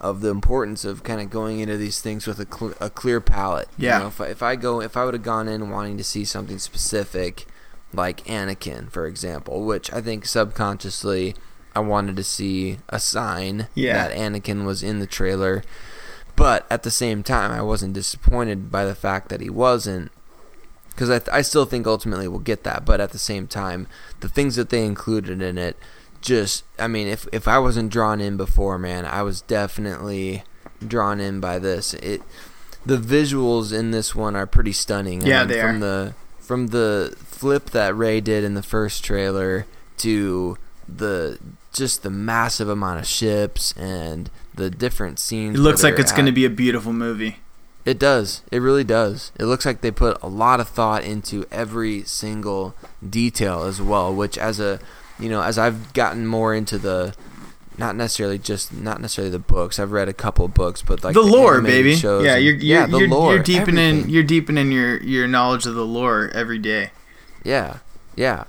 of 0.00 0.20
the 0.20 0.30
importance 0.30 0.84
of 0.84 1.04
kind 1.04 1.20
of 1.20 1.30
going 1.30 1.60
into 1.60 1.76
these 1.76 2.00
things 2.00 2.26
with 2.26 2.40
a, 2.40 2.46
cl- 2.52 2.74
a 2.80 2.90
clear 2.90 3.20
palette. 3.20 3.68
Yeah. 3.78 3.98
You 3.98 4.02
know, 4.02 4.08
if 4.08 4.20
I, 4.20 4.26
if 4.26 4.42
I 4.42 4.56
go, 4.56 4.80
if 4.80 4.96
I 4.96 5.04
would 5.04 5.14
have 5.14 5.22
gone 5.22 5.46
in 5.46 5.70
wanting 5.70 5.96
to 5.98 6.02
see 6.04 6.24
something 6.24 6.58
specific, 6.58 7.46
like 7.92 8.24
Anakin, 8.24 8.90
for 8.90 9.06
example, 9.06 9.64
which 9.64 9.92
I 9.92 10.00
think 10.00 10.26
subconsciously 10.26 11.36
I 11.76 11.80
wanted 11.80 12.16
to 12.16 12.24
see 12.24 12.78
a 12.88 12.98
sign 12.98 13.68
Yeah. 13.76 14.08
that 14.08 14.16
Anakin 14.16 14.64
was 14.64 14.82
in 14.82 14.98
the 14.98 15.06
trailer. 15.06 15.62
But 16.34 16.66
at 16.68 16.82
the 16.82 16.90
same 16.90 17.22
time, 17.22 17.52
I 17.52 17.62
wasn't 17.62 17.94
disappointed 17.94 18.72
by 18.72 18.84
the 18.84 18.96
fact 18.96 19.28
that 19.28 19.40
he 19.40 19.48
wasn't 19.50 20.10
because 20.94 21.10
I, 21.10 21.18
th- 21.18 21.30
I 21.32 21.42
still 21.42 21.64
think 21.64 21.86
ultimately 21.86 22.28
we'll 22.28 22.38
get 22.38 22.64
that. 22.64 22.84
But 22.84 23.00
at 23.00 23.10
the 23.10 23.18
same 23.18 23.46
time, 23.46 23.86
the 24.20 24.28
things 24.28 24.56
that 24.56 24.70
they 24.70 24.84
included 24.84 25.42
in 25.42 25.58
it, 25.58 25.76
just 26.20 26.64
I 26.78 26.88
mean, 26.88 27.08
if 27.08 27.26
if 27.32 27.46
I 27.48 27.58
wasn't 27.58 27.92
drawn 27.92 28.20
in 28.20 28.36
before, 28.36 28.78
man, 28.78 29.04
I 29.04 29.22
was 29.22 29.42
definitely 29.42 30.44
drawn 30.86 31.20
in 31.20 31.40
by 31.40 31.58
this. 31.58 31.94
It 31.94 32.22
the 32.86 32.96
visuals 32.96 33.76
in 33.76 33.90
this 33.90 34.14
one 34.14 34.36
are 34.36 34.46
pretty 34.46 34.72
stunning. 34.72 35.22
Yeah, 35.22 35.40
mean, 35.40 35.48
they 35.48 35.60
from 35.60 35.76
are. 35.76 35.80
the 35.80 36.14
from 36.38 36.66
the 36.68 37.14
flip 37.18 37.70
that 37.70 37.94
Rey 37.96 38.20
did 38.20 38.44
in 38.44 38.54
the 38.54 38.62
first 38.62 39.04
trailer 39.04 39.66
to 39.98 40.58
the 40.88 41.38
just 41.72 42.02
the 42.02 42.10
massive 42.10 42.68
amount 42.68 43.00
of 43.00 43.06
ships 43.06 43.72
and 43.72 44.30
the 44.54 44.70
different 44.70 45.18
scenes. 45.18 45.58
It 45.58 45.62
looks 45.62 45.82
like 45.82 45.98
it's 45.98 46.12
going 46.12 46.26
to 46.26 46.32
be 46.32 46.44
a 46.44 46.50
beautiful 46.50 46.92
movie. 46.92 47.38
It 47.84 47.98
does. 47.98 48.42
It 48.50 48.58
really 48.58 48.84
does. 48.84 49.30
It 49.38 49.44
looks 49.44 49.66
like 49.66 49.82
they 49.82 49.90
put 49.90 50.20
a 50.22 50.28
lot 50.28 50.60
of 50.60 50.68
thought 50.68 51.04
into 51.04 51.44
every 51.50 52.02
single 52.04 52.74
detail 53.06 53.64
as 53.64 53.80
well, 53.80 54.14
which 54.14 54.38
as 54.38 54.58
a, 54.58 54.80
you 55.18 55.28
know, 55.28 55.42
as 55.42 55.58
I've 55.58 55.92
gotten 55.92 56.26
more 56.26 56.54
into 56.54 56.78
the 56.78 57.14
not 57.76 57.96
necessarily 57.96 58.38
just 58.38 58.72
not 58.72 59.00
necessarily 59.00 59.30
the 59.30 59.38
books. 59.38 59.78
I've 59.78 59.92
read 59.92 60.08
a 60.08 60.12
couple 60.12 60.46
books, 60.48 60.82
but 60.82 61.02
like 61.04 61.14
the 61.14 61.22
lore, 61.22 61.60
baby. 61.60 61.94
shows 61.94 62.24
Yeah, 62.24 62.36
you're 62.36 62.54
you're, 62.54 62.80
yeah, 62.80 62.86
the 62.86 62.98
you're, 62.98 63.08
lore, 63.08 63.34
you're 63.34 63.42
deepening 63.42 63.78
everything. 63.78 64.10
you're 64.10 64.22
deepening 64.22 64.72
your 64.72 65.02
your 65.02 65.26
knowledge 65.26 65.66
of 65.66 65.74
the 65.74 65.84
lore 65.84 66.30
every 66.34 66.58
day. 66.58 66.90
Yeah, 67.42 67.78
yeah. 68.14 68.44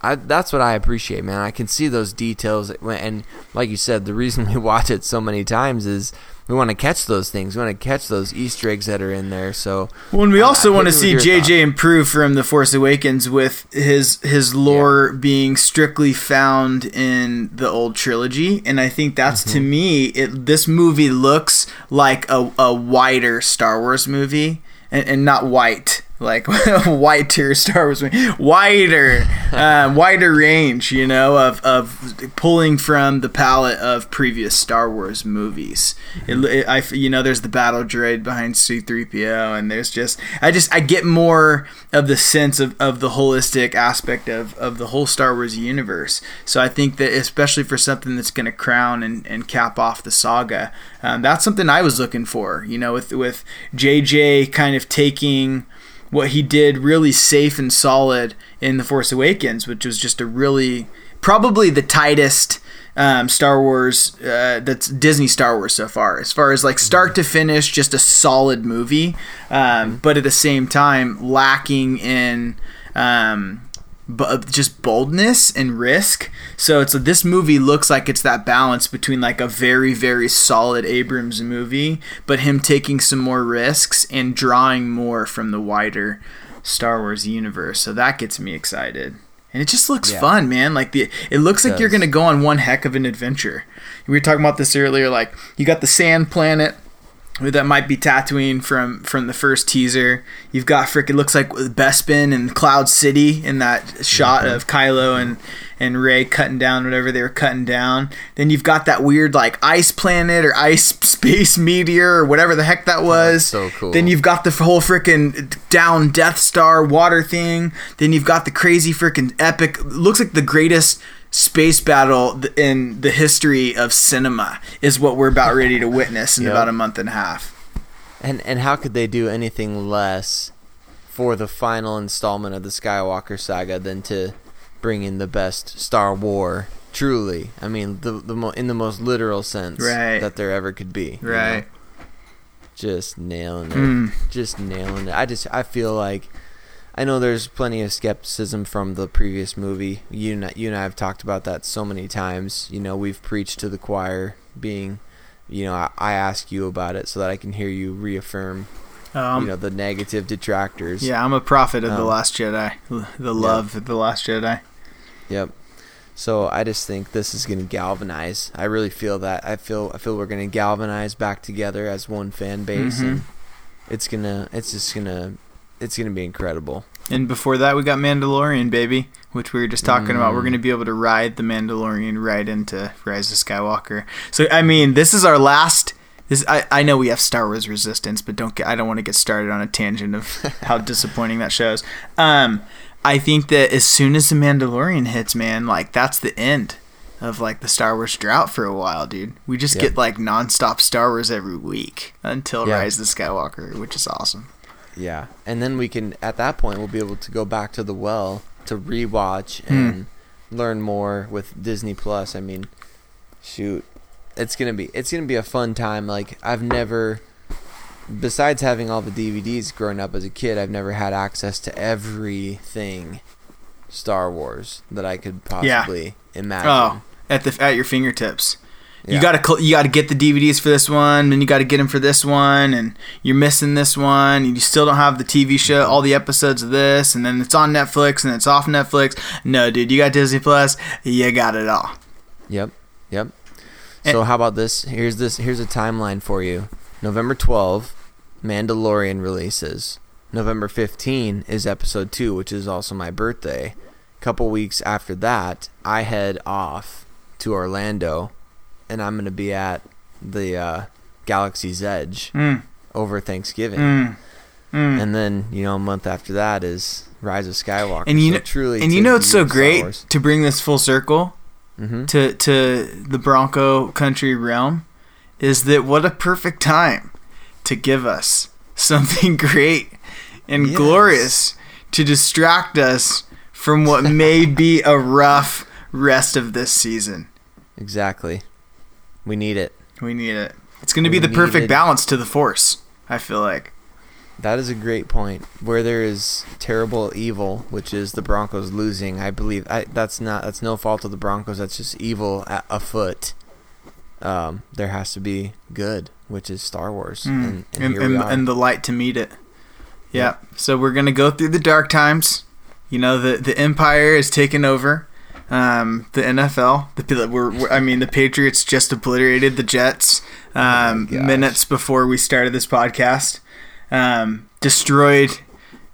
I, 0.00 0.14
that's 0.14 0.52
what 0.52 0.62
I 0.62 0.74
appreciate, 0.74 1.24
man. 1.24 1.40
I 1.40 1.50
can 1.50 1.66
see 1.66 1.88
those 1.88 2.12
details, 2.12 2.70
and 2.70 3.24
like 3.52 3.68
you 3.68 3.76
said, 3.76 4.04
the 4.04 4.14
reason 4.14 4.48
we 4.52 4.56
watch 4.56 4.90
it 4.90 5.04
so 5.04 5.20
many 5.20 5.44
times 5.44 5.86
is 5.86 6.12
we 6.48 6.54
want 6.54 6.70
to 6.70 6.74
catch 6.74 7.06
those 7.06 7.30
things. 7.30 7.54
We 7.54 7.62
want 7.62 7.78
to 7.78 7.84
catch 7.84 8.08
those 8.08 8.32
Easter 8.34 8.68
eggs 8.70 8.86
that 8.86 9.00
are 9.02 9.12
in 9.12 9.28
there. 9.30 9.52
So, 9.52 9.88
Well, 10.10 10.22
and 10.24 10.32
we 10.32 10.40
also 10.40 10.72
want 10.72 10.86
to 10.88 10.92
see 10.92 11.10
you 11.10 11.16
with 11.16 11.24
your 11.26 11.40
JJ 11.40 11.60
improve 11.60 12.08
from 12.08 12.34
The 12.34 12.42
Force 12.42 12.72
Awakens 12.74 13.28
with 13.30 13.66
his 13.72 14.18
his 14.22 14.54
lore 14.54 15.12
being 15.12 15.56
strictly 15.56 16.12
found 16.12 16.86
in 16.86 17.50
the 17.54 17.68
old 17.68 17.94
trilogy, 17.94 18.62
and 18.64 18.80
I 18.80 18.88
think 18.88 19.14
that's 19.14 19.44
to 19.52 19.58
Mm-hmm. 19.58 19.70
me 19.70 20.04
it. 20.06 20.46
This 20.46 20.66
movie 20.66 21.10
looks 21.10 21.66
like 21.90 22.28
a, 22.30 22.50
a 22.58 22.72
wider 22.74 23.40
Star 23.42 23.80
Wars 23.80 24.08
movie, 24.08 24.62
and, 24.90 25.06
and 25.06 25.24
not 25.24 25.46
white. 25.46 26.02
Like 26.20 26.46
whiter 26.86 27.54
Star 27.54 27.86
Wars 27.86 28.02
movie, 28.02 28.30
wider, 28.38 29.24
uh, 29.52 29.92
wider 29.96 30.34
range, 30.34 30.90
you 30.90 31.06
know, 31.06 31.38
of, 31.38 31.64
of 31.64 32.32
pulling 32.34 32.76
from 32.76 33.20
the 33.20 33.28
palette 33.28 33.78
of 33.78 34.10
previous 34.10 34.56
Star 34.56 34.90
Wars 34.90 35.24
movies. 35.24 35.94
It, 36.26 36.44
it, 36.44 36.68
I, 36.68 36.82
you 36.92 37.08
know, 37.08 37.22
there's 37.22 37.42
the 37.42 37.48
battle 37.48 37.84
droid 37.84 38.24
behind 38.24 38.56
C-3PO, 38.56 39.56
and 39.56 39.70
there's 39.70 39.90
just, 39.90 40.18
I 40.42 40.50
just, 40.50 40.74
I 40.74 40.80
get 40.80 41.04
more 41.04 41.68
of 41.92 42.08
the 42.08 42.16
sense 42.16 42.58
of, 42.58 42.74
of 42.80 42.98
the 42.98 43.10
holistic 43.10 43.74
aspect 43.74 44.28
of, 44.28 44.54
of 44.58 44.78
the 44.78 44.88
whole 44.88 45.06
Star 45.06 45.34
Wars 45.34 45.56
universe. 45.56 46.20
So 46.44 46.60
I 46.60 46.68
think 46.68 46.96
that 46.96 47.12
especially 47.12 47.62
for 47.62 47.78
something 47.78 48.16
that's 48.16 48.32
going 48.32 48.46
to 48.46 48.52
crown 48.52 49.02
and, 49.02 49.26
and 49.26 49.46
cap 49.46 49.78
off 49.78 50.02
the 50.02 50.10
saga, 50.10 50.72
um, 51.02 51.22
that's 51.22 51.44
something 51.44 51.68
I 51.68 51.82
was 51.82 52.00
looking 52.00 52.24
for. 52.24 52.64
You 52.66 52.78
know, 52.78 52.92
with 52.92 53.12
with 53.12 53.44
JJ 53.74 54.52
kind 54.52 54.74
of 54.74 54.88
taking 54.88 55.66
what 56.10 56.28
he 56.28 56.42
did 56.42 56.78
really 56.78 57.12
safe 57.12 57.58
and 57.58 57.72
solid 57.72 58.34
in 58.60 58.76
The 58.76 58.84
Force 58.84 59.12
Awakens, 59.12 59.66
which 59.66 59.84
was 59.84 59.98
just 59.98 60.20
a 60.20 60.26
really 60.26 60.86
probably 61.20 61.70
the 61.70 61.82
tightest 61.82 62.60
um, 62.96 63.28
Star 63.28 63.60
Wars 63.62 64.20
uh, 64.20 64.60
that's 64.62 64.88
Disney 64.88 65.28
Star 65.28 65.56
Wars 65.56 65.74
so 65.74 65.86
far, 65.86 66.18
as 66.18 66.32
far 66.32 66.52
as 66.52 66.64
like 66.64 66.78
start 66.78 67.14
to 67.14 67.22
finish, 67.22 67.70
just 67.70 67.94
a 67.94 67.98
solid 67.98 68.64
movie, 68.64 69.14
um, 69.50 69.98
but 69.98 70.16
at 70.16 70.24
the 70.24 70.30
same 70.30 70.66
time 70.66 71.22
lacking 71.22 71.98
in. 71.98 72.56
Um, 72.94 73.67
but 74.08 74.50
just 74.50 74.80
boldness 74.80 75.54
and 75.54 75.78
risk. 75.78 76.30
So 76.56 76.80
it's 76.80 76.94
this 76.94 77.24
movie 77.24 77.58
looks 77.58 77.90
like 77.90 78.08
it's 78.08 78.22
that 78.22 78.46
balance 78.46 78.86
between 78.86 79.20
like 79.20 79.40
a 79.40 79.46
very 79.46 79.92
very 79.94 80.28
solid 80.28 80.84
Abrams 80.86 81.42
movie, 81.42 82.00
but 82.26 82.40
him 82.40 82.58
taking 82.60 83.00
some 83.00 83.18
more 83.18 83.44
risks 83.44 84.06
and 84.10 84.34
drawing 84.34 84.88
more 84.90 85.26
from 85.26 85.50
the 85.50 85.60
wider 85.60 86.20
Star 86.62 87.00
Wars 87.00 87.26
universe. 87.26 87.80
So 87.80 87.92
that 87.92 88.18
gets 88.18 88.40
me 88.40 88.54
excited. 88.54 89.16
And 89.52 89.62
it 89.62 89.68
just 89.68 89.88
looks 89.88 90.10
Yeah. 90.12 90.20
fun, 90.20 90.48
man. 90.48 90.74
Like 90.74 90.92
the 90.92 91.08
it 91.30 91.38
looks 91.38 91.64
like 91.64 91.78
you're 91.78 91.88
going 91.88 92.00
to 92.02 92.06
go 92.06 92.22
on 92.22 92.42
one 92.42 92.58
heck 92.58 92.84
of 92.84 92.94
an 92.94 93.06
adventure. 93.06 93.64
We 94.06 94.12
were 94.12 94.20
talking 94.20 94.40
about 94.44 94.56
this 94.58 94.74
earlier 94.76 95.08
like 95.08 95.34
you 95.56 95.64
got 95.66 95.80
the 95.80 95.86
sand 95.86 96.30
planet 96.30 96.74
that 97.40 97.66
might 97.66 97.86
be 97.86 97.96
Tatooine 97.96 98.62
from 98.62 99.02
from 99.04 99.26
the 99.26 99.32
first 99.32 99.68
teaser. 99.68 100.24
You've 100.50 100.66
got 100.66 100.88
frickin' 100.88 101.14
looks 101.14 101.34
like 101.34 101.50
Bespin 101.50 102.34
and 102.34 102.54
Cloud 102.54 102.88
City 102.88 103.44
in 103.44 103.58
that 103.58 104.04
shot 104.04 104.46
of 104.46 104.66
Kylo 104.66 105.20
and 105.20 105.36
and 105.80 106.00
Rey 106.00 106.24
cutting 106.24 106.58
down 106.58 106.84
whatever 106.84 107.12
they 107.12 107.22
were 107.22 107.28
cutting 107.28 107.64
down. 107.64 108.10
Then 108.34 108.50
you've 108.50 108.64
got 108.64 108.86
that 108.86 109.02
weird 109.02 109.34
like 109.34 109.58
ice 109.64 109.92
planet 109.92 110.44
or 110.44 110.54
ice 110.56 110.86
space 111.02 111.56
meteor 111.56 112.14
or 112.14 112.24
whatever 112.24 112.54
the 112.54 112.64
heck 112.64 112.84
that 112.86 112.98
oh, 112.98 113.06
was. 113.06 113.46
so 113.46 113.70
cool. 113.70 113.92
Then 113.92 114.06
you've 114.08 114.22
got 114.22 114.44
the 114.44 114.50
whole 114.50 114.80
frickin' 114.80 115.56
down 115.70 116.10
Death 116.10 116.38
Star 116.38 116.84
water 116.84 117.22
thing. 117.22 117.72
Then 117.98 118.12
you've 118.12 118.24
got 118.24 118.44
the 118.44 118.50
crazy 118.50 118.92
frickin' 118.92 119.34
epic. 119.38 119.82
Looks 119.84 120.18
like 120.18 120.32
the 120.32 120.42
greatest 120.42 121.00
space 121.30 121.80
battle 121.80 122.40
in 122.56 123.00
the 123.02 123.10
history 123.10 123.76
of 123.76 123.92
cinema 123.92 124.60
is 124.80 124.98
what 124.98 125.16
we're 125.16 125.28
about 125.28 125.54
ready 125.54 125.78
to 125.78 125.86
witness 125.88 126.38
in 126.38 126.44
Yep. 126.44 126.52
about 126.52 126.68
a 126.68 126.72
month 126.72 126.98
and 126.98 127.08
a 127.08 127.12
half. 127.12 127.54
And 128.20 128.40
and 128.46 128.60
how 128.60 128.76
could 128.76 128.94
they 128.94 129.06
do 129.06 129.28
anything 129.28 129.88
less 129.88 130.50
for 131.10 131.36
the 131.36 131.46
final 131.48 131.98
installment 131.98 132.54
of 132.54 132.62
the 132.62 132.68
Skywalker 132.70 133.38
saga 133.38 133.78
than 133.78 134.02
to 134.02 134.32
bring 134.80 135.02
in 135.02 135.18
the 135.18 135.26
best 135.26 135.78
Star 135.78 136.14
War? 136.14 136.68
Truly, 136.92 137.50
I 137.60 137.68
mean 137.68 137.98
the 138.00 138.12
the 138.12 138.34
mo- 138.34 138.50
in 138.50 138.66
the 138.66 138.74
most 138.74 139.00
literal 139.00 139.42
sense 139.42 139.80
Right. 139.80 140.18
that 140.20 140.36
there 140.36 140.50
ever 140.50 140.72
could 140.72 140.92
be. 140.92 141.18
you 141.22 141.28
know? 141.28 141.30
Right. 141.34 141.64
Just 142.74 143.18
nailing 143.18 143.70
it. 143.72 143.76
Mm. 143.76 144.12
Just 144.30 144.58
nailing 144.58 145.08
it. 145.08 145.14
I 145.14 145.26
just 145.26 145.46
I 145.52 145.62
feel 145.62 145.92
like 145.94 146.28
I 146.98 147.04
know 147.04 147.20
there's 147.20 147.46
plenty 147.46 147.80
of 147.82 147.92
skepticism 147.92 148.64
from 148.64 148.94
the 148.94 149.06
previous 149.06 149.56
movie. 149.56 150.02
You 150.10 150.32
and 150.32 150.44
I, 150.46 150.52
you 150.56 150.66
and 150.68 150.76
I 150.76 150.82
have 150.82 150.96
talked 150.96 151.22
about 151.22 151.44
that 151.44 151.64
so 151.64 151.84
many 151.84 152.08
times. 152.08 152.68
You 152.72 152.80
know, 152.80 152.96
we've 152.96 153.22
preached 153.22 153.60
to 153.60 153.68
the 153.68 153.78
choir 153.78 154.34
being 154.58 154.98
you 155.48 155.64
know, 155.64 155.74
I, 155.74 155.90
I 155.96 156.12
ask 156.12 156.52
you 156.52 156.66
about 156.66 156.96
it 156.96 157.08
so 157.08 157.20
that 157.20 157.30
I 157.30 157.36
can 157.36 157.52
hear 157.54 157.68
you 157.68 157.92
reaffirm 157.92 158.66
Um, 159.14 159.42
you 159.44 159.48
know 159.48 159.56
the 159.56 159.70
negative 159.70 160.26
detractors. 160.26 161.02
yeah, 161.06 161.24
I'm 161.24 161.32
a 161.32 161.40
prophet 161.40 161.84
of 161.84 161.90
the 161.92 162.02
Um, 162.02 162.08
Last 162.08 162.34
Jedi. 162.34 162.74
The 163.18 163.34
love 163.34 163.74
of 163.74 163.86
the 163.86 163.94
Last 163.94 164.26
Jedi. 164.26 164.60
Yep. 165.28 165.50
So 166.14 166.48
I 166.48 166.64
just 166.64 166.86
think 166.86 167.12
this 167.12 167.32
is 167.32 167.46
going 167.46 167.60
to 167.60 167.64
galvanize. 167.64 168.50
I 168.54 168.64
really 168.64 168.90
feel 168.90 169.20
that. 169.20 169.44
I 169.46 169.54
feel 169.56 169.92
I 169.94 169.98
feel 169.98 170.16
we're 170.16 170.26
going 170.26 170.50
to 170.50 170.52
galvanize 170.52 171.14
back 171.14 171.42
together 171.42 171.86
as 171.86 172.08
one 172.08 172.32
fan 172.32 172.64
base, 172.64 173.00
and 173.00 173.22
it's 173.88 174.08
gonna. 174.08 174.48
It's 174.52 174.72
just 174.72 174.94
gonna. 174.94 175.34
It's 175.80 175.96
gonna 175.98 176.10
be 176.10 176.24
incredible. 176.24 176.84
And 177.10 177.26
before 177.26 177.56
that, 177.58 177.74
we 177.74 177.82
got 177.82 177.98
Mandalorian, 177.98 178.70
baby, 178.70 179.08
which 179.32 179.52
we 179.54 179.60
were 179.60 179.66
just 179.66 179.84
talking 179.86 180.14
about. 180.14 180.34
We're 180.34 180.42
going 180.42 180.52
to 180.52 180.58
be 180.58 180.68
able 180.68 180.84
to 180.84 180.92
ride 180.92 181.36
the 181.36 181.42
Mandalorian 181.42 182.22
right 182.22 182.46
into 182.46 182.92
Rise 183.06 183.32
of 183.32 183.38
Skywalker. 183.38 184.04
So, 184.30 184.46
I 184.50 184.60
mean, 184.60 184.92
this 184.92 185.14
is 185.14 185.24
our 185.24 185.38
last. 185.38 185.94
This 186.28 186.44
I, 186.46 186.66
I 186.70 186.82
know 186.82 186.98
we 186.98 187.08
have 187.08 187.18
Star 187.18 187.46
Wars 187.46 187.66
Resistance, 187.66 188.20
but 188.20 188.36
don't 188.36 188.54
get. 188.54 188.66
I 188.66 188.74
don't 188.74 188.86
want 188.86 188.98
to 188.98 189.02
get 189.02 189.14
started 189.14 189.50
on 189.50 189.62
a 189.62 189.66
tangent 189.66 190.14
of 190.14 190.26
how 190.64 190.76
disappointing 190.92 191.38
that 191.38 191.50
shows. 191.50 191.82
Um, 192.18 192.60
I 193.02 193.16
think 193.16 193.48
that 193.48 193.72
as 193.72 193.84
soon 193.88 194.14
as 194.14 194.28
the 194.28 194.36
Mandalorian 194.36 195.06
hits, 195.06 195.34
man, 195.34 195.66
like 195.66 195.92
that's 195.92 196.18
the 196.18 196.38
end 196.38 196.76
of 197.22 197.40
like 197.40 197.60
the 197.60 197.68
Star 197.68 197.96
Wars 197.96 198.14
drought 198.18 198.50
for 198.50 198.66
a 198.66 198.74
while, 198.74 199.06
dude. 199.06 199.32
We 199.46 199.56
just 199.56 199.76
Yep. 199.76 199.82
get 199.82 199.96
like 199.96 200.16
nonstop 200.18 200.78
Star 200.80 201.08
Wars 201.08 201.30
every 201.30 201.56
week 201.56 202.12
until 202.22 202.68
Yeah. 202.68 202.74
Rise 202.80 203.00
of 203.00 203.06
Skywalker, 203.06 203.78
which 203.78 203.96
is 203.96 204.06
awesome. 204.06 204.48
Yeah, 204.98 205.26
and 205.46 205.62
then 205.62 205.78
we 205.78 205.88
can 205.88 206.14
at 206.20 206.36
that 206.36 206.58
point 206.58 206.78
we'll 206.78 206.88
be 206.88 206.98
able 206.98 207.16
to 207.16 207.30
go 207.30 207.44
back 207.44 207.72
to 207.72 207.82
the 207.82 207.94
well 207.94 208.42
to 208.66 208.76
rewatch 208.76 209.64
hmm. 209.66 209.72
and 209.72 210.06
learn 210.50 210.80
more 210.82 211.28
with 211.30 211.62
Disney 211.62 211.94
Plus. 211.94 212.34
I 212.34 212.40
mean, 212.40 212.66
shoot, 213.42 213.84
it's 214.36 214.56
gonna 214.56 214.74
be 214.74 214.90
it's 214.94 215.12
gonna 215.12 215.26
be 215.26 215.36
a 215.36 215.42
fun 215.42 215.74
time. 215.74 216.06
Like 216.06 216.38
I've 216.42 216.62
never, 216.62 217.20
besides 218.20 218.60
having 218.60 218.90
all 218.90 219.00
the 219.00 219.10
DVDs 219.10 219.74
growing 219.74 220.00
up 220.00 220.14
as 220.14 220.24
a 220.24 220.30
kid, 220.30 220.58
I've 220.58 220.70
never 220.70 220.92
had 220.92 221.12
access 221.12 221.58
to 221.60 221.78
everything 221.78 223.20
Star 223.88 224.30
Wars 224.30 224.82
that 224.90 225.04
I 225.04 225.16
could 225.16 225.40
Yeah. 225.62 225.82
possibly 225.82 226.14
imagine. 226.34 226.70
Oh, 226.70 227.02
at 227.30 227.44
the 227.44 227.56
at 227.62 227.74
your 227.74 227.84
fingertips. 227.84 228.56
You 229.14 229.20
gotta 229.20 229.40
cl- 229.44 229.60
you 229.60 229.70
gotta 229.70 229.88
get 229.88 230.08
the 230.08 230.14
DVDs 230.14 230.60
for 230.60 230.68
this 230.68 230.88
one, 230.90 231.32
and 231.32 231.40
you 231.42 231.46
gotta 231.48 231.64
get 231.64 231.78
them 231.78 231.88
for 231.88 231.98
this 231.98 232.24
one, 232.24 232.74
and 232.74 232.96
you're 233.22 233.34
missing 233.36 233.74
this 233.74 233.96
one, 233.96 234.44
and 234.44 234.54
you 234.54 234.60
still 234.60 234.86
don't 234.86 234.96
have 234.96 235.18
the 235.18 235.24
TV 235.24 235.58
show, 235.58 235.84
all 235.86 236.02
the 236.02 236.14
episodes 236.14 236.62
of 236.62 236.70
this, 236.70 237.14
and 237.14 237.24
then 237.24 237.40
it's 237.40 237.54
on 237.54 237.72
Netflix 237.72 238.24
and 238.24 238.34
it's 238.34 238.46
off 238.46 238.66
Netflix. 238.66 239.16
No, 239.44 239.70
dude, 239.70 239.90
you 239.90 239.98
got 239.98 240.12
Disney 240.12 240.40
Plus, 240.40 240.76
you 241.04 241.30
got 241.32 241.54
it 241.54 241.68
all. 241.68 241.90
Yep. 242.48 242.70
Yep. 243.10 243.28
And- 244.04 244.12
So 244.12 244.22
how 244.24 244.34
about 244.34 244.54
this? 244.54 244.82
Here's 244.82 245.16
this 245.16 245.38
here's 245.38 245.60
a 245.60 245.66
timeline 245.66 246.22
for 246.22 246.42
you. 246.42 246.68
November 247.02 247.34
12, 247.34 247.94
Mandalorian 248.44 249.22
releases. 249.22 249.98
November 250.32 250.68
15 250.68 251.44
is 251.48 251.66
episode 251.66 252.12
2, 252.12 252.34
which 252.34 252.52
is 252.52 252.68
also 252.68 252.94
my 252.94 253.10
birthday. 253.10 253.74
A 254.20 254.24
Couple 254.24 254.50
weeks 254.50 254.80
after 254.82 255.14
that, 255.16 255.68
I 255.84 256.02
head 256.02 256.38
off 256.44 257.04
to 257.38 257.52
Orlando 257.54 258.30
and 258.88 259.02
I'm 259.02 259.14
going 259.14 259.24
to 259.26 259.30
be 259.30 259.52
at 259.52 259.82
the 260.22 260.56
uh, 260.56 260.82
Galaxy's 261.26 261.82
Edge 261.82 262.32
Mm, 262.32 262.62
over 262.94 263.20
Thanksgiving. 263.20 263.78
mm, 263.80 264.16
mm. 264.72 265.00
And 265.02 265.14
then, 265.14 265.46
you 265.52 265.62
know, 265.64 265.76
a 265.76 265.78
month 265.78 266.06
after 266.06 266.32
that 266.32 266.64
is 266.64 267.08
Rise 267.20 267.46
of 267.46 267.54
Skywalker. 267.54 268.04
And 268.06 268.20
you 268.20 268.32
So 268.32 268.38
know, 268.38 268.44
truly 268.44 268.82
and 268.82 268.92
you 268.92 269.00
know, 269.00 269.16
it's 269.16 269.30
so 269.30 269.44
great 269.44 270.04
to 270.08 270.20
bring 270.20 270.42
this 270.42 270.60
full 270.60 270.78
circle 270.78 271.34
Mhm. 271.80 272.06
to 272.08 272.32
to 272.34 272.84
the 273.08 273.18
Bronco 273.18 273.88
country 273.92 274.34
realm. 274.34 274.84
Is 275.38 275.64
that 275.64 275.84
what 275.84 276.04
a 276.04 276.10
perfect 276.10 276.60
time 276.62 277.10
to 277.64 277.76
give 277.76 278.04
us 278.06 278.48
something 278.74 279.36
great 279.36 279.92
and 280.48 280.66
Yes. 280.68 280.76
glorious 280.76 281.54
to 281.92 282.02
distract 282.04 282.78
us 282.78 283.24
from 283.52 283.84
what 283.84 284.02
may 284.24 284.44
be 284.46 284.82
a 284.82 284.96
rough 284.98 285.64
rest 285.92 286.36
of 286.36 286.52
this 286.52 286.70
season. 286.72 287.28
Exactly. 287.76 288.42
We 289.28 289.36
need 289.36 289.56
it. 289.56 289.72
We 290.00 290.14
need 290.14 290.34
it. 290.36 290.54
It's 290.82 290.92
going 290.92 291.04
to 291.04 291.10
be 291.10 291.18
the 291.18 291.28
perfect 291.28 291.54
needed- 291.54 291.68
balance 291.68 292.04
to 292.06 292.16
the 292.16 292.24
force. 292.26 292.78
I 293.08 293.18
feel 293.18 293.40
like. 293.40 293.72
That 294.40 294.58
is 294.60 294.68
a 294.68 294.74
great 294.74 295.08
point. 295.08 295.44
Where 295.60 295.82
there 295.82 296.02
is 296.02 296.44
terrible 296.60 297.10
evil, 297.16 297.66
which 297.70 297.92
is 297.92 298.12
the 298.12 298.22
Broncos 298.22 298.70
losing, 298.70 299.18
I 299.18 299.30
believe 299.32 299.66
I, 299.68 299.84
that's 299.92 300.20
not 300.20 300.44
that's 300.44 300.62
no 300.62 300.76
fault 300.76 301.04
of 301.04 301.10
the 301.10 301.16
Broncos. 301.16 301.58
That's 301.58 301.76
just 301.76 302.00
evil 302.00 302.44
a- 302.46 302.62
afoot. 302.70 303.32
Um, 304.22 304.62
there 304.72 304.88
has 304.88 305.12
to 305.14 305.20
be 305.20 305.54
good, 305.72 306.10
which 306.28 306.50
is 306.50 306.62
Star 306.62 306.92
Wars, 306.92 307.24
and, 307.26 307.64
and, 307.74 307.96
and, 307.96 307.96
and, 307.96 308.22
and 308.22 308.48
the 308.48 308.54
light 308.54 308.84
to 308.84 308.92
meet 308.92 309.16
it. 309.16 309.30
Yeah. 310.12 310.36
So 310.56 310.76
we're 310.78 310.92
gonna 310.92 311.10
go 311.12 311.30
through 311.32 311.48
the 311.48 311.58
dark 311.58 311.88
times. 311.88 312.44
You 312.90 313.00
know, 313.00 313.18
the 313.18 313.36
the 313.38 313.58
Empire 313.58 314.14
is 314.14 314.30
taking 314.30 314.64
over. 314.64 315.08
Um, 315.50 316.06
the 316.12 316.22
NFL. 316.22 316.94
The 316.96 317.26
we're, 317.26 317.50
we're 317.50 317.70
I 317.70 317.80
mean, 317.80 318.00
the 318.00 318.06
Patriots 318.06 318.64
just 318.64 318.92
obliterated 318.92 319.56
the 319.56 319.62
Jets. 319.62 320.22
Um, 320.54 321.06
gosh. 321.06 321.22
minutes 321.22 321.64
before 321.64 322.06
we 322.06 322.16
started 322.16 322.52
this 322.52 322.66
podcast, 322.66 323.40
um, 323.90 324.48
destroyed 324.60 325.38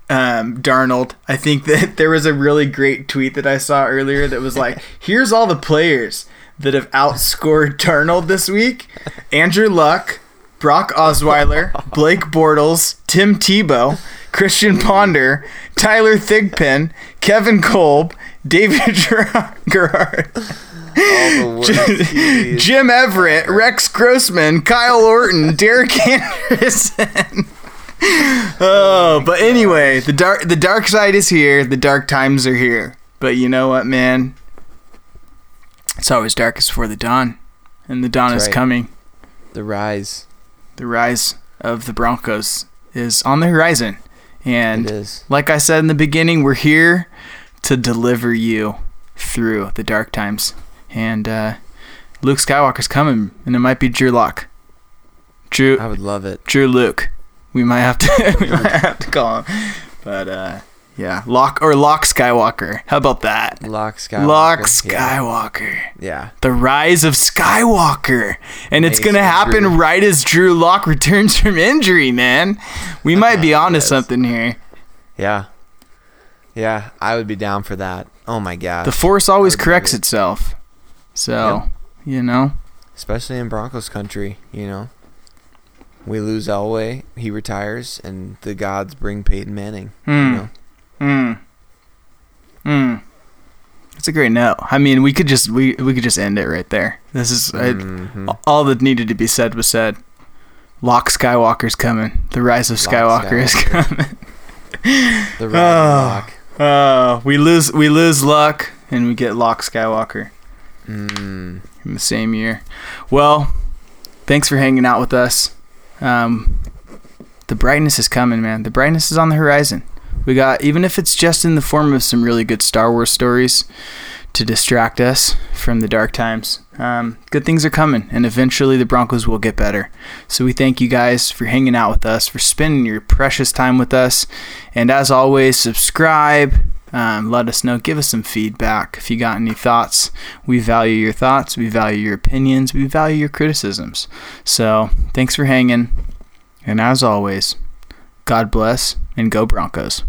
um, 0.09 0.61
Darnold. 0.63 1.13
I 1.29 1.37
think 1.37 1.65
that 1.67 1.97
there 1.97 2.11
was 2.11 2.27
a 2.27 2.35
really 2.35 2.67
great 2.67 3.09
tweet 3.09 3.35
that 3.35 3.47
I 3.47 3.59
saw 3.59 3.87
earlier 3.87 4.27
that 4.29 4.41
was 4.41 4.57
like, 4.57 4.83
"Here's 4.99 5.33
all 5.33 5.47
the 5.47 5.57
players 5.57 6.27
that 6.59 6.75
have 6.75 6.91
outscored 6.91 7.77
Darnold 7.77 8.27
this 8.27 8.49
week: 8.49 8.89
Andrew 9.33 9.69
Luck, 9.69 10.21
Brock 10.59 10.93
Osweiler, 10.95 11.73
Blake 11.95 12.21
Bortles, 12.27 12.97
Tim 13.07 13.37
Tebow, 13.37 13.99
Christian 14.33 14.79
Ponder, 14.79 15.45
Tyler 15.77 16.17
Thigpen, 16.17 16.93
Kevin 17.21 17.61
Kolb, 17.61 18.15
David 18.47 18.81
Garrard." 19.69 20.31
All 20.97 21.31
the 21.41 21.57
worst 21.59 21.73
TVs. 21.73 22.59
Jim 22.61 22.89
Everett, 22.89 23.49
Rex 23.49 23.89
Grossman, 23.89 24.63
Kyle 24.63 25.01
Orton, 25.03 25.57
Derek 25.57 25.91
Anderson. 26.07 27.47
oh, 28.61 29.23
but 29.25 29.41
anyway, 29.41 30.01
the 30.01 30.13
dark 30.13 30.43
the 30.49 30.57
dark 30.57 30.87
side 30.87 31.15
is 31.15 31.29
here. 31.31 31.65
The 31.65 31.77
dark 31.77 32.07
times 32.07 32.47
are 32.47 32.55
here. 32.55 32.97
But 33.19 33.37
you 33.37 33.49
know 33.49 33.69
what, 33.69 33.87
man? 33.87 34.35
It's 35.97 36.11
always 36.11 36.35
darkest 36.35 36.69
before 36.71 36.87
the 36.89 36.97
dawn, 36.97 37.39
and 37.89 38.03
the 38.05 38.09
dawn 38.09 38.31
That's 38.31 38.45
is 38.45 38.49
right. 38.49 38.55
coming. 38.55 38.89
the 39.53 39.65
rise. 39.65 40.27
The 40.77 40.87
rise 40.87 41.37
of 41.61 41.87
the 41.87 41.93
Broncos 41.93 42.67
is 42.95 43.23
on 43.23 43.41
the 43.41 43.47
horizon, 43.47 43.97
and 44.45 44.87
It 44.87 44.91
is. 44.93 45.25
like 45.29 45.51
I 45.51 45.59
said 45.59 45.79
in 45.79 45.87
the 45.87 45.95
beginning, 45.95 46.43
we're 46.43 46.55
here 46.55 47.09
to 47.65 47.77
deliver 47.77 48.33
you 48.33 48.77
through 49.17 49.73
the 49.75 49.83
dark 49.85 50.13
times. 50.13 50.55
And 50.91 51.29
uh, 51.29 51.55
Luke 52.23 52.39
Skywalker's 52.39 52.89
coming, 52.89 53.33
and 53.45 53.55
it 53.57 53.59
might 53.61 53.81
be 53.81 53.89
Drew 53.89 54.11
Lock. 54.11 54.47
Drew, 55.51 55.79
I 55.79 55.87
would 55.89 55.99
love 55.99 56.25
it. 56.25 56.45
Drew 56.45 56.67
Luke. 56.67 57.11
We 57.53 57.63
might 57.65 57.81
have 57.81 57.99
to, 57.99 58.37
we 58.41 58.49
might 58.49 58.73
have 58.73 58.99
to 59.01 59.11
call 59.11 59.43
him. 59.43 59.73
But 60.03 60.29
uh, 60.29 60.61
yeah, 60.97 61.23
Lock 61.27 61.61
or 61.63 61.75
Lock 61.77 62.05
Skywalker. 62.05 62.81
How 62.87 62.97
about 62.99 63.21
that? 63.23 63.63
Lock 63.63 63.97
Skywalker. 63.97 64.27
Lock 64.27 64.59
Yeah. 64.85 65.19
Skywalker. 65.19 65.81
Yeah. 65.99 66.31
The 66.41 66.51
rise 66.53 67.05
of 67.05 67.15
Skywalker. 67.15 68.37
And 68.71 68.85
it's 68.85 68.99
going 69.01 69.15
to 69.15 69.23
happen 69.23 69.63
Drew. 69.65 69.77
right 69.77 70.03
as 70.03 70.23
Drew 70.25 70.55
Lock 70.55 70.87
returns 70.87 71.37
from 71.39 71.57
injury, 71.59 72.11
man. 72.13 72.59
We 73.05 73.15
might 73.17 73.41
be 73.41 73.55
onto 73.55 73.77
Yes. 73.77 73.89
something 73.89 74.25
here. 74.25 74.57
Yeah. 75.17 75.47
Yeah. 76.55 76.91
I 77.01 77.17
would 77.17 77.27
be 77.27 77.37
down 77.37 77.63
for 77.63 77.77
that. 77.77 78.07
Oh 78.27 78.41
my 78.41 78.57
god. 78.57 78.87
The 78.87 78.93
Force 78.93 79.29
always 79.29 79.57
corrects 79.57 79.93
itself. 79.95 80.55
So, 81.15 81.71
you 82.05 82.23
know. 82.23 82.53
especially 82.97 83.39
in 83.39 83.49
Broncos 83.49 83.89
country, 83.89 84.39
you 84.53 84.67
know. 84.67 84.89
We 86.07 86.21
lose 86.21 86.49
Elway, 86.49 87.03
he 87.17 87.31
retires, 87.31 88.01
and 88.05 88.37
the 88.43 88.55
gods 88.55 88.95
bring 88.95 89.25
Peyton 89.25 89.55
Manning. 89.55 89.93
Hmm. 90.05 90.11
You 90.11 90.31
know? 90.37 90.49
Hmm. 91.01 91.33
Hmm. 92.63 92.95
That's 93.93 94.09
a 94.09 94.13
great 94.13 94.33
note. 94.33 94.57
I 94.61 94.79
mean, 94.79 95.03
we 95.03 95.13
could 95.13 95.29
just 95.29 95.49
we 95.51 95.75
we 95.77 95.95
could 95.95 96.03
just 96.03 96.19
end 96.19 96.39
it 96.39 96.47
right 96.47 96.69
there. 96.69 97.01
This 97.13 97.31
is 97.31 97.55
I- 97.55 97.73
Mhm. 97.73 98.37
all 98.47 98.65
that 98.65 98.83
needed 98.83 99.09
to 99.09 99.15
be 99.15 99.27
said 99.27 99.55
was 99.55 99.67
said. 99.67 99.97
Lock 100.83 101.09
Skywalker's 101.11 101.75
coming. 101.75 102.25
The 102.33 102.43
rise 102.43 102.71
of 102.71 102.79
Lock 102.85 102.93
Skywalker 102.95 103.43
is 103.43 103.55
coming. 103.55 104.19
The 105.39 105.49
rise 105.49 105.49
Oh. 105.49 105.49
of 105.49 105.53
Lock. 105.53 106.34
Uh, 106.59 107.21
we 107.25 107.37
lose 107.37 107.73
we 107.73 107.89
lose 107.89 108.23
luck 108.23 108.71
and 108.91 109.07
we 109.07 109.15
get 109.15 109.35
Lock 109.35 109.63
Skywalker 109.63 110.31
Mm. 110.87 111.63
in 111.85 111.95
the 111.95 111.99
same 111.99 112.35
year. 112.35 112.61
Well, 113.11 113.53
thanks 114.27 114.49
for 114.51 114.59
hanging 114.59 114.85
out 114.85 115.01
with 115.01 115.15
us. 115.15 115.55
Um, 116.01 116.59
the 117.47 117.55
brightness 117.55 117.99
is 117.99 118.07
coming, 118.07 118.43
man. 118.43 118.65
The 118.65 118.71
brightness 118.71 119.11
is 119.11 119.17
on 119.17 119.31
the 119.31 119.37
horizon. 119.37 119.83
We 120.27 120.35
got 120.35 120.63
even 120.63 120.85
if 120.85 120.99
it's 120.99 121.15
just 121.17 121.45
in 121.45 121.55
the 121.55 121.61
form 121.63 121.93
of 121.95 122.03
some 122.03 122.23
really 122.23 122.45
good 122.45 122.61
Star 122.63 122.93
Wars 122.93 123.11
stories 123.11 123.65
to 124.35 124.45
distract 124.45 125.01
us 125.01 125.37
from 125.55 125.81
the 125.81 125.89
dark 125.89 126.13
times. 126.13 126.61
Um, 126.79 127.19
good 127.31 127.45
things 127.45 127.65
are 127.65 127.71
coming, 127.71 128.09
and 128.11 128.27
eventually 128.27 128.77
the 128.77 128.85
Broncos 128.85 129.29
will 129.29 129.39
get 129.39 129.57
better. 129.57 129.91
So 130.27 130.45
we 130.45 130.53
thank 130.53 130.81
you 130.81 130.89
guys 130.89 131.31
for 131.31 131.45
hanging 131.45 131.77
out 131.77 131.91
with 131.91 132.07
us, 132.07 132.27
for 132.27 132.39
spending 132.39 132.85
your 132.85 133.01
precious 133.01 133.53
time 133.53 133.79
with 133.79 133.95
us, 133.95 134.27
and 134.75 134.91
as 134.91 135.11
always, 135.11 135.57
subscribe, 135.57 136.55
Um, 136.93 137.29
let 137.29 137.49
us 137.49 137.65
know. 137.65 137.79
Give 137.79 137.99
us 137.99 138.07
some 138.07 138.23
feedback. 138.23 138.97
If 138.97 139.11
you 139.11 139.17
got 139.17 139.35
any 139.35 139.53
thoughts, 139.53 140.13
we 140.47 140.61
value 140.61 140.95
your 140.95 141.13
thoughts. 141.13 141.57
We 141.57 141.69
value 141.69 141.99
your 141.99 142.15
opinions. 142.15 142.73
We 142.73 142.87
value 142.87 143.17
your 143.17 143.29
criticisms. 143.29 144.07
So 144.45 144.91
thanks 145.13 145.35
for 145.35 145.47
hanging. 145.47 145.91
And 146.65 146.81
as 146.81 147.03
always, 147.03 147.57
God 148.27 148.49
bless 148.53 148.95
and 149.17 149.33
go 149.33 149.45
Broncos. 149.45 150.05